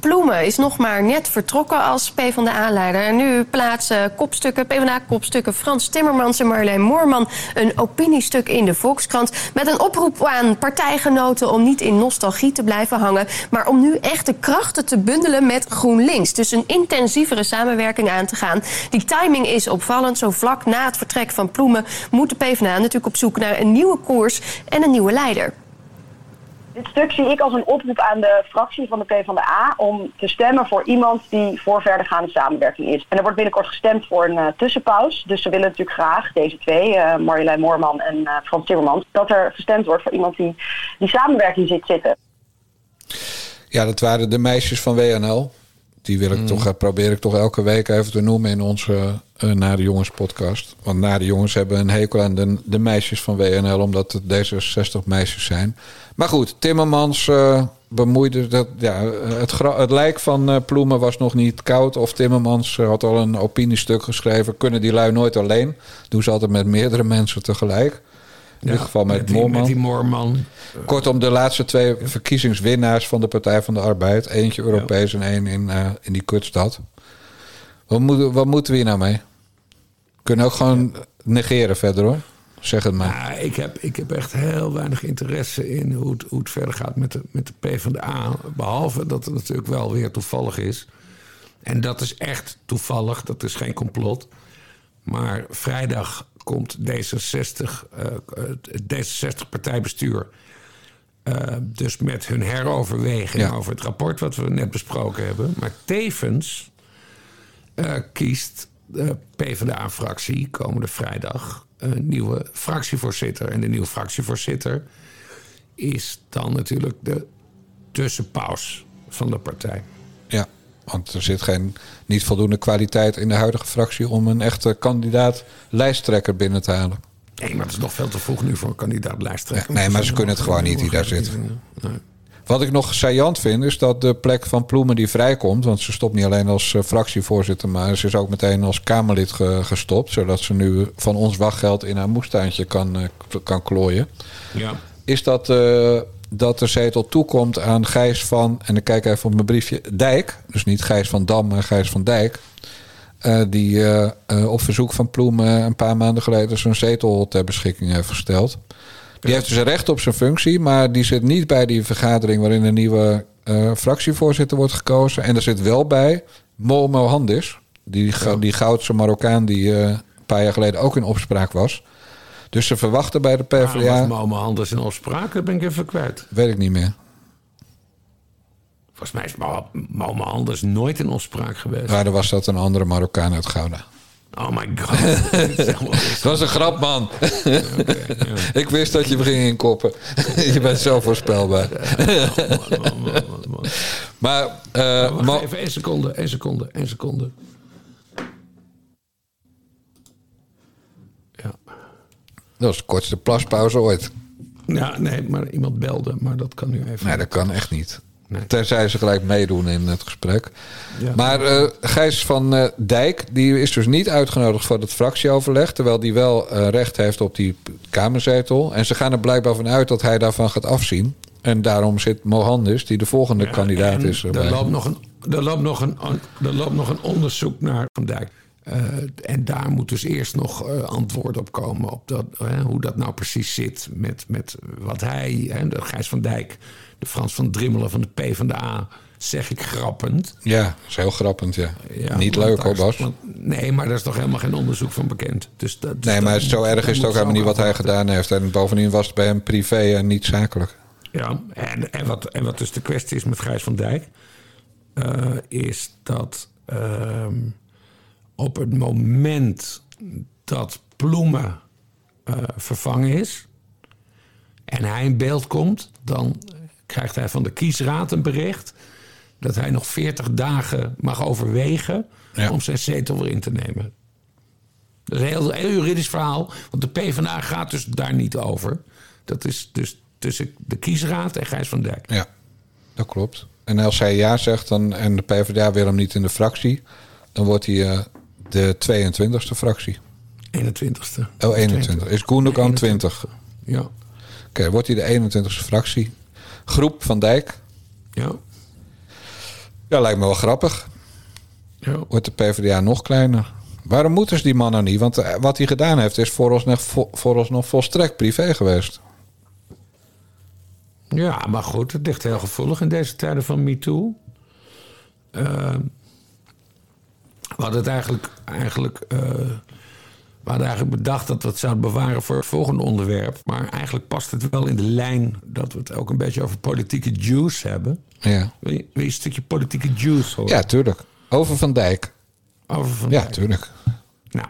Ploemen 0.02 0.46
is 0.46 0.58
nog 0.58 0.78
maar 0.78 1.04
net 1.04 1.30
vertrokken 1.30 1.84
als 1.84 2.12
PvdA-leider. 2.12 3.02
En 3.02 3.16
nu 3.16 3.44
plaatsen 3.44 4.16
kopstukken, 4.16 4.68
PvdA-kopstukken 4.68 5.54
Frans 5.54 5.88
Timmermans 5.88 6.40
en 6.40 6.48
Marjolein 6.48 6.82
Moorman... 6.82 7.28
een 7.54 7.72
opiniestuk 7.76 8.50
in 8.50 8.66
de 8.66 8.74
Volkskrant 8.74 9.32
met 9.54 9.68
een 9.68 9.80
oproep 9.80 10.26
aan 10.26 10.58
partijgenoten... 10.58 11.52
om 11.52 11.64
niet 11.64 11.82
in 11.82 11.98
nostalgie 11.98 12.52
te 12.52 12.64
blijven 12.64 13.00
hangen... 13.00 13.28
maar 13.50 13.68
om 13.68 13.80
nu 13.80 13.98
echt 13.98 14.26
de 14.26 14.34
krachten 14.34 14.86
te 14.86 14.98
bundelen 14.98 15.46
met 15.46 15.66
GroenLinks. 15.70 16.34
Dus 16.34 16.52
een 16.52 16.68
intensievere 16.68 17.44
samenwerking 17.44 18.10
aan 18.10 18.26
te 18.26 18.36
gaan. 18.36 18.64
Die 18.90 19.06
timing 19.06 19.48
is 19.48 19.68
opvallend. 19.68 20.18
Zo 20.18 20.30
vlak 20.32 20.66
na 20.66 20.86
het 20.86 20.98
vertrek 20.98 21.32
van 21.32 21.52
Ploemen 21.52 21.86
moet 22.12 22.30
de 22.30 22.36
PvdA 22.36 22.78
natuurlijk 22.78 23.06
op 23.06 23.18
zoek 23.18 23.38
naar 23.38 23.60
een 23.60 23.72
nieuwe 23.72 23.98
koers 23.98 24.42
en 24.68 24.84
een 24.84 24.92
nieuwe 24.92 25.12
leider. 25.12 25.54
Dit 26.82 26.90
stuk 26.90 27.12
zie 27.12 27.26
ik 27.26 27.40
als 27.40 27.54
een 27.54 27.66
oproep 27.66 28.00
aan 28.00 28.22
de 28.22 28.44
fractie 28.50 28.88
van 28.88 29.00
de 29.00 29.06
PvdA 29.06 29.74
om 29.78 30.12
te 30.18 30.28
stemmen 30.28 30.68
voor 30.68 30.84
iemand 30.84 31.22
die 31.30 31.62
voor 31.62 31.82
verdergaande 31.82 32.30
samenwerking 32.30 32.88
is. 32.88 33.06
En 33.10 33.18
er 33.18 33.22
wordt 33.22 33.36
binnenkort 33.36 33.68
gestemd 33.68 34.06
voor 34.08 34.26
een 34.26 34.38
eh, 34.38 34.48
tussenpaus. 34.58 35.24
Dus 35.28 35.42
ze 35.42 35.50
willen 35.50 35.68
natuurlijk 35.68 35.98
graag, 35.98 36.34
deze 36.34 36.58
twee, 36.58 36.96
eh, 36.96 37.18
Marjolein 37.18 37.60
Moorman 37.60 38.00
en 38.00 38.26
eh, 38.26 38.34
Frans 38.44 38.66
Timmermans, 38.66 39.06
dat 39.12 39.32
er 39.32 39.52
gestemd 39.56 39.86
wordt 39.86 40.04
voor 40.04 40.12
iemand 40.12 40.38
die 40.38 40.56
die 41.00 41.10
samenwerking 41.10 41.68
ziet 41.68 41.86
zitten. 41.86 42.18
Ja, 43.68 43.86
dat 43.86 44.00
waren 44.00 44.30
de 44.30 44.38
meisjes 44.38 44.82
van 44.82 44.96
WNL. 44.96 45.52
Die 46.02 46.20
wil 46.20 46.32
ik 46.32 46.40
Mm. 46.40 46.46
toch, 46.46 46.66
eh, 46.68 46.74
probeer 46.78 47.12
ik 47.12 47.20
toch 47.20 47.36
elke 47.36 47.64
week 47.64 47.88
even 47.88 48.12
te 48.12 48.22
noemen 48.22 48.52
in 48.52 48.62
onze 48.62 49.14
uh, 49.44 49.52
Nare 49.52 49.82
Jongens 49.82 50.10
podcast. 50.12 50.76
Want 50.84 51.00
Nare 51.00 51.26
Jongens 51.26 51.54
hebben 51.54 51.80
een 51.80 51.90
hekel 51.90 52.22
aan 52.22 52.36
de, 52.36 52.58
de 52.66 52.80
meisjes 52.80 53.22
van 53.22 53.36
WNL, 53.38 53.80
omdat 53.80 54.12
het 54.12 54.24
D66 54.24 55.04
meisjes 55.06 55.46
zijn. 55.46 55.76
Maar 56.16 56.28
goed, 56.30 56.56
Timmermans 56.60 57.28
eh, 57.28 57.64
bemoeide 57.88 58.48
dat. 58.48 58.68
Ja, 58.78 59.04
het, 59.24 59.60
het 59.60 59.92
lijk 59.92 60.20
van 60.20 60.50
eh, 60.50 60.56
Ploemen 60.66 61.00
was 61.00 61.18
nog 61.18 61.34
niet 61.34 61.64
koud. 61.64 61.98
Of 61.98 62.14
Timmermans 62.14 62.78
had 62.78 63.04
al 63.04 63.18
een 63.18 63.38
opiniestuk 63.38 64.04
geschreven. 64.04 64.58
Kunnen 64.58 64.82
die 64.82 64.94
lui 64.94 65.12
nooit 65.12 65.36
alleen? 65.38 65.76
Doen 66.10 66.24
ze 66.24 66.32
altijd 66.32 66.52
met 66.52 66.66
meerdere 66.66 67.04
mensen 67.04 67.44
tegelijk. 67.44 68.02
In 68.62 68.68
dit 68.68 68.80
geval 68.80 69.06
met, 69.06 69.18
met 69.18 69.28
die- 69.28 69.36
Moorman. 69.36 69.58
met 69.60 69.66
die 69.68 69.76
Moorman. 69.76 70.46
Kortom, 70.86 71.20
de 71.20 71.30
laatste 71.30 71.66
twee 71.66 71.96
verkiezingswinnaars 72.04 73.08
van 73.08 73.22
de 73.22 73.28
Partij 73.28 73.62
van 73.62 73.74
de 73.74 73.80
Arbeid. 73.80 74.28
Eentje 74.28 74.62
Europees 74.62 75.14
en 75.14 75.22
één 75.22 75.48
in, 75.48 75.70
eh, 75.70 75.90
in 76.02 76.14
die 76.14 76.22
kutstad. 76.22 76.80
Wat 77.88 78.00
moeten, 78.00 78.32
wat 78.32 78.46
moeten 78.46 78.72
we 78.72 78.78
hier 78.78 78.88
nou 78.88 78.98
mee? 79.00 79.22
Kunnen 80.24 80.46
ook 80.46 80.52
gewoon 80.54 80.96
negeren 81.24 81.78
verder 81.78 82.04
hoor. 82.04 82.18
Zeg 82.60 82.84
het 82.84 82.94
maar. 82.94 83.08
Ja, 83.08 83.32
ik, 83.34 83.56
heb, 83.56 83.78
ik 83.78 83.96
heb 83.96 84.12
echt 84.12 84.32
heel 84.32 84.74
weinig 84.74 85.04
interesse 85.04 85.70
in 85.76 85.94
hoe 85.94 86.12
het, 86.12 86.24
hoe 86.30 86.40
het 86.40 86.50
verder 86.50 86.74
gaat 86.74 86.96
met 86.96 87.12
de, 87.12 87.22
met 87.32 87.48
de 87.48 87.54
PvdA. 87.60 88.36
Behalve 88.56 89.06
dat 89.06 89.26
het 89.26 89.34
natuurlijk 89.34 89.68
wel 89.68 89.92
weer 89.92 90.12
toevallig 90.12 90.58
is. 90.58 90.88
En 91.64 91.82
dat 91.82 92.02
is 92.02 92.16
echt 92.16 92.58
toevallig, 92.66 93.24
dat 93.24 93.44
is 93.44 93.56
geen 93.56 93.74
complot. 93.74 94.28
Maar 95.04 95.46
vrijdag 95.50 96.26
komt 96.44 96.78
D66, 96.80 97.88
eh, 97.96 98.06
het 98.72 98.82
D66-partijbestuur... 98.94 100.28
eh, 101.24 101.56
dus 101.62 101.98
met 101.98 102.28
hun 102.28 102.42
heroverweging 102.42 103.44
Ja. 103.44 103.50
over 103.52 103.72
het 103.72 103.82
rapport 103.82 104.20
wat 104.20 104.36
we 104.36 104.50
net 104.50 104.72
besproken 104.72 105.26
hebben. 105.26 105.54
Maar 105.60 105.72
tevens 105.86 106.72
eh, 107.74 107.96
kiest 108.14 108.70
de 108.86 109.16
PvdA-fractie 109.36 110.50
komende 110.50 110.88
vrijdag 110.88 111.68
een 111.78 112.08
nieuwe 112.08 112.46
fractievoorzitter. 112.54 113.50
En 113.50 113.62
de 113.62 113.68
nieuwe 113.68 113.86
fractievoorzitter 113.86 114.84
is 115.76 116.22
dan 116.30 116.54
natuurlijk 116.54 116.96
de 117.00 117.26
tussenpaus 117.92 118.86
van 119.10 119.30
de 119.30 119.38
partij. 119.40 119.84
Want 120.86 121.14
er 121.14 121.22
zit 121.22 121.42
geen, 121.42 121.76
niet 122.06 122.24
voldoende 122.24 122.58
kwaliteit 122.58 123.18
in 123.18 123.28
de 123.28 123.34
huidige 123.36 123.66
fractie... 123.66 124.10
om 124.10 124.28
een 124.28 124.42
echte 124.42 124.76
kandidaat 124.80 125.44
lijsttrekker 125.70 126.36
binnen 126.36 126.62
te 126.62 126.72
halen. 126.72 126.98
Nee, 127.36 127.56
maar 127.56 127.66
het 127.66 127.74
is 127.76 127.82
nog 127.82 127.94
veel 127.94 128.08
te 128.08 128.20
vroeg 128.20 128.44
nu 128.44 128.56
voor 128.58 128.70
een 128.70 128.76
kandidaat 128.76 129.22
lijsttrekker. 129.22 129.74
Nee, 129.74 129.90
maar 129.90 130.04
ze 130.04 130.14
kunnen 130.14 130.36
het 130.36 130.44
gewoon 130.44 130.64
niet 130.64 130.80
die 130.80 130.90
daar 130.90 131.06
zit. 131.06 131.32
Wat 132.46 132.62
ik 132.62 132.72
nog 132.72 132.94
saillant 132.94 133.40
vind, 133.40 133.64
is 133.64 133.78
dat 133.78 134.02
de 134.02 134.14
plek 134.16 134.46
van 134.46 134.66
Ploemen 134.66 134.96
die 134.96 135.08
vrijkomt... 135.08 135.66
want 135.66 135.80
ze 135.80 135.92
stopt 135.92 136.16
niet 136.16 136.26
alleen 136.26 136.48
als 136.48 136.74
eh, 136.74 136.82
fractievoorzitter... 136.84 137.70
maar 137.70 137.98
ze 137.98 138.08
is 138.08 138.16
ook 138.16 138.30
meteen 138.30 138.64
als 138.64 138.82
Kamerlid 138.84 139.32
ge- 139.32 139.60
gestopt... 139.64 140.12
zodat 140.12 140.40
ze 140.40 140.54
nu 140.54 140.88
van 140.96 141.16
ons 141.16 141.38
wachtgeld 141.38 141.84
in 141.84 141.98
haar 141.98 142.10
moestuintje 142.10 142.66
kan, 142.66 142.96
eh, 143.00 143.04
kan 143.44 143.62
klooien. 143.64 144.08
Ja. 144.54 144.72
Is 145.06 145.24
dat, 145.24 145.50
eh, 145.50 146.00
dat 146.34 146.60
de 146.60 146.68
zetel 146.68 147.06
toekomt 147.06 147.60
aan 147.60 147.86
Gijs 147.86 148.26
van... 148.26 148.60
en 148.66 148.76
ik 148.76 148.84
kijk 148.84 149.06
even 149.06 149.26
op 149.26 149.34
mijn 149.34 149.46
briefje, 149.46 149.82
Dijk. 149.94 150.38
Dus 150.48 150.66
niet 150.66 150.82
Gijs 150.82 151.10
van 151.10 151.26
Dam, 151.26 151.48
maar 151.48 151.64
Gijs 151.64 151.90
van 151.90 152.04
Dijk... 152.04 152.40
eh, 153.20 153.42
die 153.50 153.84
eh, 153.84 154.10
eh, 154.26 154.52
op 154.52 154.62
verzoek 154.62 154.94
van 154.94 155.10
Ploemen 155.10 155.48
een 155.48 155.76
paar 155.76 155.98
maanden 155.98 156.24
geleden 156.24 156.58
zijn 156.58 156.76
zetel 156.76 157.28
ter 157.28 157.44
beschikking 157.44 157.92
heeft 157.92 158.08
gesteld. 158.08 158.58
Die 159.20 159.34
heeft 159.34 159.50
dus 159.50 159.58
recht 159.58 159.90
op 159.90 160.00
zijn 160.00 160.16
functie, 160.16 160.60
maar 160.60 160.92
die 160.92 161.04
zit 161.04 161.24
niet 161.24 161.48
bij 161.48 161.66
die 161.66 161.86
vergadering 161.86 162.42
waarin 162.42 162.64
een 162.64 162.74
nieuwe 162.74 163.26
fractievoorzitter 163.76 164.58
wordt 164.58 164.74
gekozen. 164.74 165.24
En 165.24 165.36
er 165.36 165.42
zit 165.42 165.62
wel 165.62 165.86
bij 165.88 166.24
Mo 166.56 166.88
Mohandis, 166.88 167.60
die, 167.84 168.14
die 168.40 168.54
Goudse 168.54 168.94
Marokkaan 168.94 169.46
die 169.46 169.74
een 169.74 170.02
paar 170.26 170.44
jaar 170.44 170.54
geleden 170.54 170.82
ook 170.82 170.96
in 170.96 171.04
opspraak 171.04 171.52
was. 171.52 171.84
Dus 172.52 172.68
ze 172.68 172.78
verwachten 172.78 173.22
bij 173.22 173.38
de 173.38 173.46
Waarom 173.50 173.70
PvdA, 173.72 174.00
was 174.00 174.08
Moma 174.08 174.38
Anders 174.38 174.72
in 174.72 174.78
opspraak? 174.78 175.34
Dat 175.34 175.44
ben 175.44 175.56
ik 175.56 175.64
even 175.64 175.86
kwijt. 175.86 176.26
weet 176.30 176.50
ik 176.50 176.58
niet 176.58 176.72
meer. 176.72 176.94
Volgens 178.94 179.12
mij 179.12 179.24
is 179.24 179.34
Moma 179.90 180.24
Anders 180.24 180.62
nooit 180.62 181.00
in 181.00 181.10
opspraak 181.10 181.58
geweest. 181.58 181.88
Maar 181.90 182.04
dan 182.04 182.14
was 182.14 182.30
dat 182.30 182.48
een 182.48 182.56
andere 182.56 182.86
Marokkaan 182.86 183.34
uit 183.34 183.46
Gouda. 183.46 183.86
Oh 184.38 184.50
my 184.50 184.70
god. 184.82 185.00
Maar. 185.90 185.90
Dat 185.90 186.22
was 186.22 186.42
een 186.42 186.48
grap, 186.48 186.80
man. 186.80 187.10
ik 188.54 188.70
wist 188.70 188.92
dat 188.92 189.08
je 189.10 189.18
me 189.18 189.24
ging 189.24 189.44
inkoppen. 189.48 189.92
je 190.54 190.60
bent 190.62 190.80
zo 190.80 191.02
voorspelbaar. 191.02 191.70
maar, 194.18 194.48
eh, 194.72 195.10
Wacht 195.12 195.22
Mo- 195.26 195.40
even, 195.40 195.58
één 195.58 195.72
seconde, 195.72 196.12
één 196.12 196.30
seconde, 196.30 196.70
één 196.72 196.88
seconde. 196.88 197.30
Dat 202.62 202.70
was 202.70 202.78
de 202.78 202.84
kortste 202.86 203.18
plaspauze 203.18 203.80
ooit. 203.80 204.12
Ja, 204.68 205.00
nee, 205.00 205.24
maar 205.24 205.50
iemand 205.50 205.80
belde, 205.80 206.16
maar 206.20 206.38
dat 206.38 206.54
kan 206.54 206.70
nu 206.70 206.84
even. 206.92 207.08
Nee, 207.08 207.18
dat 207.18 207.28
kan 207.28 207.52
echt 207.52 207.72
niet. 207.72 208.02
Tenzij 208.48 208.88
ze 208.88 208.98
gelijk 208.98 209.24
meedoen 209.24 209.68
in 209.68 209.88
het 209.88 210.04
gesprek. 210.04 210.52
Ja. 211.00 211.14
Maar 211.16 211.42
eh, 211.42 211.68
Gijs 211.82 212.26
van 212.26 212.56
eh, 212.56 212.68
Dijk, 212.76 213.24
die 213.32 213.62
is 213.62 213.72
dus 213.72 213.88
niet 213.88 214.10
uitgenodigd 214.10 214.66
voor 214.66 214.80
het 214.80 214.94
fractieoverleg. 214.94 215.72
Terwijl 215.72 216.00
die 216.00 216.14
wel 216.14 216.50
eh, 216.50 216.68
recht 216.68 216.98
heeft 216.98 217.22
op 217.22 217.36
die 217.36 217.56
kamerzetel. 217.90 218.76
En 218.76 218.86
ze 218.86 218.96
gaan 218.96 219.12
er 219.12 219.20
blijkbaar 219.20 219.56
van 219.56 219.68
uit 219.68 219.88
dat 219.88 220.02
hij 220.02 220.18
daarvan 220.18 220.50
gaat 220.50 220.66
afzien. 220.66 221.16
En 221.42 221.62
daarom 221.62 222.00
zit 222.00 222.24
Mohandis, 222.24 222.86
die 222.86 222.98
de 222.98 223.06
volgende 223.06 223.50
kandidaat 223.50 224.04
is. 224.04 224.24
Er 224.24 224.50
loopt, 224.50 224.70
nog 224.70 224.86
een, 224.86 224.98
er, 225.32 225.44
loopt 225.44 225.62
nog 225.62 225.82
een, 225.82 225.98
er 226.44 226.54
loopt 226.54 226.76
nog 226.76 226.90
een 226.90 227.02
onderzoek 227.02 227.62
naar 227.62 227.86
Van 227.94 228.06
Dijk. 228.06 228.30
Eh, 228.64 228.76
en 229.22 229.46
daar 229.46 229.70
moet 229.72 229.90
dus 229.90 230.04
eerst 230.04 230.36
nog 230.36 230.68
eh, 230.70 230.82
antwoord 230.84 231.38
op 231.38 231.52
komen. 231.52 231.90
Op 231.90 232.08
dat, 232.08 232.26
hoe 232.66 232.82
dat 232.82 232.98
nou 232.98 233.14
precies 233.14 233.54
zit 233.54 233.90
met, 233.94 234.26
met 234.28 234.56
wat 234.80 235.02
hij, 235.02 235.48
hè, 235.52 235.68
de 235.68 235.82
Gijs 235.82 236.10
van 236.10 236.22
Dijk, 236.22 236.58
de 237.00 237.06
Frans 237.06 237.34
van 237.34 237.52
Drimmelen 237.52 237.90
van 237.90 238.02
de 238.02 238.08
PvdA, 238.08 238.88
zeg 239.18 239.50
ik 239.52 239.62
grappend. 239.62 240.36
Ja, 240.40 240.64
dat 240.64 240.74
is 240.88 240.96
heel 240.96 241.12
grappend, 241.12 241.56
ja. 241.56 241.74
Ja, 241.94 242.18
niet 242.18 242.36
leuk 242.36 242.60
hoor, 242.60 242.76
Bas. 242.76 242.98
want- 242.98 243.16
nee, 243.36 243.72
maar 243.72 243.86
daar 243.86 243.96
is 243.96 244.02
toch 244.04 244.16
helemaal 244.16 244.40
geen 244.40 244.54
onderzoek 244.54 244.92
van 244.92 245.08
bekend. 245.08 245.50
Dus 245.58 245.80
dat, 245.80 246.02
dus 246.04 246.12
nee, 246.12 246.22
maar 246.22 246.34
dat 246.34 246.42
zo 246.42 246.58
moet- 246.60 246.68
erg 246.68 246.88
is 246.88 246.98
het 246.98 247.06
ook 247.06 247.14
helemaal 247.14 247.34
niet 247.34 247.44
wat 247.44 247.58
hij 247.58 247.74
gedaan 247.74 248.08
heeft. 248.10 248.32
En 248.32 248.52
bovendien 248.52 248.90
was 248.90 249.06
het 249.06 249.16
bij 249.16 249.26
hem 249.26 249.44
privé 249.44 249.96
en 249.96 250.08
niet 250.08 250.26
zakelijk. 250.26 250.78
Ja, 251.12 251.42
en, 251.54 251.92
en, 251.92 252.06
wat, 252.06 252.26
en 252.26 252.44
wat 252.44 252.58
dus 252.58 252.72
de 252.72 252.82
kwestie 252.82 253.18
is 253.18 253.24
met 253.24 253.40
Gijs 253.40 253.64
van 253.64 253.76
Dijk... 253.76 254.08
eh, 254.94 255.32
is 255.48 255.98
dat 256.04 256.50
ehm, 256.66 257.36
op 258.42 258.56
het 258.56 258.78
moment 258.78 259.82
dat 260.44 260.82
Ploemen 260.96 261.60
eh, 262.24 262.38
vervangen 262.56 263.14
is... 263.14 263.48
en 264.66 264.84
hij 264.84 265.06
in 265.06 265.18
beeld 265.18 265.48
komt... 265.48 265.92
dan 266.04 266.42
krijgt 266.86 267.16
hij 267.16 267.30
van 267.30 267.44
de 267.44 267.52
kiesraad 267.52 268.12
een 268.12 268.22
bericht... 268.22 268.74
dat 269.40 269.56
hij 269.56 269.70
nog 269.70 269.88
40 269.88 270.32
dagen 270.32 270.96
mag 270.98 271.26
overwegen... 271.26 272.06
om 272.52 272.62
zijn 272.62 272.78
zetel 272.78 273.22
weer 273.22 273.32
in 273.32 273.40
te 273.40 273.52
nemen. 273.52 273.94
Dat 275.04 275.20
is 275.20 275.22
een 275.22 275.32
heel, 275.32 275.52
heel 275.52 275.72
juridisch 275.72 276.10
verhaal, 276.10 276.52
want 276.70 276.82
de 276.82 276.90
PvdA 276.90 277.42
gaat 277.42 277.72
dus 277.72 277.86
daar 277.86 278.14
niet 278.14 278.38
over. 278.38 278.82
Dat 279.26 279.46
is 279.46 279.70
dus 279.74 280.02
tussen 280.20 280.56
de 280.58 280.76
kiesraad 280.76 281.36
en 281.36 281.46
Gijs 281.46 281.70
van 281.70 281.82
Dijk. 281.82 282.12
Ja, 282.12 282.26
dat 282.94 283.06
klopt. 283.06 283.48
En 283.64 283.80
als 283.80 284.00
hij 284.00 284.16
ja 284.16 284.38
zegt 284.38 284.68
dan, 284.68 284.94
en 284.94 285.16
de 285.16 285.22
PvdA 285.22 285.72
wil 285.72 285.86
hem 285.86 285.96
niet 285.96 286.16
in 286.16 286.22
de 286.22 286.30
fractie... 286.30 286.82
dan 287.32 287.46
wordt 287.46 287.66
hij 287.66 287.90
eh, 287.90 288.00
de 288.52 288.76
22e 288.78 289.56
fractie. 289.56 289.98
21ste. 290.58 291.24
Oh, 291.40 291.58
21. 291.58 292.08
Is 292.08 292.24
Koendokan 292.24 292.74
20? 292.74 293.26
Ja. 293.66 293.90
Oké, 294.50 294.72
wordt 294.72 294.88
hij 294.88 294.96
de 294.96 295.30
21ste 295.30 295.66
fractie. 295.66 296.14
Groep 296.66 297.04
van 297.04 297.20
Dijk. 297.20 297.60
Ja. 298.12 298.32
Ja, 299.90 300.00
lijkt 300.00 300.20
me 300.20 300.26
wel 300.26 300.34
grappig. 300.34 300.88
Ja. 301.80 301.98
Wordt 302.10 302.26
de 302.26 302.32
PvdA 302.32 302.80
nog 302.80 303.02
kleiner. 303.02 303.54
Waarom 303.84 304.12
moeten 304.12 304.38
ze 304.38 304.44
die 304.44 304.54
man 304.54 304.72
nou 304.72 304.84
niet? 304.84 305.00
Want 305.00 305.18
eh, 305.18 305.36
wat 305.40 305.58
hij 305.58 305.68
gedaan 305.68 306.00
heeft 306.00 306.18
is 306.18 306.30
vooralsnog, 306.30 306.82
vo- 306.82 307.10
vooralsnog 307.14 307.68
volstrekt 307.68 308.18
privé 308.18 308.54
geweest. 308.54 309.00
Ja, 311.10 311.46
maar 311.50 311.64
goed, 311.64 311.92
het 311.92 312.06
ligt 312.06 312.24
heel 312.24 312.40
gevoelig 312.40 312.82
in 312.82 312.90
deze 312.90 313.16
tijden 313.16 313.44
van 313.44 313.64
MeToo. 313.64 314.16
Eh, 315.32 315.76
we 317.58 317.64
hadden 317.64 317.80
het 317.80 317.88
eigenlijk, 317.90 318.30
eigenlijk, 318.46 319.00
eh, 319.08 319.20
we 320.44 320.50
hadden 320.50 320.68
eigenlijk 320.68 320.96
bedacht 320.98 321.28
dat 321.28 321.44
we 321.44 321.50
het 321.50 321.58
zouden 321.58 321.82
bewaren 321.82 322.22
voor 322.22 322.36
het 322.36 322.46
volgende 322.46 322.84
onderwerp. 322.84 323.40
Maar 323.44 323.70
eigenlijk 323.70 324.08
past 324.08 324.32
het 324.32 324.50
wel 324.50 324.68
in 324.68 324.76
de 324.76 324.84
lijn 324.84 325.36
dat 325.46 325.74
we 325.74 325.80
het 325.80 325.94
ook 325.94 326.10
een 326.10 326.18
beetje 326.18 326.44
over 326.44 326.58
politieke 326.58 327.12
juice 327.12 327.68
hebben. 327.68 328.00
Ja, 328.20 328.52
Wil 328.60 328.72
je, 328.74 328.78
wil 328.78 328.90
je 328.94 329.04
een 329.04 329.12
stukje 329.12 329.42
politieke 329.42 329.94
juice 329.94 330.36
horen? 330.36 330.56
ja 330.56 330.62
tuurlijk. 330.64 331.00
Over 331.30 331.58
Van 331.58 331.74
Dijk. 331.74 332.14
Over 332.68 332.92
Van 332.96 333.10
Ja, 333.10 333.20
Dijk. 333.22 333.32
tuurlijk. 333.34 333.72
Nou, 334.30 334.48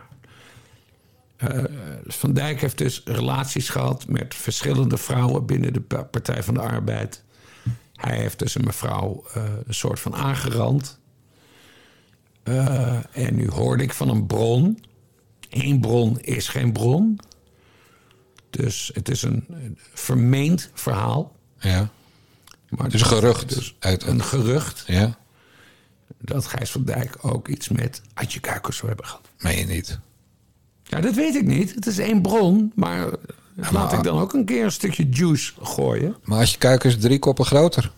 eh, 1.38 1.64
Van 2.08 2.34
Dijk 2.34 2.62
heeft 2.62 2.78
dus 2.78 3.02
relaties 3.06 3.70
gehad 3.70 4.08
met 4.08 4.36
verschillende 4.36 4.98
vrouwen 4.98 5.46
binnen 5.46 5.74
de 5.74 5.82
Pa- 5.82 6.04
Partij 6.04 6.44
van 6.44 6.54
de 6.54 6.60
Arbeid. 6.62 7.24
Hij 7.94 8.18
heeft 8.18 8.40
dus 8.40 8.56
een 8.56 8.64
mevrouw 8.66 9.24
eh, 9.34 9.44
een 9.68 9.74
soort 9.74 10.00
van 10.00 10.16
aangerand. 10.16 11.00
Eh, 12.44 12.98
en 13.26 13.36
nu 13.36 13.50
hoorde 13.50 13.84
ik 13.84 13.94
van 13.94 14.10
een 14.10 14.26
bron. 14.28 14.84
Eén 15.50 15.80
bron 15.82 16.20
is 16.20 16.48
geen 16.48 16.72
bron. 16.72 17.20
Dus 18.50 18.92
het 18.94 19.10
is 19.10 19.24
een, 19.24 19.46
een 19.50 19.78
vermeend 19.94 20.70
verhaal. 20.74 21.36
Ja. 21.60 21.90
Maar 22.70 22.86
Het 22.86 22.94
is 22.94 23.02
een 23.02 23.08
gerucht. 23.08 23.56
Dus 23.56 23.76
uit, 23.80 24.04
een 24.06 24.24
gerucht 24.24 24.84
ja, 24.88 25.18
dat 26.18 26.46
Gijs 26.46 26.72
van 26.72 26.84
Dijk 26.84 27.18
ook 27.22 27.48
iets 27.48 27.70
met 27.70 28.02
Adje 28.14 28.40
Kuikers 28.40 28.76
zou 28.78 28.88
hebben 28.88 29.06
gehad. 29.06 29.28
meen 29.40 29.58
je 29.58 29.66
niet. 29.66 30.00
Ja, 30.84 31.02
dat 31.02 31.16
weet 31.16 31.36
ik 31.36 31.46
niet. 31.46 31.76
Het 31.76 31.86
is 31.88 31.98
één 31.98 32.22
bron, 32.22 32.72
maar 32.76 33.10
laat 33.56 33.72
maar- 33.72 33.94
ik 33.94 34.04
dan 34.04 34.20
ook 34.20 34.34
een 34.34 34.46
keer 34.46 34.64
een 34.64 34.72
stukje 34.72 35.10
juice 35.10 35.54
gooien. 35.62 36.16
Maar 36.24 36.40
als 36.40 36.58
je 36.60 36.98
drie 36.98 37.20
koppen 37.20 37.46
groter. 37.46 37.92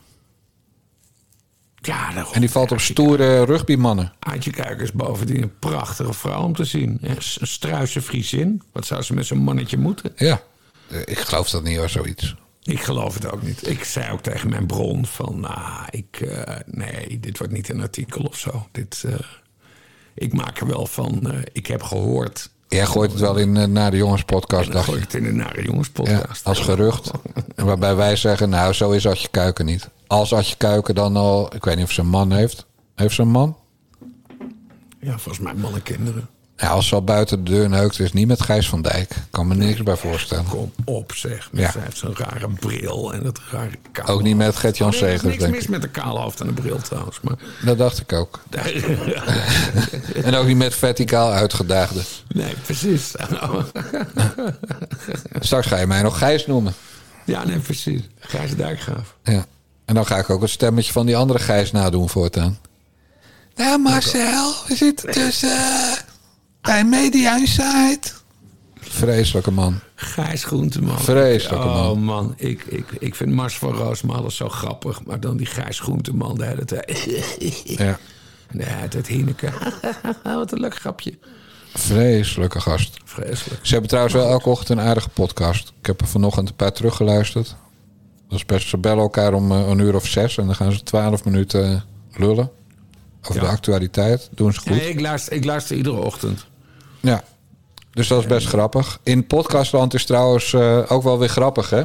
Ja, 1.85 2.11
daarom. 2.13 2.33
En 2.33 2.39
die 2.39 2.49
valt 2.51 2.71
op 2.71 2.79
stoere 2.79 3.45
rugbymannen. 3.45 4.13
Aadje 4.19 4.51
Kuikers 4.51 4.91
bovendien 4.91 5.41
een 5.41 5.59
prachtige 5.59 6.13
vrouw 6.13 6.41
om 6.43 6.55
te 6.55 6.65
zien. 6.65 6.97
Een 7.01 7.15
struise 7.47 8.01
Friesin. 8.01 8.61
Wat 8.71 8.85
zou 8.85 9.01
ze 9.01 9.13
met 9.13 9.25
zo'n 9.25 9.37
mannetje 9.43 9.77
moeten? 9.77 10.11
Ja, 10.15 10.41
Eh, 10.89 10.99
ik 11.05 11.17
geloof 11.19 11.49
dat 11.49 11.63
niet 11.63 11.77
hoor, 11.77 11.89
zoiets. 11.89 12.35
Ik 12.63 12.81
geloof 12.81 13.13
het 13.13 13.31
ook 13.31 13.41
niet. 13.41 13.67
Ik 13.69 13.83
zei 13.83 14.11
ook 14.11 14.21
tegen 14.21 14.49
mijn 14.49 14.65
bron 14.65 15.05
van... 15.05 15.39
Nou, 15.39 15.85
ik, 15.89 16.19
eh, 16.21 16.55
nee, 16.65 17.19
dit 17.19 17.37
wordt 17.37 17.53
niet 17.53 17.69
een 17.69 17.81
artikel 17.81 18.23
of 18.23 18.37
zo. 18.37 18.67
Dit, 18.71 19.03
eh, 19.07 19.13
ik 20.15 20.33
maak 20.33 20.59
er 20.59 20.67
wel 20.67 20.85
van... 20.85 21.33
ik 21.53 21.67
heb 21.67 21.83
gehoord... 21.83 22.49
Jij 22.67 22.85
gooit 22.85 23.11
het 23.11 23.19
wel 23.19 23.37
in 23.37 23.53
de 23.73 23.89
jongens 23.97 24.23
podcast, 24.23 24.71
dacht 24.71 24.85
gooi 24.85 24.97
ik 24.97 25.03
het 25.03 25.13
in 25.13 25.23
de 25.23 25.31
Nare 25.31 25.63
Jongens 25.63 25.87
Ja, 25.93 26.03
podcast. 26.03 26.45
als 26.45 26.59
gerucht. 26.59 27.11
Waarbij 27.55 27.95
wij 27.95 28.15
zeggen, 28.15 28.49
nou, 28.49 28.73
zo 28.73 28.91
is 28.91 29.07
Adje 29.07 29.27
Kuiken 29.31 29.65
niet. 29.65 29.89
Als 30.13 30.33
Adje 30.33 30.55
Kuiken 30.55 30.95
dan 30.95 31.15
al, 31.15 31.55
ik 31.55 31.63
weet 31.63 31.75
niet 31.75 31.85
of 31.85 31.91
ze 31.91 32.01
een 32.01 32.07
man 32.07 32.31
heeft. 32.31 32.65
Heeft 32.95 33.15
ze 33.15 33.21
een 33.21 33.27
man? 33.27 33.57
Ja, 34.99 35.11
volgens 35.17 35.39
mij 35.39 35.53
mannen 35.53 35.83
kinderen. 35.83 36.27
Ja, 36.57 36.67
als 36.69 36.87
ze 36.87 36.95
al 36.95 37.03
buiten 37.03 37.43
de 37.43 37.51
deur 37.51 37.69
neukt, 37.69 37.99
is 37.99 38.05
het 38.05 38.13
niet 38.13 38.27
met 38.27 38.41
Gijs 38.41 38.69
van 38.69 38.81
Dijk. 38.81 39.15
Kan 39.31 39.47
me 39.47 39.55
niks 39.55 39.83
bij 39.83 39.95
voorstellen. 39.95 40.45
Kom 40.45 40.71
op, 40.85 41.13
zeg. 41.13 41.49
Ja. 41.51 41.71
Zij 41.71 41.81
heeft 41.81 41.97
zo'n 41.97 42.15
rare 42.15 42.47
bril 42.59 43.13
en 43.13 43.23
dat 43.23 43.39
rare 43.51 43.69
kaal. 43.91 44.07
Ook 44.07 44.21
niet 44.23 44.35
met 44.35 44.55
Gert-Jan 44.55 44.93
Oh, 44.93 44.93
nee, 44.93 45.01
er 45.03 45.13
is 45.13 45.19
Segers, 45.21 45.31
niks 45.31 45.43
denk 45.43 45.53
mis 45.55 45.63
ik. 45.63 45.69
met 45.69 45.81
de 45.81 45.89
kale 45.89 46.19
hoofd 46.19 46.39
en 46.41 46.47
de 46.47 46.53
bril 46.53 46.77
trouwens. 46.77 47.19
Maar 47.21 47.35
Dat 47.65 47.77
dacht 47.77 47.99
ik 47.99 48.13
ook. 48.13 48.39
En 50.23 50.35
ook 50.35 50.45
niet 50.45 50.57
met 50.57 50.75
verticaal 50.75 51.31
uitgedaagde. 51.31 52.01
nee, 52.27 52.53
precies. 52.65 53.11
Straks 55.39 55.67
ga 55.67 55.77
je 55.77 55.87
mij 55.87 56.01
nog 56.01 56.17
Gijs 56.17 56.45
noemen. 56.47 56.73
ja, 57.25 57.45
nee, 57.45 57.59
precies. 57.59 58.01
Gijs 58.19 58.55
Dijkgraaf. 58.55 59.15
Ja. 59.23 59.45
En 59.93 59.99
dan 59.99 60.07
ga 60.07 60.17
ik 60.17 60.29
ook 60.29 60.41
het 60.41 60.49
stemmetje 60.49 60.91
van 60.91 61.05
die 61.05 61.17
andere 61.17 61.39
Gijs 61.39 61.71
nadoen 61.71 62.09
voortaan. 62.09 62.57
Nou 63.55 63.79
Marcel, 63.79 64.53
we 64.67 64.75
zitten 64.75 65.11
dus 65.11 65.43
eh, 65.43 65.91
bij 66.61 66.83
Media 66.83 67.37
Insight. 67.37 68.23
Vreselijke 68.79 69.51
man. 69.51 69.79
Gijs 69.95 70.43
Groenteman. 70.43 70.99
Vreselijke 70.99 71.65
man. 71.67 71.89
Oh 71.89 71.97
man, 71.97 72.33
ik, 72.37 72.63
ik, 72.63 72.85
ik 72.99 73.15
vind 73.15 73.31
Mars 73.31 73.57
van 73.57 73.73
Roosmalen 73.73 74.31
zo 74.31 74.49
grappig. 74.49 75.05
Maar 75.05 75.19
dan 75.19 75.37
die 75.37 75.45
Gijs 75.45 75.79
Groenteman 75.79 76.35
de 76.35 76.45
hele 76.45 76.65
tijd. 76.65 77.07
Ja. 77.63 77.99
Nee, 78.51 78.67
het 78.67 79.07
Hinneke. 79.07 79.51
Wat 80.23 80.51
een 80.51 80.59
leuk 80.59 80.75
grapje. 80.75 81.17
Vreselijke 81.73 82.61
gast. 82.61 82.97
Vreselijk. 83.05 83.65
Ze 83.65 83.71
hebben 83.71 83.89
trouwens 83.89 84.15
wel 84.15 84.29
elke 84.29 84.49
ochtend 84.49 84.79
een 84.79 84.85
aardige 84.85 85.09
podcast. 85.09 85.73
Ik 85.79 85.85
heb 85.85 86.01
er 86.01 86.07
vanochtend 86.07 86.49
een 86.49 86.55
paar 86.55 86.73
teruggeluisterd. 86.73 87.55
Dat 88.33 88.41
is 88.41 88.47
best, 88.47 88.67
ze 88.67 88.77
bellen 88.77 89.03
elkaar 89.03 89.33
om 89.33 89.51
eh, 89.51 89.67
een 89.67 89.79
uur 89.79 89.95
of 89.95 90.07
zes 90.07 90.37
en 90.37 90.45
dan 90.45 90.55
gaan 90.55 90.71
ze 90.71 90.83
twaalf 90.83 91.25
minuten 91.25 91.83
lullen. 92.13 92.51
Over 93.23 93.39
de 93.39 93.47
actualiteit. 93.47 94.29
Doen 94.31 94.53
ze 94.53 94.59
goed. 94.59 94.69
Nee, 94.69 94.89
ik, 94.89 94.99
luister, 94.99 95.33
ik 95.33 95.45
luister 95.45 95.75
iedere 95.75 95.95
ochtend. 95.95 96.45
Ja, 96.99 97.23
dus 97.91 98.07
dat 98.07 98.19
is 98.19 98.25
best 98.25 98.47
grappig. 98.47 98.99
In 99.03 99.27
podcastland 99.27 99.93
is 99.93 100.05
trouwens 100.05 100.53
eh, 100.53 100.79
ook 100.87 101.03
wel 101.03 101.19
weer 101.19 101.29
grappig, 101.29 101.69
hè? 101.69 101.83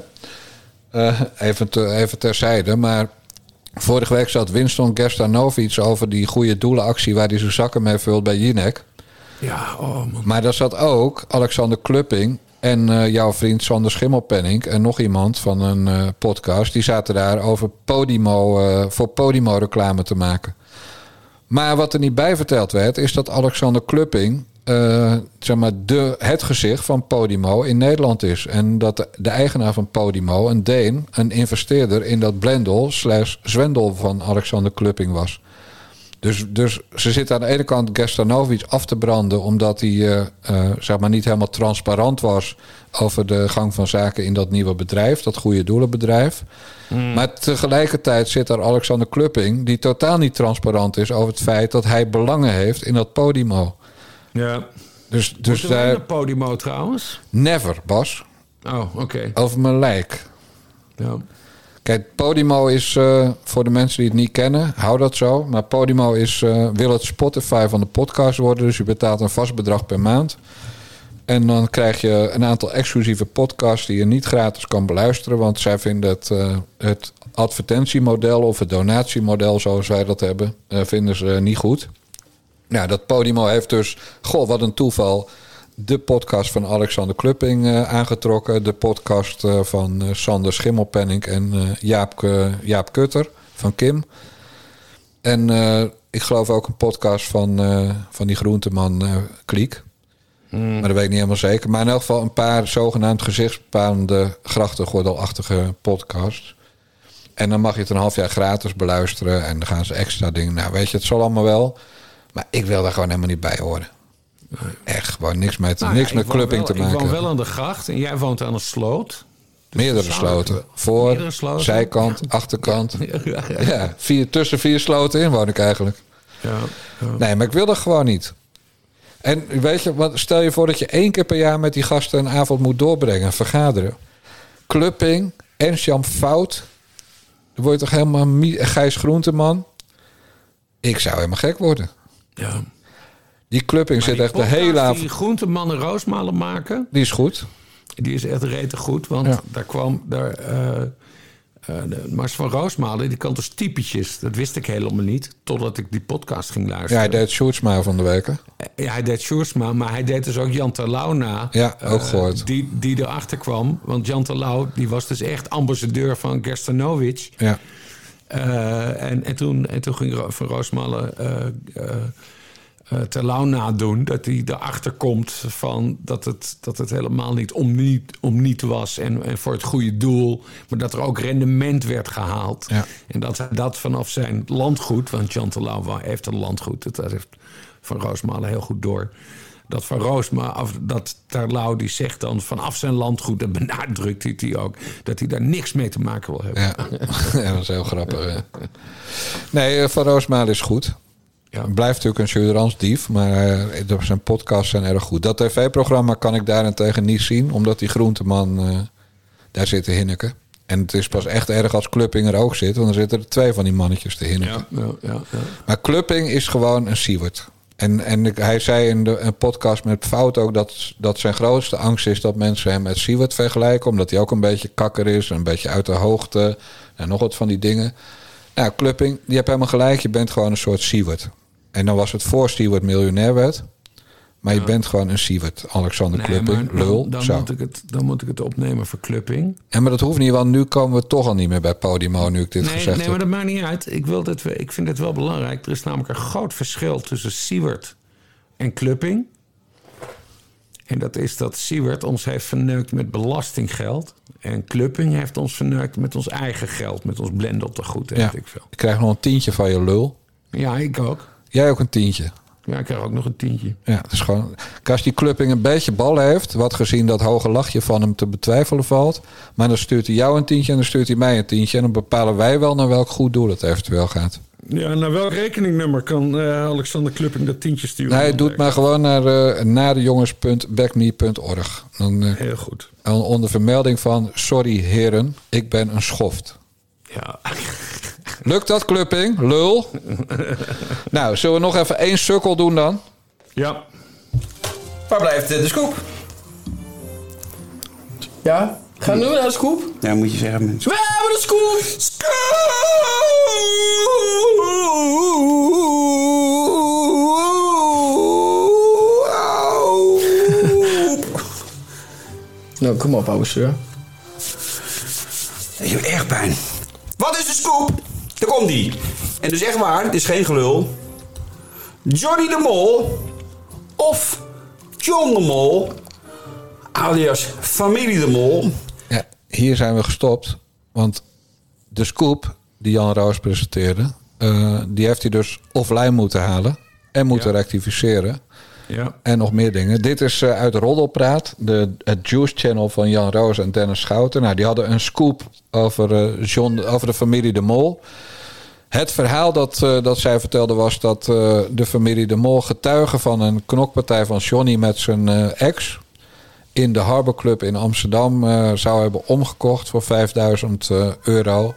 Eh, 0.90 1.20
even, 1.38 1.68
te, 1.68 1.86
even 1.86 2.18
terzijde, 2.18 2.76
maar 2.76 3.08
vorige 3.74 4.14
week 4.14 4.28
zat 4.28 4.50
Winston 4.50 4.90
Gerstanovic 4.94 5.78
over 5.80 6.08
die 6.08 6.26
goede 6.26 6.58
doelenactie 6.58 7.14
waar 7.14 7.28
hij 7.28 7.38
zijn 7.38 7.52
zakken 7.52 7.82
mee 7.82 7.98
vult 7.98 8.24
bij 8.24 8.36
Jinek. 8.36 8.84
Ja, 9.38 9.74
oh 9.78 10.12
man. 10.12 10.22
Maar 10.24 10.42
daar 10.42 10.54
zat 10.54 10.76
ook 10.76 11.24
Alexander 11.28 11.78
Klupping 11.82 12.38
en 12.60 12.88
eh, 12.88 13.08
jouw 13.08 13.32
vriend 13.32 13.62
Sander 13.62 13.90
Schimmelpenning 13.90 14.64
en 14.64 14.82
nog 14.82 15.00
iemand 15.00 15.38
van 15.38 15.60
een 15.60 15.88
eh, 15.88 16.08
podcast. 16.18 16.72
Die 16.72 16.82
zaten 16.82 17.14
daar 17.14 17.42
over 17.42 17.70
Podimo, 17.84 18.60
eh, 18.60 18.84
voor 18.88 19.06
Podimo 19.06 19.56
reclame 19.56 20.02
te 20.02 20.14
maken. 20.14 20.54
Maar 21.46 21.76
wat 21.76 21.92
er 21.92 22.00
niet 22.00 22.14
bij 22.14 22.36
verteld 22.36 22.72
werd, 22.72 22.98
is 22.98 23.12
dat 23.12 23.30
Alexander 23.30 23.82
Klupping 23.82 24.44
zeg 25.38 25.56
maar 25.56 25.70
de, 25.84 26.14
het 26.18 26.42
gezicht 26.42 26.84
van 26.84 27.06
Podimo 27.06 27.62
in 27.62 27.76
Nederland 27.76 28.22
is. 28.22 28.46
En 28.46 28.78
dat 28.78 28.96
de, 28.96 29.08
de 29.16 29.30
eigenaar 29.30 29.72
van 29.72 29.90
Podimo, 29.90 30.48
een 30.48 30.64
Deen, 30.64 31.06
een 31.10 31.30
investeerder 31.30 32.04
in 32.04 32.20
dat 32.20 32.38
blendel 32.38 32.90
slash 32.90 33.36
zwendel 33.42 33.94
van 33.94 34.22
Alexander 34.22 34.72
Klupping 34.72 35.12
was. 35.12 35.40
Dus, 36.20 36.44
dus 36.48 36.80
ze 36.94 37.12
zitten 37.12 37.34
aan 37.34 37.40
de 37.40 37.46
ene 37.46 37.64
kant 37.64 37.90
Gerstanovic 37.92 38.62
af 38.68 38.86
te 38.86 38.96
branden... 38.96 39.42
omdat 39.42 39.80
hij 39.80 39.90
eh, 39.90 40.20
eh, 40.40 40.76
zeg 40.78 40.98
maar 40.98 41.10
niet 41.10 41.24
helemaal 41.24 41.50
transparant 41.50 42.20
was... 42.20 42.56
over 42.92 43.26
de 43.26 43.48
gang 43.48 43.74
van 43.74 43.86
zaken 43.86 44.24
in 44.24 44.34
dat 44.34 44.50
nieuwe 44.50 44.74
bedrijf. 44.74 45.22
Dat 45.22 45.36
goede 45.36 45.64
doelenbedrijf. 45.64 46.44
Maar 47.14 47.32
tegelijkertijd 47.34 48.28
zit 48.28 48.46
daar 48.46 48.62
Alexander 48.62 49.08
Klupping... 49.08 49.66
die 49.66 49.78
totaal 49.78 50.18
niet 50.18 50.34
transparant 50.34 50.96
is 50.96 51.12
over 51.12 51.28
het 51.28 51.42
feit... 51.42 51.70
dat 51.70 51.84
hij 51.84 52.08
belangen 52.08 52.52
heeft 52.52 52.84
in 52.84 52.94
dat 52.94 53.12
Podimo. 53.12 53.76
Ja. 54.32 54.66
Dus, 55.08 55.34
dus 55.38 55.60
daar... 55.60 55.86
naar 55.86 56.00
Podimo 56.00 56.56
trouwens? 56.56 57.20
Never, 57.30 57.76
Bas. 57.86 58.24
Oh, 58.66 58.96
oké. 58.96 59.30
Over 59.34 59.60
mijn 59.60 59.78
lijk. 59.78 60.26
Ja. 60.96 61.16
Kijk, 61.88 62.14
Podimo 62.14 62.66
is 62.66 62.96
eh, 62.96 63.28
voor 63.44 63.64
de 63.64 63.70
mensen 63.70 63.96
die 63.98 64.08
het 64.08 64.18
niet 64.18 64.32
kennen, 64.32 64.72
hou 64.76 64.98
dat 64.98 65.16
zo. 65.16 65.44
Maar 65.44 65.62
Podimo 65.62 66.12
is, 66.12 66.42
eh, 66.42 66.68
wil 66.72 66.90
het 66.90 67.02
Spotify 67.02 67.66
van 67.68 67.80
de 67.80 67.86
podcast 67.86 68.38
worden. 68.38 68.64
Dus 68.64 68.76
je 68.76 68.82
betaalt 68.82 69.20
een 69.20 69.28
vast 69.28 69.54
bedrag 69.54 69.86
per 69.86 70.00
maand. 70.00 70.36
En 71.24 71.46
dan 71.46 71.70
krijg 71.70 72.00
je 72.00 72.30
een 72.32 72.44
aantal 72.44 72.72
exclusieve 72.72 73.24
podcasts 73.24 73.86
die 73.86 73.96
je 73.96 74.06
niet 74.06 74.24
gratis 74.24 74.66
kan 74.66 74.86
beluisteren. 74.86 75.38
Want 75.38 75.60
zij 75.60 75.78
vinden 75.78 76.10
het, 76.10 76.30
eh, 76.30 76.56
het 76.78 77.12
advertentiemodel 77.34 78.42
of 78.42 78.58
het 78.58 78.68
donatiemodel, 78.68 79.60
zoals 79.60 79.88
wij 79.88 80.04
dat 80.04 80.20
hebben, 80.20 80.54
vinden 80.68 81.16
ze 81.16 81.26
niet 81.26 81.56
goed. 81.56 81.88
Nou, 82.68 82.88
dat 82.88 83.06
Podimo 83.06 83.46
heeft 83.46 83.70
dus, 83.70 83.96
goh, 84.22 84.48
wat 84.48 84.62
een 84.62 84.74
toeval, 84.74 85.28
de 85.80 85.98
podcast 85.98 86.50
van 86.50 86.66
Alexander 86.66 87.16
Klupping 87.16 87.66
eh, 87.66 87.82
aangetrokken. 87.82 88.62
De 88.62 88.72
podcast 88.72 89.44
eh, 89.44 89.62
van 89.62 90.02
eh, 90.02 90.08
Sander 90.12 90.52
Schimmelpenning 90.52 91.24
en 91.24 91.76
Jaap, 91.80 92.26
Jaap 92.62 92.92
Kutter 92.92 93.28
van 93.54 93.74
Kim. 93.74 94.04
En 95.20 95.50
ik 96.10 96.22
geloof 96.22 96.50
ook 96.50 96.66
een 96.66 96.76
podcast 96.76 97.26
van, 97.26 97.60
van 98.10 98.26
die 98.26 98.36
groenteman 98.36 99.02
Kliek. 99.44 99.82
Maar 100.48 100.82
dat 100.82 100.92
weet 100.92 101.02
ik 101.02 101.08
niet 101.08 101.12
helemaal 101.12 101.36
zeker. 101.36 101.70
Maar 101.70 101.80
in 101.80 101.88
elk 101.88 102.00
geval 102.00 102.22
een 102.22 102.32
paar 102.32 102.68
zogenaamd 102.68 103.22
gezichtsbepalende 103.22 104.38
grachtengordelachtige 104.42 105.74
podcasts. 105.80 106.56
En 107.34 107.50
dan 107.50 107.60
mag 107.60 107.74
je 107.74 107.80
het 107.80 107.90
een 107.90 107.96
half 107.96 108.14
jaar 108.14 108.28
gratis 108.28 108.74
beluisteren. 108.74 109.46
En 109.46 109.58
dan 109.58 109.68
gaan 109.68 109.84
ze 109.84 109.94
extra 109.94 110.30
dingen. 110.30 110.54
Nou, 110.54 110.72
weet 110.72 110.90
je, 110.90 110.96
het 110.96 111.06
zal 111.06 111.20
allemaal 111.20 111.44
wel. 111.44 111.78
Maar 112.32 112.46
ik 112.50 112.66
wil 112.66 112.82
daar 112.82 112.92
gewoon 112.92 113.08
helemaal 113.08 113.30
niet 113.30 113.40
bij 113.40 113.58
horen. 113.60 113.88
Echt, 114.84 115.10
gewoon 115.14 115.38
niks 115.38 115.56
met, 115.56 115.80
Nou 115.80 115.94
niks 115.94 116.08
ik 116.08 116.14
met 116.14 116.26
clubbing 116.26 116.66
wel- 116.66 116.74
te 116.76 116.82
maken. 116.82 116.92
Ik 116.94 117.00
woon 117.00 117.10
wel 117.10 117.28
aan 117.28 117.36
de 117.36 117.44
gracht 117.44 117.88
en 117.88 117.98
jij 117.98 118.18
woont 118.18 118.42
aan 118.42 118.54
een 118.54 118.60
sloot. 118.60 119.24
Meerdere 119.72 120.02
samen- 120.12 120.28
sloten. 120.28 120.64
Voor, 120.74 121.06
Meerdere 121.08 121.30
sloten? 121.30 121.64
zijkant, 121.64 122.20
achterkant. 122.28 122.96
Ja, 123.24 123.42
Ja, 123.60 123.94
vier, 123.96 124.30
tussen 124.30 124.58
vier 124.58 124.80
sloten 124.80 125.20
in 125.20 125.30
woon 125.30 125.48
ik 125.48 125.58
eigenlijk. 125.58 126.02
Ja, 126.40 126.58
Nee, 127.18 127.36
maar 127.36 127.46
ik 127.46 127.52
wil 127.52 127.66
dat 127.66 127.78
gewoon 127.78 128.04
niet. 128.04 128.32
En 129.20 129.46
weet 129.60 129.82
je, 129.82 130.10
stel 130.14 130.40
je 130.40 130.52
voor 130.52 130.66
dat 130.66 130.78
je 130.78 130.86
één 130.86 131.10
keer 131.10 131.24
per 131.24 131.36
jaar 131.36 131.60
met 131.60 131.72
die 131.72 131.82
gasten 131.82 132.18
een 132.18 132.28
avond 132.28 132.60
moet 132.60 132.78
doorbrengen, 132.78 133.32
vergaderen. 133.32 133.96
Clubbing, 134.66 135.32
Ernst-Jan 135.56 136.04
Fout. 136.04 136.62
Dan 137.54 137.64
word 137.64 137.80
je 137.80 137.86
toch 137.86 137.94
helemaal 137.94 138.26
Gijs 138.58 138.96
Groenteman. 138.96 139.64
Ik 140.80 140.98
zou 140.98 141.14
helemaal 141.14 141.36
gek 141.36 141.58
worden. 141.58 141.90
Ja. 142.34 142.62
Die 143.48 143.64
clubbing 143.64 144.02
zit 144.02 144.18
echt 144.18 144.34
de 144.36 144.42
hele 144.44 144.80
avond. 144.80 144.98
Die 144.98 145.08
groentemannen 145.08 145.76
roosmalen 145.78 146.36
maken, 146.36 146.86
Die 146.90 147.02
is 147.02 147.10
goed. 147.10 147.46
die 147.94 148.14
is 148.14 148.24
echt 148.24 148.42
rete 148.42 148.76
goed. 148.76 149.06
Want 149.06 149.26
Ja. 149.26 149.40
daar 149.44 149.64
kwam... 149.64 150.02
Daar, 150.06 150.30
eh, 150.30 150.80
eh, 150.80 150.86
de 151.88 152.04
Mars 152.10 152.32
van 152.32 152.50
Roosmalen, 152.50 153.08
die 153.08 153.18
kan 153.18 153.34
dus 153.34 153.48
typetjes. 153.48 154.18
Dat 154.18 154.36
wist 154.36 154.56
ik 154.56 154.66
helemaal 154.66 155.04
niet, 155.04 155.30
totdat 155.44 155.78
ik 155.78 155.86
die 155.90 156.00
podcast 156.00 156.50
ging 156.50 156.64
Ja, 156.68 156.70
luisteren. 156.74 156.98
hij 156.98 157.08
deed 157.08 157.30
Sjoerdsma 157.30 157.82
van 157.82 157.96
de 157.96 158.02
week. 158.02 158.26
hè? 158.26 158.32
Ja, 158.76 158.92
hij 158.92 159.02
deed 159.02 159.20
Sjoerdsma, 159.20 159.72
maar 159.72 159.90
hij 159.90 160.04
deed 160.04 160.24
dus 160.24 160.38
ook 160.38 160.52
Jan 160.52 160.72
Terlouw 160.72 161.12
na. 161.12 161.48
Ja, 161.50 161.76
ook 161.84 162.00
eh, 162.00 162.06
gehoord. 162.06 162.46
Die, 162.46 162.68
die 162.72 162.98
erachter 162.98 163.38
kwam. 163.38 163.80
Want 163.82 164.06
Jan 164.06 164.22
Terlouw, 164.22 164.68
die 164.74 164.88
was 164.88 165.06
dus 165.06 165.20
echt 165.20 165.50
ambassadeur 165.50 166.16
van 166.16 166.38
Gerstanovic. 166.44 167.30
Ja. 167.36 167.58
Eh, 168.26 169.02
en, 169.10 169.24
en, 169.24 169.36
toen, 169.36 169.66
en 169.66 169.80
toen 169.80 169.94
ging 169.94 170.14
Van 170.28 170.46
Roosmalen 170.46 171.14
eh 172.88 173.00
eh, 173.00 173.06
Terlouw 173.06 173.44
nadoen. 173.44 174.04
Dat 174.04 174.24
hij 174.24 174.42
erachter 174.44 174.92
komt 174.92 175.30
van 175.46 175.96
dat 176.00 176.24
het, 176.24 176.56
dat 176.60 176.78
het 176.78 176.90
helemaal 176.90 177.34
niet 177.34 177.52
om, 177.52 177.74
niet 177.74 178.18
om 178.20 178.40
niet 178.40 178.62
was. 178.62 178.98
En, 178.98 179.22
en 179.22 179.38
voor 179.38 179.52
het 179.52 179.62
goede 179.62 179.96
doel. 179.96 180.44
Maar 180.68 180.78
dat 180.78 180.92
er 180.92 181.00
ook 181.00 181.18
rendement 181.18 181.84
werd 181.84 182.08
gehaald. 182.08 182.66
Ja. 182.68 182.84
En 183.06 183.20
dat 183.20 183.38
hij 183.38 183.48
dat 183.52 183.78
vanaf 183.78 184.08
zijn 184.08 184.42
landgoed. 184.46 185.10
Want 185.10 185.32
Jan 185.32 185.48
Terlouw 185.48 185.98
heeft 186.02 186.26
een 186.26 186.38
landgoed. 186.38 186.96
Dat 186.96 187.10
heeft 187.10 187.28
Van 187.80 188.00
Roosmalen 188.00 188.48
heel 188.48 188.60
goed 188.60 188.82
door. 188.82 189.10
Dat 189.68 189.84
Van 189.84 189.98
Roosma, 189.98 190.50
of 190.60 190.72
dat 190.80 191.16
Terlouw 191.26 191.76
die 191.76 191.88
zegt 191.88 192.20
dan 192.20 192.40
vanaf 192.40 192.76
zijn 192.76 192.92
landgoed, 192.92 193.42
en 193.42 193.52
benadrukt 193.52 194.22
hij 194.22 194.34
die 194.34 194.58
ook, 194.58 194.76
dat 195.02 195.18
hij 195.18 195.28
daar 195.28 195.42
niks 195.42 195.72
mee 195.72 195.88
te 195.88 195.98
maken 195.98 196.32
wil 196.32 196.42
hebben. 196.44 196.62
Ja, 196.62 196.74
ja 197.42 197.52
dat 197.52 197.62
is 197.62 197.68
heel 197.68 197.84
grappig. 197.84 198.44
Nee, 199.50 199.82
eh, 199.82 199.88
Van 199.88 200.04
Roosmalen 200.04 200.48
is 200.48 200.60
goed. 200.60 200.96
Blijft 201.50 201.94
natuurlijk 201.94 202.18
een 202.18 202.28
Suderans-dief, 202.28 203.08
maar 203.08 203.60
eh, 203.86 204.00
zijn 204.00 204.20
podcasts 204.20 204.70
zijn 204.70 204.84
erg 204.84 205.02
goed. 205.02 205.22
Dat 205.22 205.36
tv-programma 205.36 206.14
kan 206.14 206.34
ik 206.34 206.46
daarentegen 206.46 207.04
niet 207.04 207.20
zien, 207.20 207.52
omdat 207.52 207.78
die 207.78 207.88
groenteman 207.88 208.58
eh, 208.58 208.78
daar 209.50 209.66
zit 209.66 209.84
te 209.84 209.90
hinneken. 209.90 210.32
En 210.66 210.80
het 210.80 210.94
is 210.94 211.08
pas 211.08 211.26
echt 211.26 211.50
erg 211.50 211.74
als 211.74 211.88
Clupping 211.88 212.28
er 212.28 212.34
ook 212.34 212.56
zit, 212.56 212.74
want 212.74 212.86
dan 212.86 212.94
zitten 212.94 213.18
er 213.18 213.28
twee 213.28 213.52
van 213.52 213.64
die 213.64 213.72
mannetjes 213.72 214.16
te 214.16 214.24
hinneken. 214.24 214.66
Ja, 214.68 214.80
ja, 214.80 214.92
ja, 215.00 215.20
ja. 215.30 215.38
Maar 215.66 215.80
Clupping 215.80 216.28
is 216.28 216.48
gewoon 216.48 216.86
een 216.86 216.96
Siewert. 216.96 217.48
En, 217.76 218.00
en 218.00 218.32
hij 218.34 218.58
zei 218.58 218.88
in 218.88 219.04
de 219.04 219.18
een 219.18 219.36
podcast 219.36 219.84
met 219.84 220.04
Fout 220.04 220.38
ook 220.38 220.54
dat, 220.54 220.94
dat 220.96 221.18
zijn 221.18 221.34
grootste 221.34 221.76
angst 221.76 222.06
is 222.06 222.20
dat 222.20 222.36
mensen 222.36 222.72
hem 222.72 222.82
met 222.82 222.98
Siewert 222.98 223.34
vergelijken. 223.34 223.90
Omdat 223.90 224.10
hij 224.10 224.20
ook 224.20 224.30
een 224.30 224.40
beetje 224.40 224.68
kakker 224.68 225.06
is, 225.06 225.30
een 225.30 225.42
beetje 225.42 225.68
uit 225.68 225.86
de 225.86 225.92
hoogte 225.92 226.58
en 226.94 227.08
nog 227.08 227.20
wat 227.20 227.34
van 227.34 227.48
die 227.48 227.58
dingen. 227.58 227.94
Nou, 228.58 228.72
Clupping, 228.76 229.18
je 229.26 229.34
hebt 229.34 229.46
helemaal 229.46 229.68
gelijk. 229.68 230.00
Je 230.00 230.08
bent 230.08 230.30
gewoon 230.30 230.50
een 230.50 230.56
soort 230.56 230.80
Siewert. 230.80 231.28
En 231.70 231.86
dan 231.86 231.96
was 231.96 232.12
het 232.12 232.22
voor 232.22 232.50
Siewert 232.50 232.82
miljonair 232.82 233.34
werd. 233.34 233.64
Maar 234.40 234.54
je 234.54 234.62
bent 234.62 234.86
gewoon 234.86 235.08
een 235.08 235.18
Siewert. 235.18 235.64
Alexander 235.68 236.18
Nee, 236.18 236.26
Clupping, 236.28 236.72
maar 236.72 236.84
lul. 236.84 237.08
Dan, 237.08 237.22
zo. 237.22 237.38
moet 237.38 237.50
ik 237.50 237.58
het, 237.58 237.82
dan 237.86 238.04
moet 238.04 238.22
ik 238.22 238.28
het 238.28 238.40
opnemen 238.40 238.86
voor 238.86 239.00
Clupping. 239.00 239.58
Ja, 239.68 239.80
maar 239.80 239.90
dat 239.90 240.00
hoeft 240.00 240.18
niet, 240.18 240.30
want 240.30 240.50
nu 240.50 240.64
komen 240.64 241.00
we 241.00 241.06
toch 241.06 241.26
al 241.26 241.34
niet 241.34 241.48
meer 241.48 241.60
bij 241.60 241.74
Podimo, 241.74 242.28
nu 242.28 242.40
ik 242.40 242.52
dit 242.52 242.62
Nee, 242.62 242.72
gezegd 242.72 242.96
nee, 242.96 243.08
maar 243.08 243.18
heb. 243.18 243.28
dat 243.28 243.38
maakt 243.38 243.46
niet 243.46 243.62
uit. 243.62 243.92
Ik, 243.92 244.06
wil 244.06 244.22
dit, 244.22 244.44
ik 244.60 244.72
vind 244.72 244.88
het 244.88 244.98
wel 244.98 245.12
belangrijk. 245.12 245.66
Er 245.66 245.72
is 245.72 245.82
namelijk 245.82 246.08
een 246.08 246.14
groot 246.14 246.54
verschil 246.54 247.00
tussen 247.00 247.32
Siewert 247.32 247.96
en 248.56 248.72
Clupping. 248.72 249.26
En 250.86 250.98
dat 250.98 251.16
is 251.16 251.36
dat 251.36 251.56
Siewert 251.56 252.04
ons 252.04 252.24
heeft 252.24 252.44
verneukt 252.44 252.92
met 252.92 253.10
belastinggeld. 253.10 254.14
En 254.40 254.64
Clupping 254.64 255.12
heeft 255.14 255.36
ons 255.36 255.54
verneukt 255.54 255.96
met 255.96 256.16
ons 256.16 256.28
eigen 256.28 256.68
geld. 256.68 257.04
Met 257.04 257.20
ons 257.20 257.30
blendeltegoed, 257.36 258.12
Ja, 258.16 258.32
ik 258.34 258.46
veel. 258.46 258.62
ik 258.70 258.76
krijg 258.76 259.00
nog 259.00 259.10
een 259.10 259.20
tientje 259.20 259.52
van 259.52 259.70
je 259.70 259.82
lul. 259.82 260.16
Ja, 260.50 260.76
ik 260.76 260.98
ook. 260.98 261.28
Jij 261.48 261.70
ook 261.70 261.80
een 261.80 261.88
tientje. 261.88 262.30
Ja, 262.64 262.78
ik 262.78 262.84
krijg 262.84 263.00
ook 263.02 263.12
nog 263.12 263.24
een 263.24 263.36
tientje. 263.36 263.74
Ja, 263.84 263.96
het 264.02 264.12
is 264.12 264.20
gewoon. 264.20 264.54
Als 264.84 265.02
die 265.02 265.12
clubbing 265.12 265.52
een 265.52 265.60
beetje 265.62 265.92
bal 265.92 266.18
heeft, 266.18 266.52
wat 266.52 266.74
gezien 266.74 267.06
dat 267.06 267.20
hoge 267.20 267.48
lachje 267.48 267.80
van 267.82 268.00
hem 268.00 268.14
te 268.14 268.26
betwijfelen 268.26 268.84
valt. 268.84 269.20
Maar 269.54 269.68
dan 269.68 269.78
stuurt 269.78 270.06
hij 270.06 270.16
jou 270.16 270.38
een 270.38 270.44
tientje 270.44 270.70
en 270.72 270.78
dan 270.78 270.86
stuurt 270.86 271.08
hij 271.08 271.16
mij 271.16 271.38
een 271.38 271.46
tientje. 271.46 271.76
En 271.76 271.82
dan 271.82 271.92
bepalen 271.92 272.36
wij 272.36 272.58
wel 272.60 272.74
naar 272.74 272.88
welk 272.88 273.08
goed 273.08 273.32
doel 273.32 273.48
het 273.48 273.62
eventueel 273.62 274.06
gaat. 274.06 274.40
Ja, 274.66 274.94
naar 274.94 275.12
welk 275.12 275.32
rekeningnummer 275.32 276.02
kan 276.02 276.40
eh, 276.40 276.64
Alexander 276.64 277.12
Klupping 277.12 277.46
dat 277.46 277.60
tientje 277.60 277.86
sturen? 277.86 278.18
Nee, 278.18 278.34
doe 278.34 278.48
het 278.48 278.56
maar 278.56 278.72
gewoon 278.72 279.00
naar 279.00 279.24
uh, 279.24 279.62
nadejongens.backme.org. 279.62 281.86
Dan, 281.96 282.22
uh, 282.22 282.34
Heel 282.34 282.56
goed. 282.56 282.90
Onder 283.04 283.50
vermelding 283.50 284.00
van... 284.00 284.30
Sorry 284.34 284.80
heren, 284.80 285.36
ik 285.48 285.70
ben 285.70 285.94
een 285.94 286.02
schoft. 286.02 286.58
Ja. 287.14 287.40
Lukt 288.42 288.66
dat, 288.66 288.84
Klupping? 288.84 289.40
Lul. 289.40 289.86
nou, 291.10 291.36
zullen 291.36 291.56
we 291.56 291.62
nog 291.62 291.76
even 291.76 291.98
één 291.98 292.18
sukkel 292.18 292.56
doen 292.56 292.74
dan? 292.74 293.00
Ja. 293.52 293.84
Waar 295.08 295.20
blijft 295.20 295.48
de 295.48 295.66
scoop? 295.66 295.94
Ja? 298.42 298.80
Gaan 298.98 299.18
we 299.18 299.24
naar 299.24 299.42
de 299.42 299.50
scoop? 299.50 299.82
Ja, 300.00 300.14
moet 300.14 300.32
je 300.32 300.38
zeggen. 300.38 300.64
mensen. 300.64 300.90
We 300.90 300.96
hebben 300.96 301.32
de 301.32 301.40
scoop! 301.40 302.06
nou, 312.78 312.96
kom 312.96 313.14
op, 313.14 313.28
ouwe 313.28 313.44
sir. 313.44 313.74
Ik 315.78 315.90
heb 315.90 316.02
erg 316.02 316.26
pijn. 316.26 316.56
Wat 317.16 317.38
is 317.38 317.46
de 317.46 317.52
scoop? 317.52 317.90
Daar 318.38 318.48
komt 318.48 318.68
die. 318.68 318.92
En 319.40 319.48
dus 319.48 319.62
echt 319.62 319.78
waar, 319.78 320.04
het 320.04 320.14
is 320.14 320.24
geen 320.24 320.44
gelul. 320.44 320.96
Johnny 322.02 322.48
de 322.48 322.58
Mol 322.62 323.18
of 323.96 324.40
John 324.96 325.34
de 325.34 325.40
Mol, 325.40 325.92
alias 326.92 327.46
familie 327.60 328.20
de 328.20 328.28
Mol. 328.28 328.72
Hier 329.48 329.76
zijn 329.76 329.94
we 329.94 330.02
gestopt. 330.02 330.56
Want 330.92 331.22
de 331.88 332.04
scoop 332.04 332.54
die 332.78 332.92
Jan 332.92 333.12
Roos 333.12 333.38
presenteerde... 333.38 334.12
Uh, 334.38 334.82
die 334.88 335.06
heeft 335.06 335.22
hij 335.22 335.30
dus 335.30 335.60
offline 335.72 336.10
moeten 336.10 336.40
halen. 336.40 336.78
En 337.12 337.26
moeten 337.26 337.50
ja. 337.50 337.56
rectificeren. 337.56 338.40
Ja. 338.86 339.14
En 339.22 339.38
nog 339.38 339.52
meer 339.52 339.72
dingen. 339.72 340.02
Dit 340.02 340.20
is 340.20 340.42
uh, 340.42 340.50
uit 340.50 340.74
Roddelpraat. 340.74 341.54
De, 341.56 341.90
het 342.04 342.28
Juice 342.28 342.54
Channel 342.56 342.88
van 342.88 343.10
Jan 343.10 343.30
Roos 343.30 343.58
en 343.58 343.70
Dennis 343.70 344.00
Schouten. 344.00 344.42
Nou, 344.42 344.54
die 344.54 344.64
hadden 344.64 344.90
een 344.90 345.00
scoop 345.00 345.42
over, 345.70 346.12
uh, 346.12 346.44
John, 346.44 346.78
over 346.78 347.06
de 347.06 347.14
familie 347.14 347.52
De 347.52 347.60
Mol. 347.60 348.00
Het 348.88 349.12
verhaal 349.12 349.52
dat, 349.52 349.80
uh, 349.84 350.02
dat 350.02 350.18
zij 350.18 350.40
vertelde 350.40 350.74
was 350.74 351.00
dat 351.00 351.24
de 351.70 351.86
familie 351.86 352.26
De 352.26 352.36
Mol 352.36 352.60
getuige 352.60 353.18
van 353.18 353.40
een 353.40 353.62
knokpartij 353.66 354.26
van 354.26 354.38
Johnny 354.38 354.76
met 354.76 354.98
zijn 354.98 355.28
ex 355.54 355.98
in 356.78 356.92
de 356.92 356.98
Harbor 356.98 357.34
Club 357.34 357.62
in 357.62 357.76
Amsterdam 357.76 358.44
zou 358.76 359.02
hebben 359.02 359.26
omgekocht 359.26 359.88
voor 359.88 360.02
5000 360.02 360.90
euro. 361.22 361.74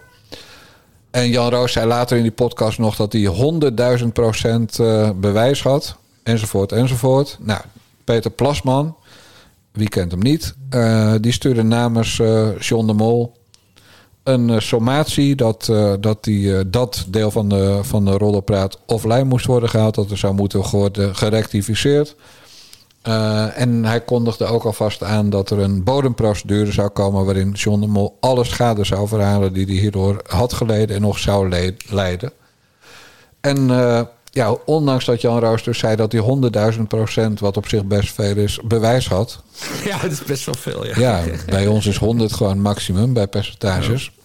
En 1.12 1.30
Jan 1.30 1.50
Roos 1.50 1.72
zei 1.72 1.88
later 1.88 2.18
in 2.18 2.24
die 2.24 2.32
podcast 2.32 2.78
nog 2.78 2.96
dat 2.96 3.14
hij 3.14 4.00
100.000 4.02 4.08
procent 4.14 4.78
bewijs 5.16 5.62
had. 5.62 5.96
Enzovoort, 6.24 6.72
enzovoort. 6.72 7.38
Nou, 7.40 7.62
Peter 8.04 8.32
Plasman, 8.32 8.96
wie 9.72 9.90
kent 9.90 10.12
hem 10.12 10.22
niet, 10.22 10.56
uh, 10.76 11.14
die 11.22 11.32
stuurde 11.32 11.64
namens 11.64 12.18
uh, 12.18 12.60
John 12.60 12.88
de 12.88 12.94
Mol 12.94 13.34
een 14.24 14.50
uh, 14.50 14.60
sommatie 14.60 15.36
dat, 15.36 15.66
dat, 16.00 16.24
die, 16.24 16.70
dat 16.70 17.06
deel 17.08 17.32
van 17.32 17.50
de, 17.50 17.80
van 17.82 18.06
de 18.06 18.12
roddelpraat 18.12 18.78
offline 18.86 19.24
moest 19.24 19.46
worden 19.46 19.70
gehaald. 19.70 19.96
Dat 19.96 20.12
er 20.12 20.18
zou 20.18 20.34
moeten 20.34 20.70
worden 20.72 21.16
gerectificeerd. 21.16 22.16
En 23.56 23.86
hij 23.86 24.02
kondigde 24.02 24.46
ook 24.46 24.64
alvast 24.64 25.04
aan 25.04 25.30
dat 25.30 25.50
er 25.50 25.60
een 25.60 25.84
bodemprocedure 25.84 26.72
zou 26.72 26.90
komen 26.90 27.26
waarin 27.26 27.52
John 27.52 27.82
de 27.82 27.88
Mol 27.88 28.18
alle 28.20 28.44
schade 28.44 28.84
zou 28.84 29.08
verhalen 29.08 29.54
die 29.54 29.66
hij 29.66 29.76
hierdoor 29.76 30.22
had 30.28 30.54
geleden 30.54 30.96
en 30.96 31.02
nog 31.02 31.20
zou 31.20 31.50
le 31.50 31.76
leiden. 31.90 32.32
En 33.42 33.70
ja, 34.34 34.52
ondanks 34.66 35.06
dat 35.06 35.22
Jan 35.22 35.40
Roos 35.40 35.64
dus 35.64 35.80
zei 35.80 35.96
dat 35.96 36.12
hij 36.12 36.22
100.000 36.76 36.82
procent, 36.88 37.40
wat 37.40 37.58
op 37.58 37.68
zich 37.68 37.86
best 37.86 38.14
veel 38.14 38.36
is, 38.36 38.60
bewijs 38.64 39.08
had. 39.08 39.42
Ja, 39.86 39.98
dat 39.98 40.12
is 40.12 40.24
best 40.24 40.46
wel 40.46 40.56
veel. 40.56 40.86
Ja, 40.86 40.94
ja 40.98 41.24
bij 41.46 41.68
ons 41.68 41.86
is 41.86 41.98
100 41.98 42.34
gewoon 42.34 42.62
maximum 42.62 43.14
bij 43.14 43.28
percentages. 43.28 44.12
Ja. 44.16 44.20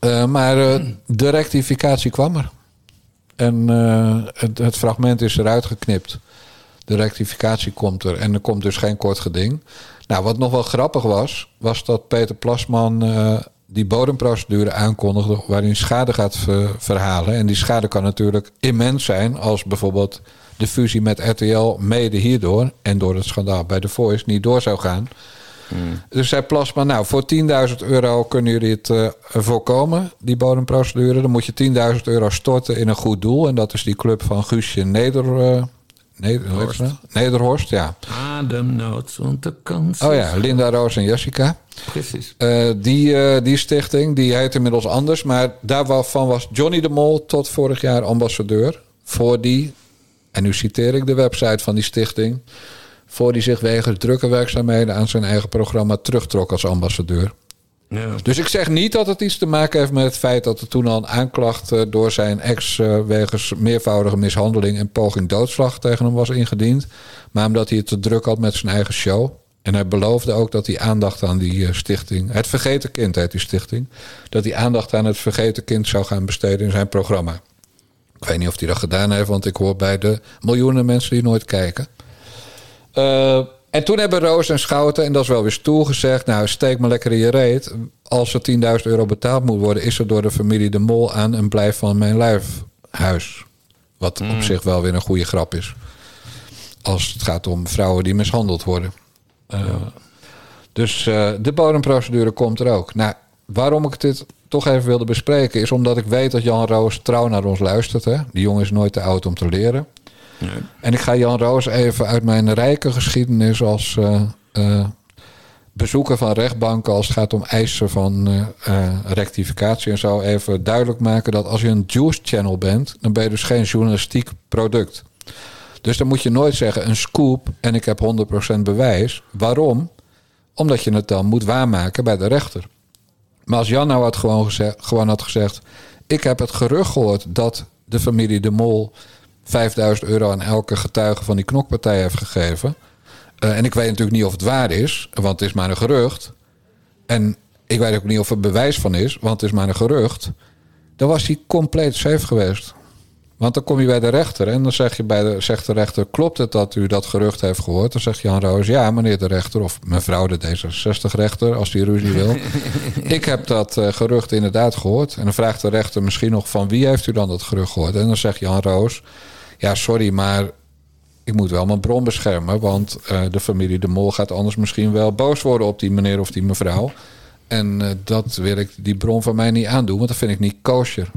Uh, 0.00 0.24
maar 0.24 0.56
de 1.06 1.28
rectificatie 1.28 2.10
kwam 2.10 2.36
er. 2.36 2.50
En 3.36 3.68
het, 4.34 4.58
het, 4.58 4.76
fragment 4.76 5.20
is 5.20 5.36
eruit 5.36 5.66
geknipt. 5.66 6.18
De 6.88 6.96
rectificatie 6.96 7.72
komt 7.72 8.04
er 8.04 8.18
en 8.18 8.34
er 8.34 8.40
komt 8.40 8.62
dus 8.62 8.76
geen 8.76 8.96
kort 8.96 9.18
geding. 9.18 9.62
Nou, 10.06 10.24
wat 10.24 10.38
nog 10.38 10.50
wel 10.50 10.62
grappig 10.62 11.02
was, 11.02 11.50
was 11.58 11.84
dat 11.84 12.08
Peter 12.08 12.34
Plasman 12.34 13.04
die 13.66 13.86
bodemprocedure 13.86 14.72
aankondigde 14.72 15.42
waarin 15.46 15.76
schade 15.76 16.12
gaat 16.12 16.36
verhalen. 16.78 17.34
En 17.34 17.46
die 17.46 17.56
schade 17.56 17.88
kan 17.88 18.02
natuurlijk 18.02 18.50
immens 18.60 19.04
zijn 19.04 19.36
als 19.36 19.64
bijvoorbeeld 19.64 20.20
de 20.56 20.66
fusie 20.66 21.02
met 21.02 21.18
RTL 21.18 21.76
mede 21.78 22.16
hierdoor 22.16 22.70
en 22.82 22.98
door 22.98 23.14
het 23.14 23.24
schandaal 23.24 23.64
bij 23.64 23.80
The 23.80 23.88
Voice 23.88 24.24
niet 24.26 24.42
door 24.42 24.62
zou 24.62 24.78
gaan. 24.78 25.08
Hmm. 25.68 26.00
Dus 26.08 26.28
zei 26.28 26.42
Plasma, 26.42 26.84
nou 26.84 27.06
voor 27.06 27.24
10.000 27.68 27.76
euro 27.78 28.24
kunnen 28.24 28.52
jullie 28.52 28.70
het 28.70 28.88
uh, 28.88 29.08
voorkomen, 29.20 30.12
die 30.18 30.36
bodemprocedure. 30.36 31.20
Dan 31.20 31.30
moet 31.30 31.44
je 31.44 31.94
10.000 31.96 32.02
euro 32.04 32.30
storten 32.30 32.76
in 32.76 32.88
een 32.88 32.94
goed 32.94 33.22
doel. 33.22 33.48
En 33.48 33.54
dat 33.54 33.74
is 33.74 33.82
die 33.82 33.96
club 33.96 34.22
van 34.22 34.44
Guusje 34.44 34.84
Neder... 34.84 35.24
Uh, 35.24 35.62
Nederhorst. 36.18 36.80
Nederhorst, 37.12 37.68
ja. 37.68 37.96
Ademnood, 38.38 39.16
want 39.16 39.42
de 39.42 39.54
kans. 39.62 40.00
Oh 40.00 40.14
ja, 40.14 40.36
Linda 40.36 40.70
Roos 40.70 40.96
en 40.96 41.02
Jessica. 41.02 41.56
Precies. 41.92 42.34
Uh, 42.38 42.70
die, 42.76 43.08
uh, 43.08 43.36
die 43.42 43.56
stichting, 43.56 44.16
die 44.16 44.34
heet 44.34 44.54
inmiddels 44.54 44.86
anders. 44.86 45.22
Maar 45.22 45.52
daarvan 45.60 46.26
was 46.26 46.48
Johnny 46.52 46.80
de 46.80 46.88
Mol 46.88 47.26
tot 47.26 47.48
vorig 47.48 47.80
jaar 47.80 48.02
ambassadeur. 48.02 48.80
Voor 49.04 49.40
die, 49.40 49.72
en 50.30 50.42
nu 50.42 50.54
citeer 50.54 50.94
ik 50.94 51.06
de 51.06 51.14
website 51.14 51.64
van 51.64 51.74
die 51.74 51.84
stichting. 51.84 52.40
Voor 53.06 53.32
die 53.32 53.42
zich 53.42 53.60
wegens 53.60 53.98
drukke 53.98 54.28
werkzaamheden 54.28 54.94
aan 54.94 55.08
zijn 55.08 55.24
eigen 55.24 55.48
programma 55.48 55.96
terugtrok 55.96 56.52
als 56.52 56.66
ambassadeur. 56.66 57.32
Dus 58.22 58.38
ik 58.38 58.48
zeg 58.48 58.68
niet 58.68 58.92
dat 58.92 59.06
het 59.06 59.20
iets 59.20 59.38
te 59.38 59.46
maken 59.46 59.80
heeft 59.80 59.92
met 59.92 60.04
het 60.04 60.16
feit 60.16 60.44
dat 60.44 60.60
er 60.60 60.68
toen 60.68 60.86
al 60.86 60.96
een 60.96 61.06
aanklacht 61.06 61.72
uh, 61.72 61.82
door 61.88 62.12
zijn 62.12 62.40
ex 62.40 62.78
uh, 62.78 63.00
wegens 63.00 63.52
meervoudige 63.56 64.16
mishandeling 64.16 64.78
en 64.78 64.90
poging 64.90 65.28
doodslag 65.28 65.78
tegen 65.78 66.04
hem 66.04 66.14
was 66.14 66.28
ingediend. 66.28 66.86
Maar 67.30 67.46
omdat 67.46 67.68
hij 67.68 67.78
het 67.78 67.86
te 67.86 68.00
druk 68.00 68.24
had 68.24 68.38
met 68.38 68.54
zijn 68.54 68.74
eigen 68.74 68.94
show. 68.94 69.30
En 69.62 69.74
hij 69.74 69.88
beloofde 69.88 70.32
ook 70.32 70.52
dat 70.52 70.66
hij 70.66 70.78
aandacht 70.78 71.22
aan 71.22 71.38
die 71.38 71.54
uh, 71.54 71.72
stichting, 71.72 72.32
het 72.32 72.46
Vergeten 72.46 72.90
Kind 72.90 73.14
heet 73.14 73.30
die 73.30 73.40
stichting, 73.40 73.88
dat 74.28 74.44
hij 74.44 74.54
aandacht 74.54 74.94
aan 74.94 75.04
het 75.04 75.18
Vergeten 75.18 75.64
Kind 75.64 75.88
zou 75.88 76.04
gaan 76.04 76.26
besteden 76.26 76.66
in 76.66 76.72
zijn 76.72 76.88
programma. 76.88 77.40
Ik 78.20 78.28
weet 78.28 78.38
niet 78.38 78.48
of 78.48 78.58
hij 78.58 78.68
dat 78.68 78.78
gedaan 78.78 79.12
heeft, 79.12 79.28
want 79.28 79.46
ik 79.46 79.56
hoor 79.56 79.76
bij 79.76 79.98
de 79.98 80.20
miljoenen 80.40 80.84
mensen 80.84 81.10
die 81.10 81.22
nooit 81.22 81.44
kijken. 81.44 81.86
Uh, 82.94 83.44
en 83.70 83.84
toen 83.84 83.98
hebben 83.98 84.20
Roos 84.20 84.48
en 84.48 84.58
Schouten, 84.58 85.04
en 85.04 85.12
dat 85.12 85.22
is 85.22 85.28
wel 85.28 85.42
weer 85.42 85.52
stoel 85.52 85.84
gezegd... 85.84 86.26
nou, 86.26 86.48
steek 86.48 86.78
me 86.78 86.88
lekker 86.88 87.12
in 87.12 87.18
je 87.18 87.30
reet. 87.30 87.74
Als 88.02 88.34
er 88.34 88.40
10.000 88.78 88.82
euro 88.82 89.06
betaald 89.06 89.44
moet 89.44 89.60
worden... 89.60 89.82
is 89.82 89.98
er 89.98 90.06
door 90.06 90.22
de 90.22 90.30
familie 90.30 90.70
De 90.70 90.78
Mol 90.78 91.12
aan 91.12 91.32
een 91.32 91.48
blijf 91.48 91.78
van 91.78 91.98
mijn 91.98 92.16
lijfhuis. 92.16 93.44
Wat 93.98 94.20
mm. 94.20 94.30
op 94.30 94.42
zich 94.42 94.62
wel 94.62 94.82
weer 94.82 94.94
een 94.94 95.00
goede 95.00 95.24
grap 95.24 95.54
is. 95.54 95.74
Als 96.82 97.12
het 97.12 97.22
gaat 97.22 97.46
om 97.46 97.66
vrouwen 97.66 98.04
die 98.04 98.14
mishandeld 98.14 98.64
worden. 98.64 98.92
Uh, 99.50 99.60
ja. 99.66 99.92
Dus 100.72 101.06
uh, 101.06 101.30
de 101.40 101.52
bodemprocedure 101.52 102.30
komt 102.30 102.60
er 102.60 102.70
ook. 102.70 102.94
Nou, 102.94 103.14
waarom 103.44 103.84
ik 103.84 104.00
dit 104.00 104.26
toch 104.48 104.66
even 104.66 104.86
wilde 104.86 105.04
bespreken... 105.04 105.60
is 105.60 105.72
omdat 105.72 105.96
ik 105.96 106.04
weet 106.04 106.30
dat 106.30 106.42
Jan 106.42 106.66
Roos 106.66 107.00
trouw 107.02 107.28
naar 107.28 107.44
ons 107.44 107.58
luistert. 107.58 108.04
Hè? 108.04 108.16
Die 108.32 108.42
jongen 108.42 108.62
is 108.62 108.70
nooit 108.70 108.92
te 108.92 109.00
oud 109.00 109.26
om 109.26 109.34
te 109.34 109.48
leren. 109.48 109.86
En 110.80 110.92
ik 110.92 111.00
ga 111.00 111.16
Jan 111.16 111.38
Roos 111.38 111.66
even 111.66 112.06
uit 112.06 112.22
mijn 112.22 112.54
rijke 112.54 112.92
geschiedenis 112.92 113.62
als 113.62 113.96
uh, 114.52 114.84
bezoeker 115.72 116.16
van 116.16 116.32
rechtbanken 116.32 116.92
als 116.92 117.06
het 117.06 117.16
gaat 117.16 117.32
om 117.32 117.44
eisen 117.44 117.90
van 117.90 118.28
uh, 118.28 118.98
rectificatie 119.04 119.92
en 119.92 119.98
zo 119.98 120.20
even 120.20 120.64
duidelijk 120.64 121.00
maken 121.00 121.32
dat 121.32 121.46
als 121.46 121.60
je 121.60 121.68
een 121.68 121.84
juice 121.86 122.20
channel 122.22 122.58
bent, 122.58 122.96
dan 123.00 123.12
ben 123.12 123.22
je 123.22 123.28
dus 123.28 123.42
geen 123.42 123.62
journalistiek 123.62 124.30
product. 124.48 125.02
Dus 125.80 125.96
dan 125.96 126.06
moet 126.06 126.22
je 126.22 126.30
nooit 126.30 126.54
zeggen 126.54 126.88
een 126.88 126.96
scoop 126.96 127.48
en 127.60 127.74
ik 127.74 127.84
heb 127.84 128.00
100% 128.56 128.58
bewijs. 128.60 129.22
Waarom? 129.30 129.90
Omdat 130.54 130.82
je 130.82 130.92
het 130.94 131.08
dan 131.08 131.26
moet 131.26 131.44
waarmaken 131.44 132.04
bij 132.04 132.16
de 132.16 132.26
rechter. 132.26 132.66
Maar 133.44 133.58
als 133.58 133.68
Jan 133.68 133.86
nou 133.86 134.02
had 134.02 134.16
gewoon, 134.16 134.44
gezegd, 134.44 134.76
gewoon 134.84 135.08
had 135.08 135.22
gezegd: 135.22 135.60
Ik 136.06 136.22
heb 136.22 136.38
het 136.38 136.52
gerucht 136.52 136.90
gehoord 136.90 137.24
dat 137.28 137.64
de 137.84 138.00
familie 138.00 138.40
De 138.40 138.50
Mol 138.50 138.92
5000 139.48 140.10
euro 140.10 140.30
aan 140.30 140.42
elke 140.42 140.76
getuige 140.76 141.24
van 141.24 141.36
die 141.36 141.44
knokpartij 141.44 142.00
heeft 142.00 142.18
gegeven. 142.18 142.74
Uh, 143.44 143.56
en 143.56 143.64
ik 143.64 143.74
weet 143.74 143.86
natuurlijk 143.86 144.16
niet 144.16 144.24
of 144.24 144.32
het 144.32 144.42
waar 144.42 144.70
is, 144.70 145.08
want 145.12 145.40
het 145.40 145.48
is 145.48 145.54
maar 145.54 145.70
een 145.70 145.76
gerucht. 145.76 146.32
En 147.06 147.36
ik 147.66 147.78
weet 147.78 147.96
ook 147.96 148.04
niet 148.04 148.18
of 148.18 148.30
er 148.30 148.40
bewijs 148.40 148.78
van 148.78 148.94
is, 148.94 149.18
want 149.20 149.40
het 149.40 149.50
is 149.50 149.56
maar 149.56 149.68
een 149.68 149.76
gerucht. 149.76 150.30
Dan 150.96 151.08
was 151.08 151.26
hij 151.26 151.38
compleet 151.46 151.94
safe 151.94 152.26
geweest. 152.26 152.74
Want 153.38 153.54
dan 153.54 153.64
kom 153.64 153.80
je 153.80 153.86
bij 153.86 154.00
de 154.00 154.08
rechter 154.08 154.48
en 154.48 154.62
dan 154.62 154.72
zeg 154.72 154.96
je 154.96 155.04
bij 155.04 155.22
de, 155.22 155.40
zegt 155.40 155.66
de 155.66 155.72
rechter: 155.72 156.06
Klopt 156.10 156.38
het 156.38 156.52
dat 156.52 156.74
u 156.74 156.86
dat 156.86 157.06
gerucht 157.06 157.40
heeft 157.40 157.60
gehoord? 157.60 157.92
Dan 157.92 158.00
zegt 158.00 158.18
Jan 158.18 158.40
Roos: 158.40 158.66
Ja, 158.66 158.90
meneer 158.90 159.18
de 159.18 159.26
rechter, 159.26 159.60
of 159.60 159.78
mevrouw 159.86 160.26
de 160.26 160.38
D66-rechter, 160.38 161.54
als 161.54 161.70
die 161.70 161.84
ruzie 161.84 162.12
wil. 162.12 162.36
ik 163.16 163.24
heb 163.24 163.46
dat 163.46 163.76
eh, 163.76 163.92
gerucht 163.92 164.32
inderdaad 164.32 164.76
gehoord. 164.76 165.16
En 165.16 165.24
dan 165.24 165.34
vraagt 165.34 165.60
de 165.62 165.68
rechter 165.68 166.02
misschien 166.02 166.30
nog: 166.30 166.48
Van 166.48 166.68
wie 166.68 166.86
heeft 166.86 167.06
u 167.06 167.12
dan 167.12 167.28
dat 167.28 167.42
gerucht 167.42 167.72
gehoord? 167.72 167.96
En 167.96 168.06
dan 168.06 168.16
zegt 168.16 168.38
Jan 168.38 168.60
Roos: 168.60 169.02
Ja, 169.58 169.74
sorry, 169.74 170.10
maar 170.10 170.50
ik 171.24 171.34
moet 171.34 171.50
wel 171.50 171.66
mijn 171.66 171.80
bron 171.80 172.04
beschermen. 172.04 172.60
Want 172.60 172.98
eh, 173.06 173.22
de 173.30 173.40
familie 173.40 173.78
De 173.78 173.88
Mol 173.88 174.12
gaat 174.12 174.32
anders 174.32 174.56
misschien 174.56 174.92
wel 174.92 175.12
boos 175.12 175.42
worden 175.42 175.66
op 175.66 175.80
die 175.80 175.90
meneer 175.90 176.20
of 176.20 176.30
die 176.30 176.42
mevrouw. 176.42 176.92
En 177.46 177.82
eh, 177.82 177.90
dat 178.04 178.36
wil 178.36 178.56
ik 178.56 178.70
die 178.76 178.96
bron 178.96 179.22
van 179.22 179.34
mij 179.34 179.50
niet 179.50 179.66
aandoen, 179.66 179.96
want 179.96 180.08
dat 180.08 180.18
vind 180.18 180.30
ik 180.30 180.38
niet 180.38 180.56
kosher. 180.62 181.10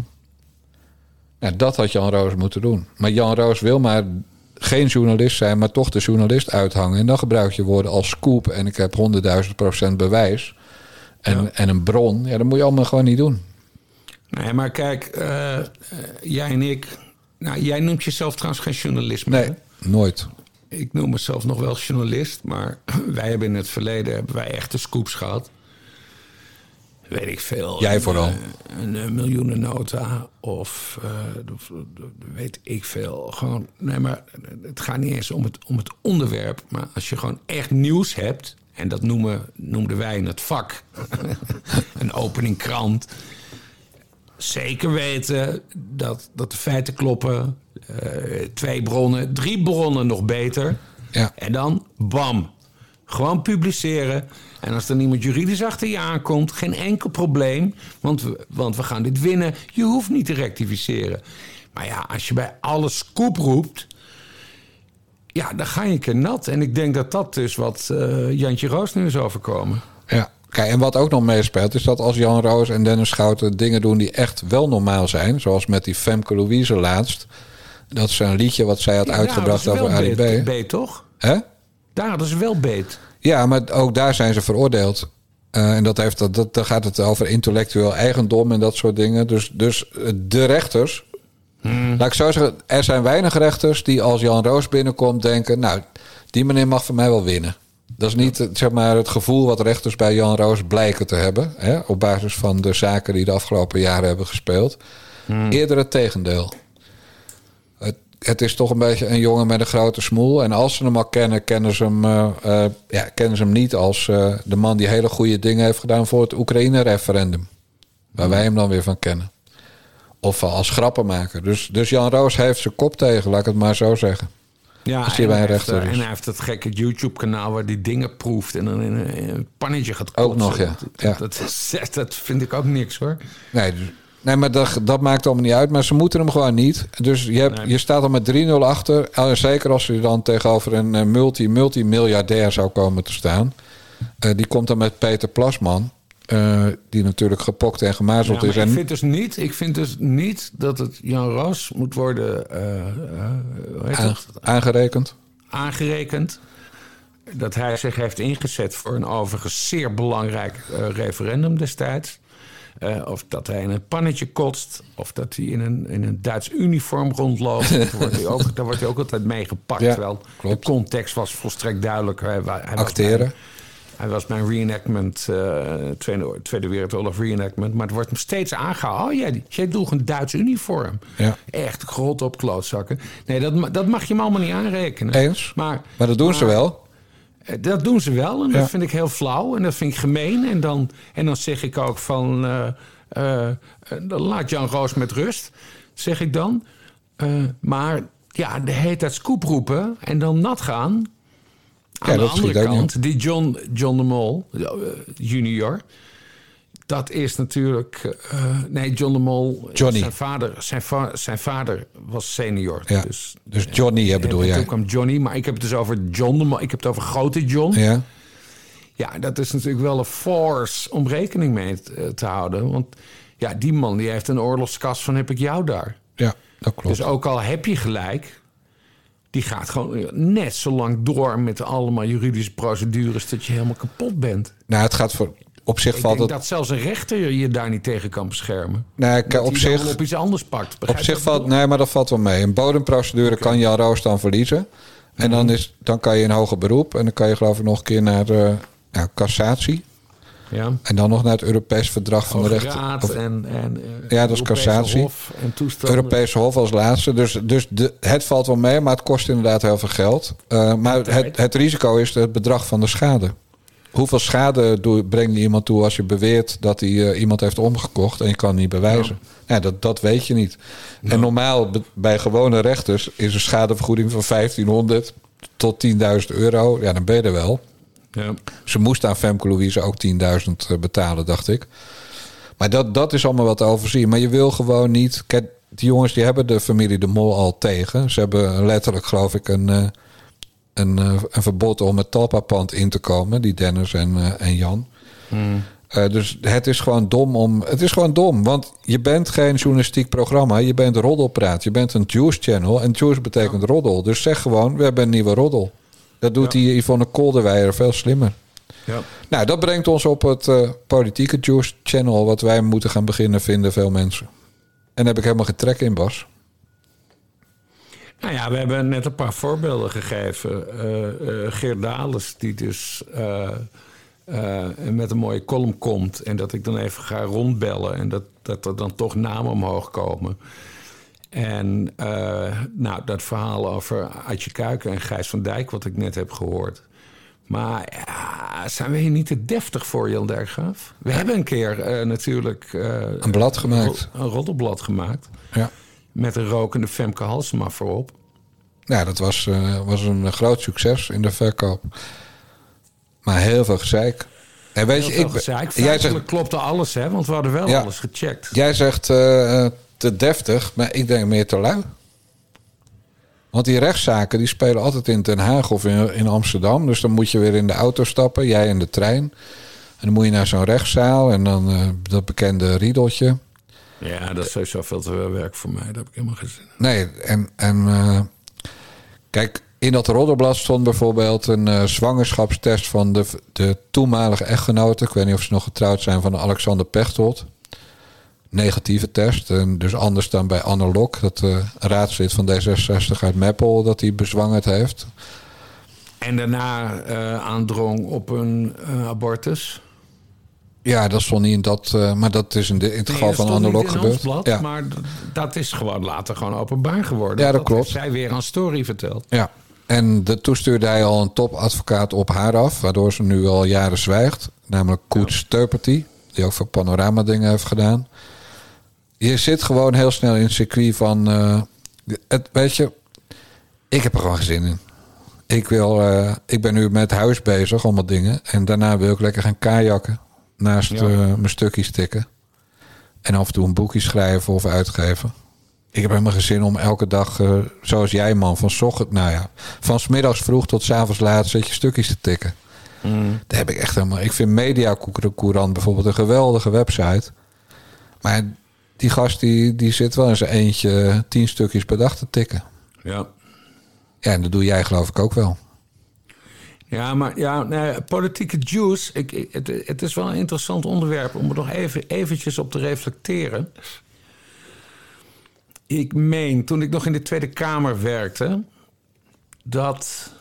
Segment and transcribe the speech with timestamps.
[1.39, 2.85] Ja, dat had Jan Roos moeten doen.
[2.97, 4.03] Maar Jan Roos wil maar
[4.53, 6.99] geen journalist zijn, maar toch de journalist uithangen.
[6.99, 8.95] En dan gebruik je woorden als scoop en ik heb
[9.45, 10.55] 100.000 procent bewijs.
[11.21, 12.25] En, en een bron.
[12.25, 13.41] Ja, dat moet je allemaal gewoon niet doen.
[14.29, 15.57] Nee, maar kijk, eh,
[16.21, 16.87] jij en ik.
[17.41, 19.39] Nou, jij noemt jezelf trouwens geen journalist meer.
[19.49, 19.57] Nee,
[19.91, 20.27] nooit.
[20.67, 22.77] Ik noem mezelf nog wel journalist, maar
[23.07, 25.49] wij hebben in het verleden hebben wij echte scoops gehad.
[27.07, 27.81] Weet ik veel.
[27.81, 28.27] Jij een, vooral.
[28.27, 31.09] eh, Een, eh, miljoenennota of eh,
[32.33, 33.31] weet ik veel.
[33.31, 34.23] Gewoon, nee, maar
[34.63, 36.63] het gaat niet eens om het, om het onderwerp.
[36.69, 40.83] Maar als je gewoon echt nieuws hebt, en dat noemen, noemden wij in het vak
[41.99, 43.07] een opening krant.
[44.43, 47.57] Zeker weten dat, dat de feiten kloppen.
[47.87, 50.77] Eh, twee bronnen, drie bronnen nog beter.
[51.11, 51.31] Ja.
[51.35, 52.49] En dan bam.
[53.05, 54.27] Gewoon publiceren.
[54.59, 57.73] En als er niemand juridisch achter je aankomt, geen enkel probleem.
[57.99, 59.55] Want we, want we gaan dit winnen.
[59.73, 61.21] Je hoeft niet te rectificeren.
[61.73, 63.87] Maar ja, als je bij alles scoop roept.
[65.27, 66.47] Ja, dan ga je een keer nat.
[66.47, 69.81] En ik denk dat dat is wat eh, Jantje Roos nu is overkomen.
[70.51, 73.81] Kijk, en wat ook nog meespeelt, is dat als Jan Roos en Dennis Schouten dingen
[73.81, 77.27] doen die echt wel normaal zijn, zoals met die Femke Louise laatst,
[77.87, 80.35] dat is een liedje wat zij had uitgebracht Daar over hadden ze wel Ali B.
[80.35, 81.05] beet, beet, toch?
[81.17, 81.37] Hè?
[81.93, 82.99] Daar hadden ze wel beet.
[83.19, 85.09] Ja, maar ook daar zijn ze veroordeeld.
[85.51, 88.95] Eh, en dat heeft, dat, dat, dan gaat het over intellectueel eigendom en dat soort
[88.95, 89.27] dingen.
[89.27, 91.03] Dus, dus eh, de rechters.
[91.97, 95.59] Laat ik zo zeggen, er zijn weinig rechters die als Jan Roos binnenkomt denken...
[95.59, 95.81] nou,
[96.29, 97.55] die meneer mag van mij wel winnen.
[97.97, 101.15] Dat is niet eh, zeg maar, het gevoel wat rechters bij Jan Roos blijken te
[101.15, 101.53] hebben...
[101.57, 104.77] Hè, op basis van de zaken die de afgelopen jaren hebben gespeeld.
[105.49, 106.53] Eerder het tegendeel.
[107.77, 110.43] Het, het is toch een beetje een jongen met een grote smoel.
[110.43, 113.51] En als ze hem al kennen, kennen ze hem, eh, eh, ja, kennen ze hem
[113.51, 114.05] niet als
[114.43, 117.47] de man die hele goede dingen heeft gedaan voor het Oekraïne-referendum.
[118.11, 119.31] Waar wij hem dan weer van kennen.
[120.19, 121.43] Of als grappenmaker.
[121.43, 124.29] Dus, dus Jan Roos heeft zijn kop tegen, laat ik het maar zo zeggen.
[124.83, 125.91] Ja, en, hij heeft, rechter eh, is.
[125.93, 129.29] en hij heeft dat gekke YouTube-kanaal waar die dingen proeft en dan in een, in
[129.29, 130.67] een pannetje gaat Ook kotsen.
[130.67, 131.13] nog, ja.
[131.17, 131.39] Dat,
[131.71, 131.81] Ja.
[131.93, 133.17] Dat, vind ik ook niks hoor.
[133.49, 135.69] Nee, dus- nee maar dat, dat maakt allemaal niet uit.
[135.69, 136.87] Maar ze moeten hem gewoon niet.
[136.97, 139.09] Dus je, hebt, je staat al met 3-0 achter.
[139.11, 143.53] En zeker als je dan tegenover een eh, multi, multimiljardair zou komen te staan.
[144.19, 145.91] Eh, die komt dan met Peter Plasman.
[146.31, 148.57] Eh, die natuurlijk gepokt en gemazeld Ja, is.
[148.57, 152.49] En ik, vind dus niet, ik vind dus niet dat het Jan Roos moet worden
[152.49, 155.15] eh, eh, aan- aangerekend.
[155.49, 156.39] aangerekend.
[157.33, 160.59] Dat hij zich heeft ingezet voor een overigens zeer belangrijk
[160.93, 162.19] referendum destijds.
[163.05, 164.83] Of dat hij in een pannetje kotst.
[164.95, 167.69] Of dat hij in een, in een Duits uniform rondloopt.
[167.91, 169.81] daar, wordt hij ook, daar wordt hij ook altijd mee gepakt.
[169.81, 172.21] Ja, terwijl de context was volstrekt duidelijk.
[172.21, 173.33] Hij, was Acteren.
[174.01, 175.63] Hij was mijn reenactment, eh,
[175.97, 177.73] Tweede, Tweede Wereldoorlog reenactment.
[177.73, 179.09] Maar het wordt steeds aangehaald.
[179.11, 180.99] Oh, jij, jij droeg een Duits uniform.
[181.17, 181.37] Ja.
[181.49, 182.99] Echt grot op klootzakken.
[183.25, 185.13] Nee, dat, dat mag je hem allemaal niet aanrekenen.
[185.13, 185.53] Eens.
[185.55, 186.87] Maar, Maar dat doen ze wel.
[187.45, 188.43] eh, Dat doen ze wel.
[188.43, 189.55] En dat vind ik heel flauw.
[189.55, 190.45] En dat vind ik gemeen.
[190.49, 192.45] En dan, en dan zeg ik ook van...
[193.09, 193.47] eh,
[194.01, 195.51] dan laat Jan Roos met rust.
[195.93, 196.63] Zeg ik dan.
[197.59, 199.97] Maar ja, de heet dat scoop roepen.
[199.99, 201.03] En dan nat gaan.
[202.01, 204.63] Aan Ja, de andere niet kant, die John, John de Mol eh,
[205.15, 205.81] junior...
[206.85, 208.17] Dat is natuurlijk...
[208.31, 209.69] eh, nee, John de Mol...
[209.73, 209.99] Johnny.
[209.99, 212.81] Zijn vader, zijn, va- zijn vader was senior.
[212.85, 213.01] Ja.
[213.01, 214.55] Dus, Dus Johnny, hè, bedoel en jij?
[214.55, 216.61] toen kwam Johnny, maar ik heb het dus over John de Mol.
[216.61, 217.79] Ik heb het over grote John.
[217.79, 218.01] Ja.
[218.93, 222.71] Ja, dat is natuurlijk wel een force om rekening mee te, te houden.
[222.71, 222.95] Want
[223.37, 225.97] ja, die man die heeft een oorlogskas van heb ik jou daar.
[226.15, 226.97] Ja, dat klopt.
[226.97, 228.40] Dus ook al heb je gelijk,
[229.31, 234.19] die gaat gewoon net zo lang door met allemaal juridische procedures dat je helemaal kapot
[234.19, 234.53] bent.
[234.67, 235.33] Nou, het gaat voor.
[235.63, 236.37] Op zich Ik valt denk het.
[236.39, 238.85] dat zelfs een rechter je daar niet tegen kan beschermen.
[238.95, 240.89] Nee, Dat op zich- op iets anders pakt.
[240.89, 241.45] Op zich valt.
[241.47, 242.43] Nee, maar dat valt wel mee.
[242.43, 244.67] Een bodemprocedure kan Jan Roos dan verliezen.
[245.15, 245.53] En dan, Mhm.
[245.53, 246.95] is, dan kan je in hoger beroep.
[246.95, 248.55] En dan kan je geloof ik nog een keer naar de
[248.91, 249.83] ja, cassatie.
[250.51, 250.71] Ja.
[250.81, 252.95] En dan nog naar het Europees Verdrag van de Rechten.
[253.01, 255.01] Of- en, en eh, ja, dat is cassatie.
[255.01, 255.95] Hof en toestanden.
[255.95, 257.13] Europese Hof als laatste.
[257.13, 260.35] Dus, dus de, het valt wel mee, maar het kost inderdaad heel veel geld.
[260.47, 263.31] Eh, maar het, het risico is het bedrag van de schade.
[263.91, 267.59] Hoeveel schade doe, breng je iemand toe als je beweert dat hij eh, iemand heeft
[267.59, 269.19] omgekocht en je kan het niet bewijzen?
[269.47, 269.59] Ja.
[269.59, 270.57] dat, dat weet je niet.
[271.03, 275.13] En normaal bij gewone rechters is een schadevergoeding van 1500
[275.57, 275.97] tot 10.000
[276.27, 276.79] euro.
[276.81, 277.59] Ja, dan ben je er wel.
[278.11, 278.33] Ja.
[278.65, 281.67] Ze moest aan Femke Louise ook 10.000 betalen, dacht ik.
[282.57, 284.09] Maar dat, dat is allemaal wat te overzien.
[284.09, 285.23] Maar je wil gewoon niet...
[285.27, 288.09] Kijk, die jongens die hebben de familie De Mol al tegen.
[288.09, 289.83] Ze hebben letterlijk, geloof ik, een, eh,
[290.73, 293.41] een, eh, een verbod om het Talpa-pand in te komen.
[293.41, 294.87] Die Dennis en, eh, en Jan.
[295.87, 297.61] Eh, dus het is gewoon dom om.
[297.61, 298.43] Het is gewoon dom.
[298.43, 300.57] Want je bent geen journalistiek programma.
[300.57, 301.63] Je bent roddelpraat.
[301.63, 302.81] Je bent een Juice channel.
[302.81, 304.03] En Juice betekent roddel.
[304.03, 305.71] Dus zeg gewoon: we hebben een nieuwe roddel.
[306.21, 308.31] Dat doet die Yvonne Kolderweijer veel slimmer.
[308.85, 308.99] Ja.
[309.29, 312.25] Nou, dat brengt ons op het eh, politieke Juice channel.
[312.25, 314.25] Wat wij moeten gaan beginnen vinden, veel mensen.
[314.93, 316.25] En daar heb ik helemaal geen trek in, Bas.
[318.19, 320.79] Nou ja, we hebben net een paar voorbeelden gegeven.
[320.79, 323.03] Eh, Geert Dales, die dus
[324.75, 326.19] met een mooie column komt...
[326.19, 327.95] en dat ik dan even ga rondbellen...
[327.95, 330.37] en dat, dat er dan toch namen omhoog komen.
[331.31, 335.71] En eh, nou, dat verhaal over Adje Kuiken en Gijs van Dijk...
[335.71, 336.83] wat ik net heb gehoord.
[337.47, 340.93] Maar ja, zijn we hier niet te deftig voor, Jan Dijkgraaf?
[340.97, 342.65] We hebben een keer eh, natuurlijk...
[342.73, 344.09] eh, Een blad gemaakt.
[344.13, 345.29] Een roddelblad gemaakt.
[345.53, 345.69] Ja.
[346.11, 348.11] Met een rokende Femke Halsema voorop.
[348.83, 349.49] Ja, dat was,
[349.85, 351.83] was een groot succes in de verkoop.
[353.21, 354.25] Maar heel veel gezeik.
[354.73, 355.71] En weet je, Heel veel ik, gezeik.
[355.71, 357.09] jij zegt, klopte alles, hè?
[357.09, 357.81] Want we hadden wel Ja.
[357.81, 358.49] alles gecheckt.
[358.51, 359.09] jij zegt
[360.01, 361.81] te deftig, maar ik denk meer te lui.
[363.49, 366.85] Want die rechtszaken die spelen altijd in Den Haag of in, in Amsterdam.
[366.85, 369.23] Dus dan moet je weer in de auto stappen, jij in de trein.
[369.97, 373.37] En dan moet je naar zo'n rechtszaal en dan eh, dat bekende riedeltje.
[373.97, 375.83] Ja, dat is sowieso veel te veel werk voor mij.
[375.83, 376.49] Daar heb ik helemaal in.
[376.77, 378.19] Nee, en, en eh,
[379.29, 385.03] kijk, in dat roddelblad stond bijvoorbeeld een eh, zwangerschapstest van de, de toenmalige echtgenote.
[385.03, 387.45] Ik weet niet of ze nog getrouwd zijn van Alexander Pechtold.
[388.51, 389.49] Negatieve test.
[389.49, 394.01] En dus anders dan bij Anne Lok, dat eh, raadslid van D66 uit Meppel, dat
[394.01, 395.07] hij bezwangerd heeft.
[396.17, 399.81] En daarna eh, aandrong op een eh, abortus.
[400.81, 403.45] Ja, dat stond niet in dat, maar dat is in, de, in het geval van
[403.45, 404.21] dat Anne Lok gebeurd.
[404.21, 404.61] blad, Ja.
[404.61, 404.83] Maar
[405.33, 407.45] dat is gewoon later gewoon openbaar geworden.
[407.45, 407.81] Ja, dat klopt.
[407.81, 409.25] heeft zij weer aan Story verteld.
[409.29, 409.51] Ja,
[409.85, 413.63] en de, toen stuurde hij al een topadvocaat op haar af, waardoor ze nu al
[413.63, 414.49] jaren zwijgt.
[414.65, 418.07] Namelijk Koets Turperty, die ook voor panorama dingen heeft gedaan.
[419.29, 421.61] Je zit gewoon heel snel in het circuit van, eh,
[422.27, 422.91] het, weet je,
[423.89, 424.79] ik heb er gewoon geen zin in.
[425.45, 428.39] Ik, wil, eh, ik ben nu met huis bezig, allemaal dingen.
[428.43, 430.19] En daarna wil ik lekker gaan kajakken.
[430.57, 430.97] Naast Ja.
[431.01, 432.27] eh, mijn stukjes tikken.
[433.21, 435.33] En af en toe een boekje schrijven of uitgeven.
[435.91, 437.39] Ik heb helemaal geen zin om elke dag,
[437.81, 439.49] zoals jij man, van ochtend, nou ja,
[439.79, 442.53] van 's middags vroeg tot 's avonds laat zet je stukjes te tikken.
[443.47, 444.19] Daar heb ik echt helemaal.
[444.19, 444.95] Ik vind Media
[445.35, 447.31] Courant bijvoorbeeld een geweldige website.
[448.21, 448.43] Maar
[449.01, 452.63] die gast die, die zit wel in zijn eentje tien stukjes per dag te tikken.
[453.03, 453.27] Ja.
[454.19, 455.57] Ja, en dat doe jij geloof ik ook wel.
[456.85, 459.11] Ja, maar ja, nee, politieke juice.
[459.13, 462.71] Ik, ik- het, het is wel een interessant onderwerp om er nog even eventjes op
[462.71, 463.73] te reflecteren.
[465.87, 468.63] Ik meen, toen ik nog in de Tweede Kamer werkte,
[469.63, 470.31] dat.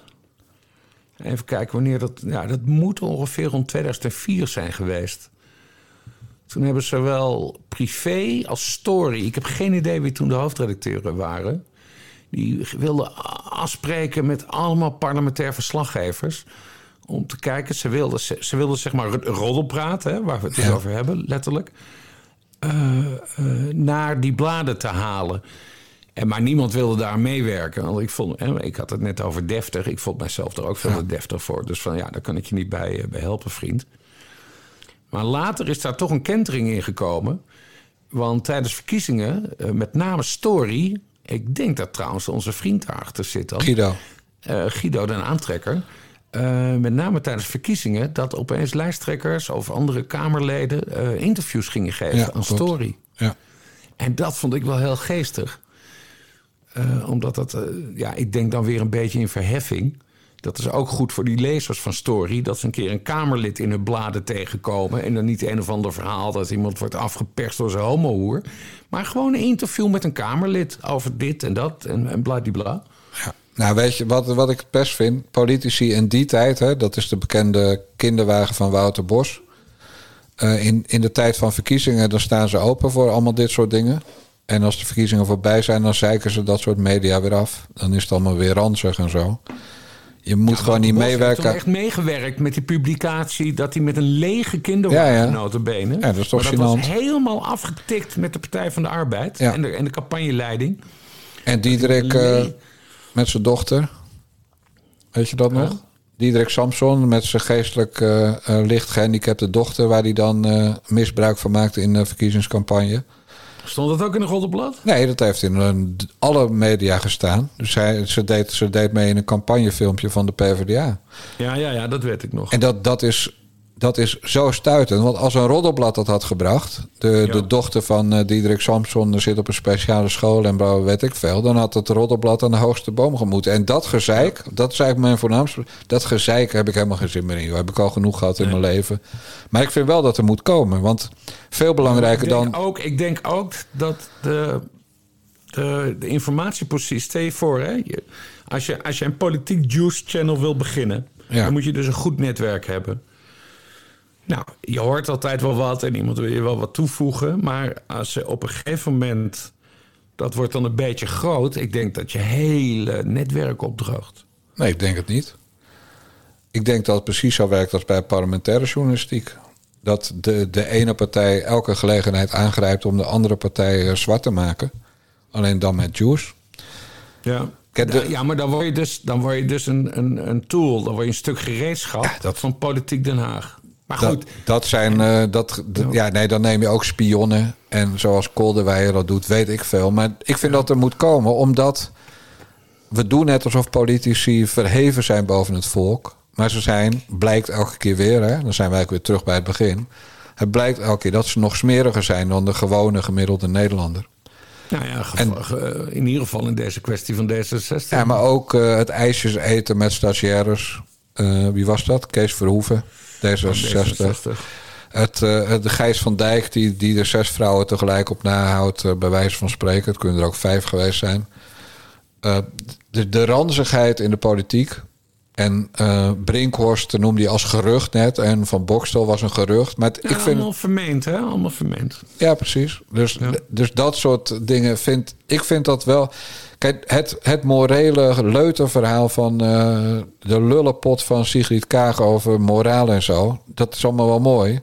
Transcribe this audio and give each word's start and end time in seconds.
Even 1.16 1.44
kijken 1.44 1.74
wanneer 1.74 1.98
dat. 1.98 2.22
Ja, 2.26 2.46
dat 2.46 2.64
moet 2.66 3.00
ongeveer 3.00 3.44
rond 3.46 3.68
2004 3.68 4.48
zijn 4.48 4.72
geweest. 4.72 5.29
Toen 6.50 6.62
hebben 6.62 6.82
zowel 6.82 7.60
privé 7.68 8.42
als 8.46 8.70
story. 8.72 9.26
Ik 9.26 9.34
heb 9.34 9.44
geen 9.44 9.72
idee 9.72 10.00
wie 10.00 10.12
toen 10.12 10.28
de 10.28 10.34
hoofdredacteuren 10.34 11.16
waren. 11.16 11.64
Die 12.30 12.66
wilden 12.78 13.14
afspreken 13.50 14.26
met 14.26 14.46
allemaal 14.46 14.90
parlementair 14.90 15.54
verslaggevers. 15.54 16.44
Om 17.06 17.26
te 17.26 17.38
kijken, 17.38 17.74
ze 17.74 17.88
wilden, 17.88 18.20
ze, 18.20 18.36
ze 18.40 18.56
wilden 18.56 18.78
zeg 18.78 18.92
maar 18.92 19.08
roddelpraat, 19.24 20.02
hè, 20.02 20.22
waar 20.22 20.40
we 20.40 20.46
het 20.46 20.56
dus 20.56 20.64
Ja. 20.64 20.70
over 20.72 20.90
hebben, 20.90 21.24
letterlijk. 21.26 21.70
eh, 22.58 23.12
eh, 23.36 23.74
naar 23.74 24.20
die 24.20 24.34
bladen 24.34 24.78
te 24.78 24.86
halen. 24.88 25.42
En, 26.12 26.28
maar 26.28 26.42
niemand 26.42 26.72
wilde 26.72 26.96
daar 26.96 27.18
meewerken. 27.18 27.84
Want 27.84 28.00
ik, 28.00 28.10
vond, 28.10 28.40
hè, 28.40 28.62
ik 28.62 28.76
had 28.76 28.90
het 28.90 29.00
net 29.00 29.20
over 29.20 29.46
deftig. 29.46 29.86
Ik 29.86 29.98
vond 29.98 30.18
mijzelf 30.18 30.56
er 30.56 30.66
ook 30.66 30.76
veel 30.76 30.94
te 30.96 31.06
deftig 31.06 31.42
voor. 31.42 31.66
Dus 31.66 31.82
van 31.82 31.96
ja, 31.96 32.10
daar 32.10 32.20
kan 32.20 32.36
ik 32.36 32.46
je 32.46 32.54
niet 32.54 32.68
bij, 32.68 33.00
eh, 33.00 33.08
bij 33.08 33.20
helpen, 33.20 33.50
vriend. 33.50 33.86
Maar 35.10 35.24
later 35.24 35.68
is 35.68 35.80
daar 35.80 35.96
toch 35.96 36.10
een 36.10 36.22
kentering 36.22 36.68
in 36.68 36.82
gekomen. 36.82 37.42
Want 38.08 38.44
tijdens 38.44 38.74
verkiezingen, 38.74 39.58
eh, 39.58 39.70
met 39.70 39.94
name 39.94 40.22
Story... 40.22 41.00
ik 41.22 41.54
denk 41.54 41.76
dat 41.76 41.92
trouwens 41.92 42.28
onze 42.28 42.52
vriend 42.52 42.86
daarachter 42.86 43.24
zit 43.24 43.48
dan. 43.48 43.60
Guido. 43.60 43.94
Eh, 44.40 44.64
Guido, 44.66 45.06
den 45.06 45.24
aantrekker. 45.24 45.82
Eh, 46.30 46.74
met 46.74 46.92
name 46.92 47.20
tijdens 47.20 47.46
verkiezingen... 47.46 48.12
dat 48.12 48.36
opeens 48.36 48.74
lijsttrekkers 48.74 49.48
of 49.48 49.70
andere 49.70 50.06
Kamerleden... 50.06 51.18
interviews 51.18 51.68
gingen 51.68 51.92
geven 51.92 52.18
Ja, 52.18 52.24
aan 52.24 52.30
klopt. 52.30 52.46
Story. 52.46 52.96
Ja. 53.12 53.36
En 53.96 54.14
dat 54.14 54.38
vond 54.38 54.54
ik 54.54 54.64
wel 54.64 54.78
heel 54.78 54.96
geestig. 54.96 55.60
Omdat 57.06 57.34
dat, 57.34 57.56
ja, 57.94 58.14
ik 58.14 58.32
denk 58.32 58.50
dan 58.50 58.64
weer 58.64 58.80
een 58.80 58.90
beetje 58.90 59.18
in 59.18 59.28
verheffing. 59.28 59.98
Dat 60.40 60.58
is 60.58 60.70
ook 60.70 60.88
goed 60.88 61.12
voor 61.12 61.24
die 61.24 61.38
lezers 61.38 61.80
van 61.80 61.92
Story. 61.92 62.42
Dat 62.42 62.58
ze 62.58 62.66
een 62.66 62.72
keer 62.72 62.90
een 62.90 63.02
Kamerlid 63.02 63.58
in 63.58 63.70
hun 63.70 63.82
bladen 63.82 64.24
tegenkomen. 64.24 65.02
En 65.02 65.14
dan 65.14 65.24
niet 65.24 65.42
een 65.42 65.58
of 65.58 65.68
ander 65.68 65.92
verhaal 65.92 66.32
dat 66.32 66.50
iemand 66.50 66.78
wordt 66.78 66.94
afgeperst 66.94 67.58
door 67.58 67.70
zijn 67.70 67.84
homohoer. 67.84 68.42
Maar 68.88 69.04
gewoon 69.04 69.34
een 69.34 69.40
interview 69.40 69.88
met 69.88 70.04
een 70.04 70.12
Kamerlid 70.12 70.78
over 70.84 71.18
dit 71.18 71.42
en 71.42 71.52
dat 71.52 71.84
en, 71.84 72.08
en 72.08 72.22
bladibla. 72.22 72.82
Nou, 73.54 73.74
weet 73.74 73.96
je 73.96 74.06
wat, 74.06 74.26
wat 74.26 74.50
ik 74.50 74.58
het 74.58 74.70
best 74.70 74.94
vind? 74.94 75.30
Politici 75.30 75.92
in 75.92 76.08
die 76.08 76.24
tijd, 76.24 76.58
hè, 76.58 76.76
dat 76.76 76.96
is 76.96 77.08
de 77.08 77.16
bekende 77.16 77.84
kinderwagen 77.96 78.54
van 78.54 78.70
Wouter 78.70 79.04
Bos. 79.04 79.40
Eh, 80.36 80.66
in, 80.66 80.84
in 80.86 81.00
de 81.00 81.12
tijd 81.12 81.36
van 81.36 81.52
verkiezingen, 81.52 82.10
dan 82.10 82.20
staan 82.20 82.48
ze 82.48 82.58
open 82.58 82.90
voor 82.90 83.10
allemaal 83.10 83.34
dit 83.34 83.50
soort 83.50 83.70
dingen. 83.70 84.02
En 84.44 84.62
als 84.62 84.78
de 84.78 84.86
verkiezingen 84.86 85.26
voorbij 85.26 85.62
zijn, 85.62 85.82
dan 85.82 85.94
zeiken 85.94 86.30
ze 86.30 86.42
dat 86.42 86.60
soort 86.60 86.78
media 86.78 87.20
weer 87.20 87.34
af. 87.34 87.66
Dan 87.74 87.94
is 87.94 88.02
het 88.02 88.12
allemaal 88.12 88.36
weer 88.36 88.54
ranzig 88.54 88.98
en 88.98 89.10
zo. 89.10 89.40
Je 90.22 90.36
moet 90.36 90.58
gewoon 90.58 90.80
niet 90.80 90.94
Bos 90.94 91.02
heeft 91.02 91.18
meewerken. 91.18 91.44
toen 91.44 91.54
echt 91.54 91.66
meegewerkt 91.66 92.38
met 92.38 92.54
die 92.54 92.62
publicatie... 92.62 93.52
dat 93.52 93.74
hij 93.74 93.82
met 93.82 93.96
een 93.96 94.18
lege 94.18 94.60
kinderwagen 94.60 95.12
Ja, 95.12 95.24
ja. 95.24 95.30
Ja, 96.00 96.06
dat 96.12 96.16
is 96.16 96.28
toch 96.28 96.42
maar 96.42 96.50
dat 96.50 96.76
was 96.76 96.86
helemaal 96.86 97.46
afgetikt 97.46 98.16
met 98.16 98.32
de 98.32 98.38
Partij 98.38 98.70
van 98.70 98.82
de 98.82 98.88
Arbeid... 98.88 99.40
En, 99.40 99.62
de, 99.62 99.68
en 99.68 99.84
de 99.84 99.90
campagneleiding. 99.90 100.80
En 101.44 101.60
Diederik 101.60 102.14
eh, 102.14 102.44
met 103.12 103.28
zijn 103.28 103.42
dochter. 103.42 103.90
Weet 105.10 105.28
je 105.28 105.36
dat 105.36 105.52
nog? 105.52 105.76
Diederik 106.16 106.48
Samson 106.48 107.08
met 107.08 107.24
zijn 107.24 107.42
geestelijk 107.42 108.00
eh, 108.00 108.28
eh, 108.28 108.66
licht 108.66 108.90
gehandicapte 108.90 109.50
dochter... 109.50 109.88
waar 109.88 110.02
hij 110.02 110.12
dan 110.12 110.46
misbruik 110.86 111.38
van 111.38 111.50
maakte 111.50 111.80
in 111.82 111.92
de 111.92 112.06
verkiezingscampagne. 112.06 113.04
Stond 113.64 113.98
dat 113.98 114.08
ook 114.08 114.14
in 114.14 114.22
een 114.22 114.28
Roddelblad? 114.28 114.78
Nee, 114.82 115.06
dat 115.06 115.18
heeft 115.18 115.42
in 115.42 115.56
eh, 115.56 116.06
alle 116.18 116.48
media 116.48 116.98
gestaan. 116.98 117.50
Dus 117.56 117.74
hij, 117.74 118.06
ze, 118.06 118.24
deed, 118.24 118.52
ze 118.52 118.70
deed 118.70 118.92
mee 118.92 119.08
in 119.08 119.16
een 119.16 119.24
campagnefilmpje 119.24 120.10
van 120.10 120.26
de 120.26 120.32
PvdA. 120.32 121.00
Ja, 121.36 121.54
ja, 121.54 121.70
ja, 121.70 121.88
dat 121.88 122.02
weet 122.02 122.22
ik 122.22 122.32
nog. 122.32 122.52
En 122.52 122.60
dat, 122.60 122.84
dat, 122.84 123.02
is, 123.02 123.39
dat 123.80 123.98
is 123.98 124.20
zo 124.20 124.50
stuitend. 124.50 125.02
Want 125.02 125.16
als 125.16 125.34
een 125.34 125.46
roddelblad 125.46 125.94
dat 125.94 126.06
had 126.06 126.24
gebracht... 126.24 126.80
de, 126.98 127.28
de 127.30 127.46
dochter 127.46 127.82
van 127.82 128.12
eh, 128.12 128.26
Diederik 128.26 128.60
Samson 128.60 129.20
zit 129.20 129.38
op 129.38 129.48
een 129.48 129.54
speciale 129.54 130.08
school... 130.08 130.44
en 130.44 130.56
bla, 130.56 130.80
weet 130.80 131.02
ik 131.02 131.14
veel... 131.14 131.42
dan 131.42 131.56
had 131.56 131.74
het 131.74 131.88
roddelblad 131.88 132.42
aan 132.42 132.50
de 132.50 132.56
hoogste 132.56 132.90
boom 132.90 133.16
gemoeten. 133.16 133.52
En 133.52 133.64
dat 133.64 133.86
gezeik, 133.86 134.42
dat 134.52 134.72
is 134.72 134.78
eigenlijk 134.78 134.98
mijn 134.98 135.18
voornaamste... 135.18 135.64
dat 135.86 136.04
gezeik 136.04 136.52
heb 136.52 136.68
ik 136.68 136.74
helemaal 136.74 136.96
geen 136.96 137.08
zin 137.08 137.26
meer 137.26 137.36
in. 137.36 137.44
joh. 137.44 137.56
Heb 137.56 137.70
ik 137.70 137.78
al 137.78 137.90
genoeg 137.90 138.18
gehad 138.18 138.38
in 138.38 138.48
mijn 138.48 138.60
leven. 138.60 139.02
Maar 139.50 139.62
ik 139.62 139.70
vind 139.70 139.86
wel 139.86 140.02
dat 140.02 140.18
er 140.18 140.24
moet 140.24 140.42
komen. 140.42 140.80
Want 140.80 141.10
veel 141.50 141.74
belangrijker 141.74 142.22
ik 142.22 142.28
dan... 142.28 142.54
Ook, 142.54 142.78
ik 142.78 142.98
denk 142.98 143.18
ook 143.22 143.52
dat 143.70 144.10
de, 144.22 144.60
de, 145.46 145.96
de 145.98 146.06
informatiepositie... 146.06 147.00
Stel 147.00 147.22
je 147.22 147.32
voor, 147.32 147.60
hè, 147.60 147.80
als, 148.48 148.66
je, 148.66 148.82
als 148.82 148.98
je 148.98 149.04
een 149.04 149.16
politiek 149.16 149.72
juice 149.72 150.02
channel 150.06 150.40
wil 150.40 150.56
beginnen... 150.56 151.06
Ja. 151.28 151.44
dan 151.44 151.52
moet 151.52 151.64
je 151.64 151.72
dus 151.72 151.86
een 151.86 151.92
goed 151.92 152.18
netwerk 152.18 152.66
hebben. 152.66 153.02
Nou, 154.24 154.44
je 154.60 154.80
hoort 154.80 155.08
altijd 155.08 155.40
wel 155.40 155.54
wat 155.54 155.82
en 155.82 155.96
iemand 155.96 156.18
wil 156.18 156.32
je 156.32 156.40
wel 156.42 156.58
wat 156.58 156.74
toevoegen. 156.74 157.40
Maar 157.44 157.76
als 157.86 158.12
ze 158.12 158.26
op 158.26 158.42
een 158.42 158.48
gegeven 158.48 158.92
moment... 158.92 159.52
dat 160.16 160.34
wordt 160.34 160.52
dan 160.52 160.64
een 160.64 160.74
beetje 160.74 161.06
groot... 161.06 161.56
ik 161.56 161.72
denk 161.72 161.94
dat 161.94 162.12
je 162.12 162.18
hele 162.18 163.02
netwerk 163.02 163.62
opdroogt. 163.62 164.24
Nee, 164.54 164.68
ik 164.68 164.78
denk 164.78 164.96
het 164.96 165.06
niet. 165.06 165.36
Ik 166.50 166.64
denk 166.64 166.84
dat 166.84 166.94
het 166.94 167.04
precies 167.04 167.34
zo 167.34 167.48
werkt 167.48 167.72
als 167.72 167.84
bij 167.84 168.02
parlementaire 168.02 168.64
journalistiek. 168.64 169.36
Dat 169.82 170.12
de, 170.14 170.50
de 170.50 170.66
ene 170.68 170.94
partij 170.94 171.42
elke 171.42 171.74
gelegenheid 171.74 172.32
aangrijpt 172.32 172.84
om 172.84 172.96
de 172.96 173.04
andere 173.04 173.36
partij 173.36 173.88
eh, 173.88 173.94
zwart 173.94 174.22
te 174.22 174.30
maken. 174.30 174.70
Alleen 175.30 175.58
dan 175.58 175.74
met 175.74 175.98
juice. 175.98 176.32
Ja. 177.22 177.50
De- 177.72 178.04
ja, 178.08 178.22
maar 178.22 178.36
dan 178.36 178.50
word 178.50 178.64
je 178.64 178.72
dus, 178.72 179.00
dan 179.00 179.20
word 179.20 179.36
je 179.36 179.44
dus 179.44 179.66
een, 179.66 179.98
een, 179.98 180.28
een 180.28 180.46
tool. 180.46 180.82
Dan 180.82 180.92
word 180.92 181.04
je 181.04 181.10
een 181.10 181.16
stuk 181.16 181.38
gereedschap 181.38 182.06
van 182.22 182.58
politiek 182.58 183.04
Den 183.04 183.18
Haag. 183.18 183.60
Maar 183.98 183.98
goed, 184.08 184.22
Dat, 184.22 184.26
dat 184.44 184.66
zijn, 184.66 185.00
eh, 185.00 185.22
dat, 185.30 185.62
ja, 185.90 186.08
nee, 186.08 186.28
dan 186.28 186.40
neem 186.40 186.60
je 186.60 186.68
ook 186.68 186.84
spionnen. 186.84 187.54
En 187.68 187.92
zoals 187.98 188.32
Kolderweijer 188.32 188.92
dat 188.92 189.06
doet, 189.08 189.26
weet 189.26 189.48
ik 189.48 189.64
veel. 189.64 189.90
Maar 189.90 190.08
ik 190.22 190.38
vind 190.38 190.52
dat 190.52 190.70
er 190.70 190.76
moet 190.76 190.96
komen, 190.96 191.34
omdat 191.34 191.90
we 192.88 193.06
doen 193.06 193.24
net 193.24 193.44
alsof 193.44 193.70
politici 193.70 194.46
verheven 194.46 195.04
zijn 195.04 195.24
boven 195.26 195.54
het 195.54 195.66
volk. 195.66 196.16
Maar 196.34 196.50
ze 196.50 196.60
zijn, 196.60 197.02
blijkt 197.08 197.48
elke 197.48 197.76
keer 197.76 197.96
weer, 197.96 198.22
hè, 198.22 198.42
dan 198.42 198.54
zijn 198.54 198.70
wij 198.70 198.80
ook 198.82 198.90
weer 198.90 199.00
terug 199.00 199.24
bij 199.24 199.34
het 199.34 199.44
begin. 199.44 199.88
Het 200.34 200.50
blijkt 200.50 200.78
elke 200.78 200.98
keer 200.98 201.10
dat 201.12 201.26
ze 201.26 201.38
nog 201.38 201.56
smeriger 201.56 202.02
zijn 202.02 202.28
dan 202.28 202.44
de 202.44 202.54
gewone 202.54 203.02
gemiddelde 203.02 203.48
Nederlander. 203.48 204.06
nou 204.68 204.84
ja, 204.86 205.02
ge- 205.02 205.86
in 205.90 206.06
ieder 206.06 206.22
geval 206.22 206.46
in 206.46 206.54
deze 206.54 206.80
kwestie 206.80 207.14
van 207.14 207.30
D66. 207.32 207.88
Ja, 207.88 208.04
maar 208.04 208.20
ook 208.20 208.54
eh, 208.54 208.76
het 208.76 208.88
ijsjes 208.88 209.34
eten 209.34 209.76
met 209.76 209.92
stagiaires. 209.92 210.80
Eh, 211.12 211.48
wie 211.48 211.66
was 211.66 211.84
dat? 211.84 212.06
Kees 212.06 212.34
Verhoeven, 212.34 212.84
D66. 213.26 213.96
D66. 213.96 214.30
Het, 214.88 215.22
eh, 215.22 215.48
het- 215.48 215.62
de 215.62 215.68
Gijs 215.68 215.98
van 216.00 216.16
Dijk, 216.16 216.52
die, 216.52 216.76
die 216.76 216.98
er 216.98 217.06
zes 217.06 217.30
vrouwen 217.30 217.66
tegelijk 217.66 218.10
op 218.10 218.22
nahoudt, 218.22 218.84
eh, 218.84 218.92
bij 218.94 219.08
wijze 219.10 219.36
van 219.36 219.48
spreken. 219.50 219.90
Het 219.90 219.98
kunnen 220.00 220.18
er 220.20 220.26
ook 220.26 220.34
vijf 220.34 220.64
geweest 220.64 220.98
zijn. 220.98 221.26
Eh, 222.20 222.38
de, 222.90 223.08
de 223.08 223.24
ranzigheid 223.24 224.00
in 224.00 224.10
de 224.10 224.16
politiek. 224.16 224.80
En 225.34 225.70
Brinkhorst 226.24 226.98
noemde 226.98 227.20
hij 227.22 227.30
als 227.30 227.44
gerucht 227.44 227.92
net. 227.92 228.18
En 228.18 228.46
Van 228.46 228.64
Bokstel 228.64 229.06
was 229.06 229.22
een 229.22 229.30
gerucht. 229.32 229.76
Maar 229.76 229.88
het- 229.90 229.98
Ja, 230.02 230.10
ik 230.10 230.16
vind, 230.18 230.34
allemaal 230.36 230.52
vermeend, 230.52 231.04
hè? 231.04 231.16
Allemaal 231.18 231.50
vermeend. 231.50 232.02
ja, 232.16 232.34
precies. 232.34 232.80
Dus, 232.92 233.18
dus 233.48 233.72
dat 233.72 233.96
soort 233.96 234.46
dingen 234.46 234.78
vind 234.78 235.14
ik 235.26 235.44
vind 235.44 235.64
dat 235.64 235.84
wel. 235.84 236.12
Kijk, 236.60 236.84
het, 236.86 237.16
het 237.22 237.42
morele 237.42 238.24
leuterverhaal 238.24 239.08
van 239.08 239.40
eh, 239.40 239.98
de 240.18 240.42
lullenpot 240.42 241.02
van 241.02 241.24
Sigrid 241.24 241.66
Kaag 241.66 242.02
over 242.02 242.40
moraal 242.40 242.92
en 242.92 243.02
zo, 243.02 243.40
dat 243.46 243.74
is 243.74 243.84
allemaal 243.84 244.06
wel 244.06 244.20
mooi. 244.20 244.60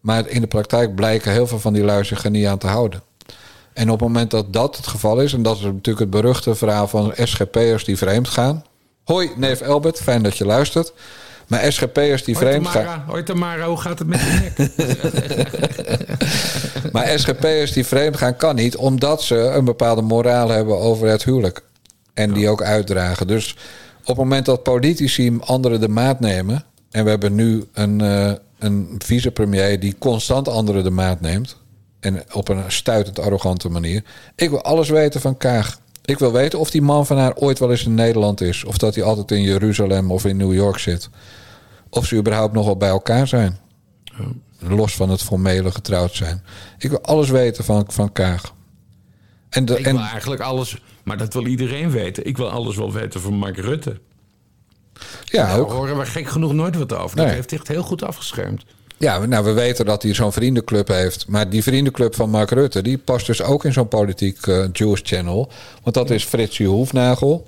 Maar 0.00 0.28
in 0.28 0.40
de 0.40 0.46
praktijk 0.46 0.94
blijken 0.94 1.32
heel 1.32 1.46
veel 1.46 1.58
van 1.58 1.72
die 1.72 1.84
lui 1.84 2.04
zich 2.04 2.24
er 2.24 2.30
niet 2.30 2.46
aan 2.46 2.58
te 2.58 2.66
houden. 2.66 3.02
En 3.72 3.90
op 3.90 4.00
het 4.00 4.08
moment 4.08 4.30
dat 4.30 4.52
dat 4.52 4.76
het 4.76 4.86
geval 4.86 5.20
is, 5.20 5.32
en 5.32 5.42
dat 5.42 5.56
is 5.56 5.62
natuurlijk 5.62 5.98
het 5.98 6.10
beruchte 6.10 6.54
verhaal 6.54 6.88
van 6.88 7.12
SGP'ers 7.16 7.84
die 7.84 7.96
vreemd 7.96 8.28
gaan. 8.28 8.64
Hoi, 9.04 9.30
neef 9.36 9.60
Elbert, 9.60 10.00
fijn 10.00 10.22
dat 10.22 10.36
je 10.36 10.46
luistert. 10.46 10.92
Maar 11.48 11.72
SGP'ers 11.72 12.24
die 12.24 12.36
vreemd 12.36 12.68
gaan. 12.68 13.04
Hoi 13.06 13.22
Tamara, 13.22 13.66
hoe 13.66 13.80
gaat 13.80 13.98
het 13.98 14.08
met 14.08 14.20
je 14.20 14.52
nek? 14.56 14.70
Maar 16.92 17.18
SGP'ers 17.18 17.72
die 17.72 17.86
vreemd 17.86 18.16
gaan 18.16 18.36
kan 18.36 18.54
niet, 18.54 18.76
omdat 18.76 19.22
ze 19.22 19.36
een 19.36 19.64
bepaalde 19.64 20.02
moraal 20.02 20.48
hebben 20.48 20.78
over 20.78 21.08
het 21.08 21.24
huwelijk. 21.24 21.62
En 22.14 22.32
die 22.32 22.48
ook 22.48 22.62
uitdragen. 22.62 23.26
Dus 23.26 23.56
op 24.00 24.06
het 24.06 24.16
moment 24.16 24.46
dat 24.46 24.62
politici 24.62 25.38
anderen 25.40 25.80
de 25.80 25.88
maat 25.88 26.20
nemen. 26.20 26.64
En 26.90 27.04
we 27.04 27.10
hebben 27.10 27.34
nu 27.34 27.64
een, 27.72 28.00
eh, 28.00 28.32
een 28.58 28.94
vicepremier 28.98 29.80
die 29.80 29.96
constant 29.98 30.48
anderen 30.48 30.84
de 30.84 30.90
maat 30.90 31.20
neemt. 31.20 31.56
En 32.00 32.22
op 32.32 32.48
een 32.48 32.62
stuitend 32.66 33.18
arrogante 33.18 33.68
manier. 33.68 34.02
Ik 34.36 34.50
wil 34.50 34.62
alles 34.62 34.88
weten 34.88 35.20
van 35.20 35.36
Kaag. 35.36 35.78
Ik 36.04 36.18
wil 36.18 36.32
weten 36.32 36.58
of 36.58 36.70
die 36.70 36.82
man 36.82 37.06
van 37.06 37.18
haar 37.18 37.34
ooit 37.34 37.58
wel 37.58 37.70
eens 37.70 37.84
in 37.84 37.94
Nederland 37.94 38.40
is. 38.40 38.64
Of 38.64 38.78
dat 38.78 38.94
hij 38.94 39.04
altijd 39.04 39.30
in 39.30 39.42
Jeruzalem 39.42 40.10
of 40.10 40.24
in 40.24 40.36
New 40.36 40.54
York 40.54 40.78
zit. 40.78 41.08
Of 41.90 42.06
ze 42.06 42.16
überhaupt 42.16 42.52
nog 42.54 42.64
wel 42.64 42.76
bij 42.76 42.88
elkaar 42.88 43.26
zijn. 43.28 43.58
Los 44.58 44.94
van 44.96 45.10
het 45.10 45.22
formele 45.22 45.70
getrouwd 45.70 46.14
zijn. 46.14 46.42
Ik 46.78 46.90
wil 46.90 47.00
alles 47.00 47.28
weten 47.30 47.64
van, 47.64 47.84
van 47.88 48.12
Kaag. 48.12 48.54
En, 49.48 49.64
de, 49.64 49.78
ik 49.78 49.86
en 49.86 49.96
wil 49.96 50.04
eigenlijk 50.04 50.42
alles, 50.42 50.78
maar 51.04 51.16
dat 51.18 51.32
wil 51.32 51.46
iedereen 51.46 51.90
weten. 51.90 52.26
Ik 52.26 52.36
wil 52.36 52.50
alles 52.50 52.76
wel 52.76 52.92
weten 52.92 53.20
van 53.20 53.34
Mark 53.34 53.56
Rutte. 53.58 54.00
ja, 55.24 55.46
Daar 55.46 55.58
ook. 55.58 55.70
horen 55.72 55.98
we 55.98 56.06
gek 56.06 56.28
genoeg 56.28 56.52
nooit 56.52 56.76
wat 56.76 56.92
over. 56.92 57.16
Nee. 57.16 57.26
Dat 57.26 57.34
heeft 57.34 57.52
echt 57.52 57.68
heel 57.68 57.82
goed 57.82 58.02
afgeschermd. 58.02 58.64
Ja, 58.98 59.26
nou, 59.26 59.44
we 59.44 59.52
weten 59.52 59.84
dat 59.84 60.02
hij 60.02 60.14
zo'n 60.14 60.32
vriendenclub 60.32 60.88
heeft. 60.88 61.28
Maar 61.28 61.50
die 61.50 61.62
vriendenclub 61.62 62.14
van 62.14 62.30
Mark 62.30 62.50
Rutte... 62.50 62.82
die 62.82 62.98
past 62.98 63.26
dus 63.26 63.42
ook 63.42 63.64
in 63.64 63.72
zo'n 63.72 63.88
politiek 63.88 64.46
eh 64.46 64.64
Jewish 64.72 65.00
channel. 65.02 65.50
Want 65.82 65.94
dat 65.94 66.10
is 66.10 66.24
Fritsie 66.24 66.66
Hoefnagel... 66.66 67.46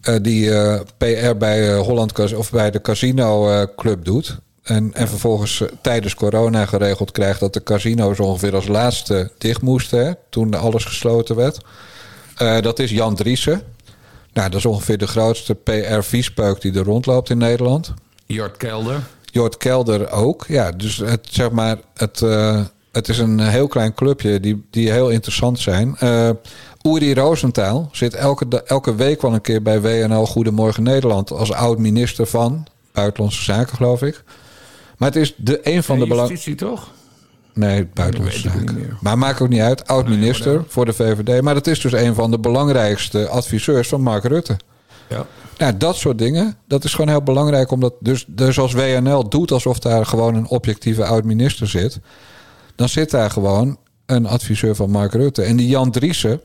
eh, 0.00 0.16
die 0.22 0.54
eh, 0.54 0.80
PR 0.96 1.36
bij, 1.36 1.76
Holland 1.76 2.34
of 2.34 2.50
bij 2.50 2.70
de 2.70 2.80
Casino 2.80 3.66
Club 3.76 4.04
doet. 4.04 4.38
En, 4.62 4.94
en 4.94 5.08
vervolgens 5.08 5.62
tijdens 5.80 6.14
corona 6.14 6.66
geregeld 6.66 7.10
krijgt... 7.10 7.40
dat 7.40 7.52
de 7.52 7.62
casino's 7.62 8.18
ongeveer 8.20 8.54
als 8.54 8.66
laatste 8.66 9.30
dicht 9.38 9.62
moesten... 9.62 10.06
Hè, 10.06 10.12
toen 10.30 10.54
alles 10.54 10.84
gesloten 10.84 11.36
werd. 11.36 11.60
Dat 12.62 12.78
is 12.78 12.90
Jan 12.90 13.14
Driessen. 13.14 13.62
Nou, 14.32 14.48
dat 14.50 14.58
is 14.58 14.66
ongeveer 14.66 14.98
de 14.98 15.06
grootste 15.06 15.54
PR-viespeuk 15.54 16.60
die 16.60 16.74
er 16.74 16.84
rondloopt 16.84 17.30
in 17.30 17.38
Nederland. 17.38 17.94
Jort 18.26 18.56
Kelder. 18.56 19.02
Jort 19.32 19.56
Kelder 19.56 20.10
ook. 20.10 20.44
Ja, 20.48 20.70
dus 20.70 20.96
het, 20.96 21.28
zeg 21.30 21.50
maar, 21.50 21.78
het, 21.94 22.22
eh, 22.22 22.60
het 22.92 23.08
is 23.08 23.18
een 23.18 23.40
heel 23.40 23.66
klein 23.66 23.94
clubje 23.94 24.40
die, 24.40 24.66
die 24.70 24.90
heel 24.90 25.08
interessant 25.08 25.58
zijn. 25.58 25.96
Eh 25.98 26.30
Uri 26.82 27.14
Rosenthal 27.14 27.88
zit 27.92 28.14
elke, 28.14 28.62
elke 28.62 28.94
week 28.94 29.22
wel 29.22 29.34
een 29.34 29.40
keer 29.40 29.62
bij 29.62 29.80
WNL 29.80 30.26
Goedemorgen 30.26 30.82
Nederland 30.82 31.30
als 31.30 31.52
oud-minister 31.52 32.26
van 32.26 32.66
Buitenlandse 32.92 33.42
Zaken, 33.42 33.76
geloof 33.76 34.02
ik. 34.02 34.24
Maar 34.98 35.08
het 35.08 35.16
is 35.16 35.34
de, 35.36 35.60
een 35.62 35.82
van 35.82 35.98
de 35.98 36.06
belangrijkste. 36.06 36.54
Toch? 36.54 36.90
Nee, 37.54 37.86
buitenlandse 37.94 38.40
zaken. 38.40 38.96
Maar 39.00 39.18
maakt 39.18 39.40
ook 39.40 39.48
niet 39.48 39.60
uit. 39.60 39.86
Oud-minister 39.86 40.64
voor 40.68 40.84
de 40.84 40.92
VVD. 40.92 41.42
Maar 41.42 41.54
dat 41.54 41.66
is 41.66 41.80
dus 41.80 41.92
een 41.92 42.14
van 42.14 42.30
de 42.30 42.38
belangrijkste 42.38 43.28
adviseurs 43.28 43.88
van 43.88 44.00
Mark 44.00 44.24
Rutte. 44.24 44.56
Ja. 45.12 45.26
Nou, 45.58 45.76
dat 45.76 45.96
soort 45.96 46.18
dingen, 46.18 46.56
dat 46.66 46.84
is 46.84 46.94
gewoon 46.94 47.08
heel 47.10 47.22
belangrijk. 47.22 47.70
Omdat 47.70 47.94
dus, 48.00 48.24
dus 48.28 48.58
als 48.58 48.72
WNL 48.72 49.28
doet 49.28 49.52
alsof 49.52 49.78
daar 49.78 50.06
gewoon 50.06 50.34
een 50.34 50.48
objectieve 50.48 51.04
oud-minister 51.04 51.68
zit... 51.68 52.00
dan 52.74 52.88
zit 52.88 53.10
daar 53.10 53.30
gewoon 53.30 53.78
een 54.06 54.26
adviseur 54.26 54.74
van 54.74 54.90
Mark 54.90 55.12
Rutte. 55.12 55.42
En 55.42 55.56
die 55.56 55.68
Jan 55.68 55.90
Driessen, 55.90 56.40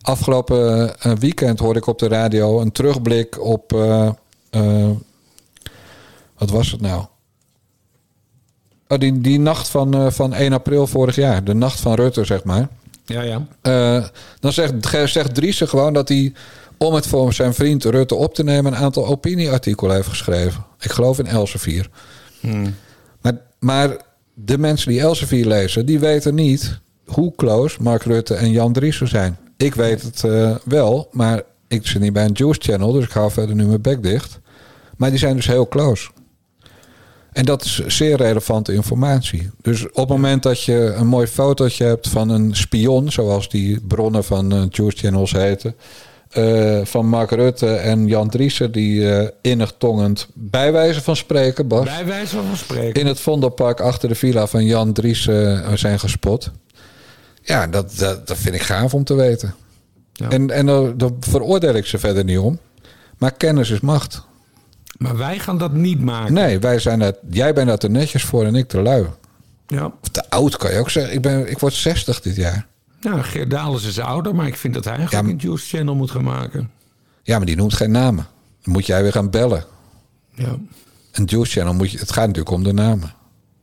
afgelopen 0.00 0.94
eh, 1.00 1.12
weekend 1.12 1.58
hoorde 1.58 1.78
ik 1.78 1.86
op 1.86 1.98
de 1.98 2.08
radio... 2.08 2.60
een 2.60 2.72
terugblik 2.72 3.44
op... 3.44 3.72
eh, 3.72 4.08
eh, 4.50 4.90
wat 6.38 6.50
was 6.50 6.70
het 6.70 6.80
nou? 6.80 7.04
Oh, 8.88 8.98
die, 8.98 9.20
die 9.20 9.38
nacht 9.38 9.68
van, 9.68 10.12
van 10.12 10.34
1 10.34 10.52
april 10.52 10.86
vorig 10.86 11.16
jaar. 11.16 11.44
De 11.44 11.54
nacht 11.54 11.80
van 11.80 11.94
Rutte, 11.94 12.24
zeg 12.24 12.44
maar. 12.44 12.68
Ja, 13.04 13.22
ja. 13.22 13.46
Dan 14.40 14.52
zegt, 14.52 14.74
zegt 15.04 15.34
Driessen 15.34 15.68
gewoon 15.68 15.92
dat 15.92 16.08
hij, 16.08 16.32
om 16.78 16.94
het 16.94 17.06
voor 17.06 17.32
zijn 17.32 17.54
vriend 17.54 17.84
Rutte 17.84 18.14
op 18.14 18.34
te 18.34 18.44
nemen, 18.44 18.72
een 18.72 18.78
aantal 18.78 19.06
opinieartikelen 19.06 19.94
heeft 19.94 20.08
geschreven. 20.08 20.64
Ik 20.80 20.90
geloof 20.90 21.18
in 21.18 21.26
Elsevier. 21.26 21.90
Hmm. 22.40 22.74
Maar, 23.20 23.38
maar 23.58 23.96
de 24.34 24.58
mensen 24.58 24.90
die 24.90 25.00
Elsevier 25.00 25.46
lezen, 25.46 25.86
die 25.86 25.98
weten 25.98 26.34
niet 26.34 26.80
hoe 27.04 27.32
close 27.36 27.82
Mark 27.82 28.02
Rutte 28.02 28.34
en 28.34 28.50
Jan 28.50 28.72
Driessen 28.72 29.08
zijn. 29.08 29.38
Ik 29.56 29.74
weet 29.74 30.02
het 30.02 30.24
eh, 30.24 30.54
wel, 30.64 31.08
maar 31.12 31.42
ik 31.68 31.86
zit 31.86 32.00
niet 32.00 32.12
bij 32.12 32.24
een 32.24 32.32
Juice 32.32 32.60
Channel, 32.60 32.92
dus 32.92 33.04
ik 33.04 33.10
hou 33.10 33.30
verder 33.30 33.54
nu 33.54 33.66
mijn 33.66 33.80
bek 33.80 34.02
dicht. 34.02 34.40
Maar 34.96 35.10
die 35.10 35.18
zijn 35.18 35.36
dus 35.36 35.46
heel 35.46 35.68
close. 35.68 36.10
En 37.32 37.44
dat 37.44 37.64
is 37.64 37.86
zeer 37.86 38.16
relevante 38.16 38.72
informatie. 38.74 39.50
Dus 39.62 39.88
op 39.88 39.94
het 39.94 40.08
moment 40.08 40.42
dat 40.42 40.62
je 40.62 40.94
een 40.96 41.06
mooi 41.06 41.26
fotootje 41.26 41.84
hebt 41.84 42.08
van 42.08 42.28
een 42.28 42.56
spion, 42.56 43.12
zoals 43.12 43.48
die 43.48 43.80
bronnen 43.80 44.24
van 44.24 44.54
uh, 44.54 44.62
Juice 44.70 44.96
Channels 44.96 45.32
heten, 45.32 45.74
eh, 46.30 46.80
van 46.84 47.06
Mark 47.06 47.30
Rutte 47.30 47.74
en 47.74 48.06
Jan 48.06 48.28
Driessen, 48.28 48.72
die 48.72 49.10
eh, 49.10 49.28
innig 49.40 49.74
tongend 49.78 50.28
bij 50.34 50.72
wijze 50.72 51.02
van 51.02 51.16
spreken, 51.16 51.68
Bas, 51.68 51.84
Bij 51.84 52.06
wijze 52.06 52.36
van 52.36 52.56
spreken. 52.56 53.00
in 53.00 53.06
het 53.06 53.20
Vondelpark 53.20 53.80
achter 53.80 54.08
de 54.08 54.14
villa 54.14 54.46
van 54.46 54.64
Jan 54.64 54.92
Driessen 54.92 55.64
eh, 55.64 55.72
zijn 55.74 55.98
gespot. 55.98 56.50
Ja, 57.42 57.66
dat, 57.66 57.96
dat, 57.98 58.26
dat 58.26 58.36
vind 58.36 58.54
ik 58.54 58.62
gaaf 58.62 58.94
om 58.94 59.04
te 59.04 59.14
weten. 59.14 59.54
En, 60.28 60.50
en 60.50 60.66
daar, 60.66 60.96
daar 60.96 61.10
veroordeel 61.20 61.74
ik 61.74 61.86
ze 61.86 61.98
verder 61.98 62.24
niet 62.24 62.38
om. 62.38 62.58
Maar 63.18 63.32
kennis 63.32 63.70
is 63.70 63.80
macht. 63.80 64.24
Maar 64.98 65.16
wij 65.16 65.38
gaan 65.38 65.58
dat 65.58 65.72
niet 65.72 66.00
maken. 66.00 66.34
Nee, 66.34 66.58
wij 66.58 66.78
zijn 66.78 66.98
dat, 66.98 67.18
jij 67.30 67.52
bent 67.54 67.68
daar 67.68 67.78
te 67.78 67.88
netjes 67.88 68.22
voor 68.22 68.44
en 68.44 68.54
ik 68.54 68.68
te 68.68 68.80
lui. 68.82 69.06
Ja. 69.66 69.92
Of 70.02 70.08
te 70.08 70.30
oud 70.30 70.56
kan 70.56 70.72
je 70.72 70.78
ook 70.78 70.90
zeggen. 70.90 71.14
Ik, 71.14 71.22
ben, 71.22 71.50
ik 71.50 71.58
word 71.58 71.74
60 71.74 72.20
dit 72.20 72.36
jaar. 72.36 72.66
Nou, 73.10 73.22
Geert 73.22 73.50
Dales 73.50 73.84
is 73.84 73.98
ouder, 73.98 74.34
maar 74.34 74.46
ik 74.46 74.56
vind 74.56 74.74
dat 74.74 74.84
hij 74.84 74.96
eigenlijk 74.96 75.28
een 75.28 75.36
Juice 75.48 75.76
Channel 75.76 75.94
moet 75.94 76.10
gaan 76.10 76.24
maken. 76.24 76.70
Ja, 77.22 77.36
maar 77.36 77.46
die 77.46 77.56
noemt 77.56 77.74
geen 77.74 77.90
namen. 77.90 78.26
Dan 78.62 78.72
moet 78.72 78.86
jij 78.86 79.02
weer 79.02 79.12
gaan 79.12 79.30
bellen. 79.30 79.64
Ja. 80.34 80.56
Een 81.12 81.24
Juice 81.24 81.52
Channel 81.52 81.74
moet 81.74 81.90
je... 81.90 81.98
Het 81.98 82.12
gaat 82.12 82.26
natuurlijk 82.26 82.54
om 82.54 82.62
de 82.62 82.72
namen. 82.72 83.12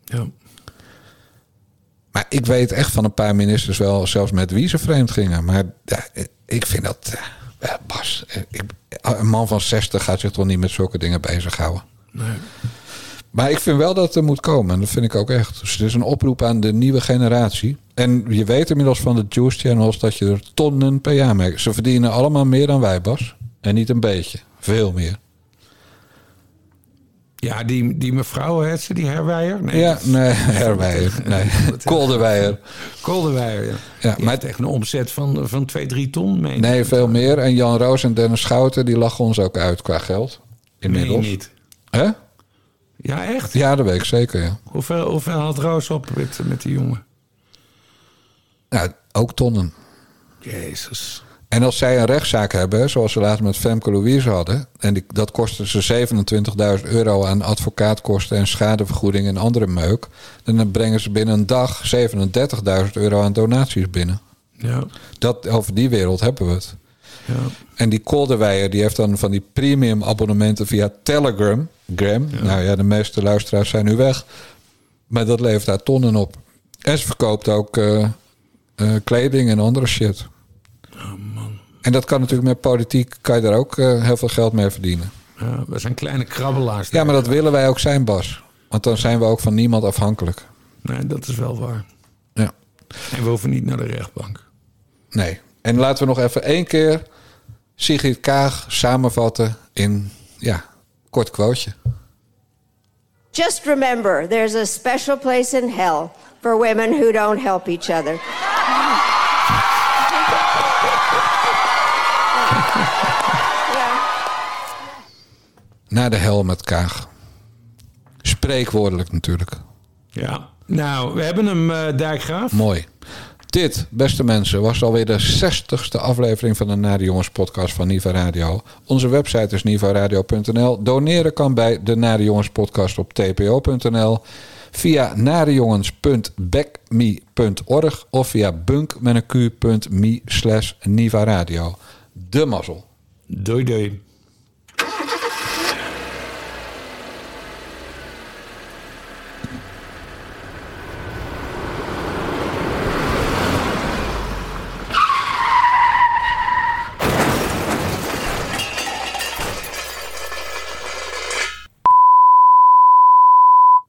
Ja. 0.03 0.25
Maar 2.11 2.25
ik 2.29 2.45
weet 2.45 2.71
echt 2.71 2.91
van 2.91 3.03
een 3.03 3.13
paar 3.13 3.35
ministers 3.35 3.77
wel 3.77 4.07
zelfs 4.07 4.31
met 4.31 4.51
wie 4.51 4.67
ze 4.67 4.77
vreemd 4.77 5.11
gingen. 5.11 5.45
Maar 5.45 5.63
ja, 5.85 6.07
ik 6.45 6.65
vind 6.65 6.83
dat... 6.83 7.13
eh, 7.59 7.73
Bas, 7.87 8.23
eh, 8.27 8.41
ik, 8.49 8.61
een 9.01 9.27
man 9.29 9.47
van 9.47 9.61
60 9.61 10.03
gaat 10.03 10.19
zich 10.19 10.31
toch 10.31 10.45
niet 10.45 10.59
met 10.59 10.71
zulke 10.71 10.97
dingen 10.97 11.21
bezighouden. 11.21 11.83
Nee. 12.11 12.37
Maar 13.33 13.51
ik 13.51 13.59
vind 13.59 13.77
wel 13.77 13.93
dat 13.93 14.15
er 14.15 14.23
moet 14.23 14.39
komen. 14.39 14.73
En 14.73 14.79
dat 14.79 14.89
vind 14.89 15.05
ik 15.05 15.15
ook 15.15 15.29
echt. 15.29 15.59
Dus 15.59 15.71
het 15.71 15.81
is 15.81 15.93
een 15.93 16.01
oproep 16.01 16.41
aan 16.41 16.59
de 16.59 16.73
nieuwe 16.73 17.01
generatie. 17.01 17.77
En 17.93 18.25
je 18.27 18.45
weet 18.45 18.69
inmiddels 18.69 18.99
van 18.99 19.15
de 19.15 19.25
Juice 19.29 19.59
Channels 19.59 19.99
dat 19.99 20.15
je 20.15 20.25
er 20.25 20.41
tonnen 20.53 21.01
per 21.01 21.13
jaar 21.13 21.35
mee... 21.35 21.59
Ze 21.59 21.73
verdienen 21.73 22.11
allemaal 22.11 22.45
meer 22.45 22.67
dan 22.67 22.79
wij, 22.79 23.01
Bas. 23.01 23.35
En 23.61 23.75
niet 23.75 23.89
een 23.89 23.99
beetje. 23.99 24.39
Veel 24.59 24.91
meer. 24.91 25.17
Ja, 27.35 27.63
die, 27.63 27.97
die 27.97 28.13
mevrouw, 28.13 28.77
ze 28.77 28.93
die 28.93 29.05
Herwijer? 29.05 29.63
Nee, 29.63 29.79
ja, 29.79 29.97
nee, 30.03 30.31
Herwijer. 30.61 31.13
Nee, 31.25 31.49
Kolderwijer. 31.83 32.59
Kolderwijer, 33.01 33.65
ja. 33.65 33.75
Ja, 33.99 34.15
maar 34.19 34.37
echt 34.37 34.59
een 34.59 34.65
omzet 34.65 35.11
van, 35.11 35.47
van 35.47 35.65
2, 35.65 35.85
3 35.85 36.09
ton 36.09 36.41
mee. 36.41 36.59
Nee, 36.59 36.85
veel 36.85 37.07
meer. 37.07 37.37
En 37.37 37.53
Jan 37.55 37.77
Roos 37.77 38.03
en 38.03 38.13
Dennis 38.13 38.41
Schouten, 38.41 38.85
die 38.85 38.97
lachen 38.97 39.25
ons 39.25 39.39
ook 39.39 39.57
uit 39.57 39.81
qua 39.81 39.97
geld. 39.97 40.39
Inmiddels. 40.79 41.25
Je 41.25 41.31
niet? 41.31 41.49
Hè? 41.89 42.09
Ja, 43.03 43.25
echt? 43.25 43.53
Ja, 43.53 43.75
dat 43.75 43.85
weet 43.85 43.95
ik 43.95 44.03
zeker, 44.03 44.41
ja. 44.41 44.59
Hoeveel, 44.63 45.09
hoeveel 45.09 45.39
had 45.39 45.57
Roos 45.57 45.89
op 45.89 46.15
met, 46.15 46.39
met 46.43 46.61
die 46.61 46.73
jongen? 46.73 47.03
Ja, 48.69 48.93
ook 49.11 49.33
tonnen. 49.33 49.73
Jezus. 50.39 51.23
En 51.47 51.63
als 51.63 51.77
zij 51.77 51.99
een 51.99 52.05
rechtszaak 52.05 52.51
hebben, 52.51 52.89
zoals 52.89 53.11
ze 53.11 53.19
laatst 53.19 53.43
met 53.43 53.57
Femke 53.57 53.91
Louise 53.91 54.29
hadden... 54.29 54.67
en 54.79 54.93
die, 54.93 55.05
dat 55.07 55.31
kostte 55.31 55.67
ze 55.67 56.07
27.000 56.79 56.89
euro 56.89 57.25
aan 57.25 57.41
advocaatkosten 57.41 58.37
en 58.37 58.47
schadevergoeding 58.47 59.27
en 59.27 59.37
andere 59.37 59.67
meuk... 59.67 60.07
dan 60.43 60.71
brengen 60.71 60.99
ze 60.99 61.09
binnen 61.09 61.33
een 61.33 61.45
dag 61.45 61.95
37.000 62.85 62.91
euro 62.93 63.21
aan 63.21 63.33
donaties 63.33 63.89
binnen. 63.89 64.21
Ja. 64.57 64.83
Dat, 65.19 65.47
over 65.47 65.73
die 65.73 65.89
wereld 65.89 66.19
hebben 66.19 66.47
we 66.47 66.53
het. 66.53 66.75
Ja. 67.25 67.33
En 67.75 67.89
die 67.89 67.99
Kolderweijer 67.99 68.69
die 68.69 68.81
heeft 68.81 68.95
dan 68.95 69.17
van 69.17 69.31
die 69.31 69.43
premium 69.53 70.03
abonnementen 70.03 70.67
via 70.67 70.91
Telegram. 71.03 71.67
Gram. 71.95 72.27
Nou 72.43 72.61
ja, 72.61 72.75
de 72.75 72.83
meeste 72.83 73.23
luisteraars 73.23 73.69
zijn 73.69 73.85
nu 73.85 73.95
weg. 73.95 74.25
Maar 75.07 75.25
dat 75.25 75.39
levert 75.39 75.65
daar 75.65 75.83
tonnen 75.83 76.15
op. 76.15 76.35
En 76.81 76.97
ze 76.97 77.05
verkoopt 77.05 77.49
ook 77.49 77.77
eh, 77.77 78.03
eh, 78.75 78.95
kleding 79.03 79.49
en 79.49 79.59
andere 79.59 79.85
shit. 79.85 80.27
En 81.81 81.91
dat 81.91 82.05
kan 82.05 82.19
natuurlijk 82.19 82.47
met 82.47 82.61
politiek, 82.61 83.15
kan 83.21 83.35
je 83.35 83.41
daar 83.41 83.53
ook 83.53 83.77
eh, 83.77 84.03
heel 84.03 84.17
veel 84.17 84.27
geld 84.27 84.53
mee 84.53 84.69
verdienen. 84.69 85.11
Ja, 85.39 85.63
we 85.67 85.79
zijn 85.79 85.93
kleine 85.93 86.23
krabbelaars. 86.23 86.89
Ja, 86.89 87.03
maar 87.03 87.13
dat 87.13 87.27
willen 87.27 87.51
wij 87.51 87.67
ook 87.67 87.79
zijn, 87.79 88.05
Bas. 88.05 88.43
Want 88.69 88.83
dan 88.83 88.97
zijn 88.97 89.19
we 89.19 89.25
ook 89.25 89.39
van 89.39 89.53
niemand 89.53 89.83
afhankelijk. 89.83 90.45
Nee, 90.81 91.07
dat 91.07 91.27
is 91.27 91.35
wel 91.35 91.59
waar. 91.59 91.85
Ja. 92.33 92.51
En 93.11 93.23
we 93.23 93.29
hoeven 93.29 93.49
niet 93.49 93.65
naar 93.65 93.77
de 93.77 93.85
rechtbank. 93.85 94.43
Nee. 95.09 95.39
En 95.61 95.77
laten 95.77 96.07
we 96.07 96.13
nog 96.13 96.23
even 96.23 96.43
één 96.43 96.65
keer 96.65 97.01
Sigrid 97.75 98.19
Kaag 98.19 98.65
samenvatten 98.67 99.57
in, 99.73 100.11
ja, 100.37 100.65
kort 101.09 101.29
quoteje. 101.29 101.73
Just 103.31 103.65
remember, 103.65 104.27
there's 104.27 104.55
a 104.55 104.65
special 104.65 105.17
place 105.17 105.57
in 105.57 105.69
hell 105.69 106.11
for 106.41 106.57
women 106.57 106.91
who 106.91 107.11
don't 107.11 107.41
help 107.41 107.67
each 107.67 107.89
other. 107.89 108.19
Naar 115.87 116.09
de 116.09 116.15
hel 116.15 116.43
met 116.43 116.61
Kaag. 116.63 117.07
Spreekwoordelijk 118.21 119.11
natuurlijk. 119.11 119.51
Ja. 120.09 120.49
Nou, 120.65 121.13
we 121.13 121.23
hebben 121.23 121.45
hem, 121.45 121.71
eh 121.71 121.97
Dijkgraaf. 121.97 122.51
Mooi. 122.51 122.85
Dit, 123.53 123.85
beste 123.89 124.23
mensen, 124.23 124.61
was 124.61 124.83
alweer 124.83 125.05
de 125.05 125.39
60ste 125.41 125.99
aflevering 125.99 126.57
van 126.57 126.67
de 126.67 126.75
Nare 126.75 127.03
Jongens 127.03 127.29
podcast 127.29 127.73
van 127.73 127.87
Niva 127.87 128.11
Radio. 128.11 128.61
Onze 128.85 129.07
website 129.07 129.55
is 129.55 129.63
nivaradio.nl. 129.63 130.83
Doneren 130.83 131.33
kan 131.33 131.53
bij 131.53 131.83
de 131.83 131.95
Nare 131.95 132.23
Jongens 132.23 132.49
podcast 132.49 132.97
op 132.97 133.13
tpo.nl. 133.13 134.19
Via 134.71 135.15
narejongens.backme.org 135.15 138.05
of 138.09 138.27
via 138.27 138.51
bunk 138.51 138.95
met 138.99 139.15
een 139.15 139.25
q.me 139.25 140.21
slash 140.25 140.71
Niva 140.81 141.23
Radio. 141.23 141.75
De 142.29 142.45
mazzel. 142.45 142.85
Doei 143.27 143.63
doei. 143.63 144.02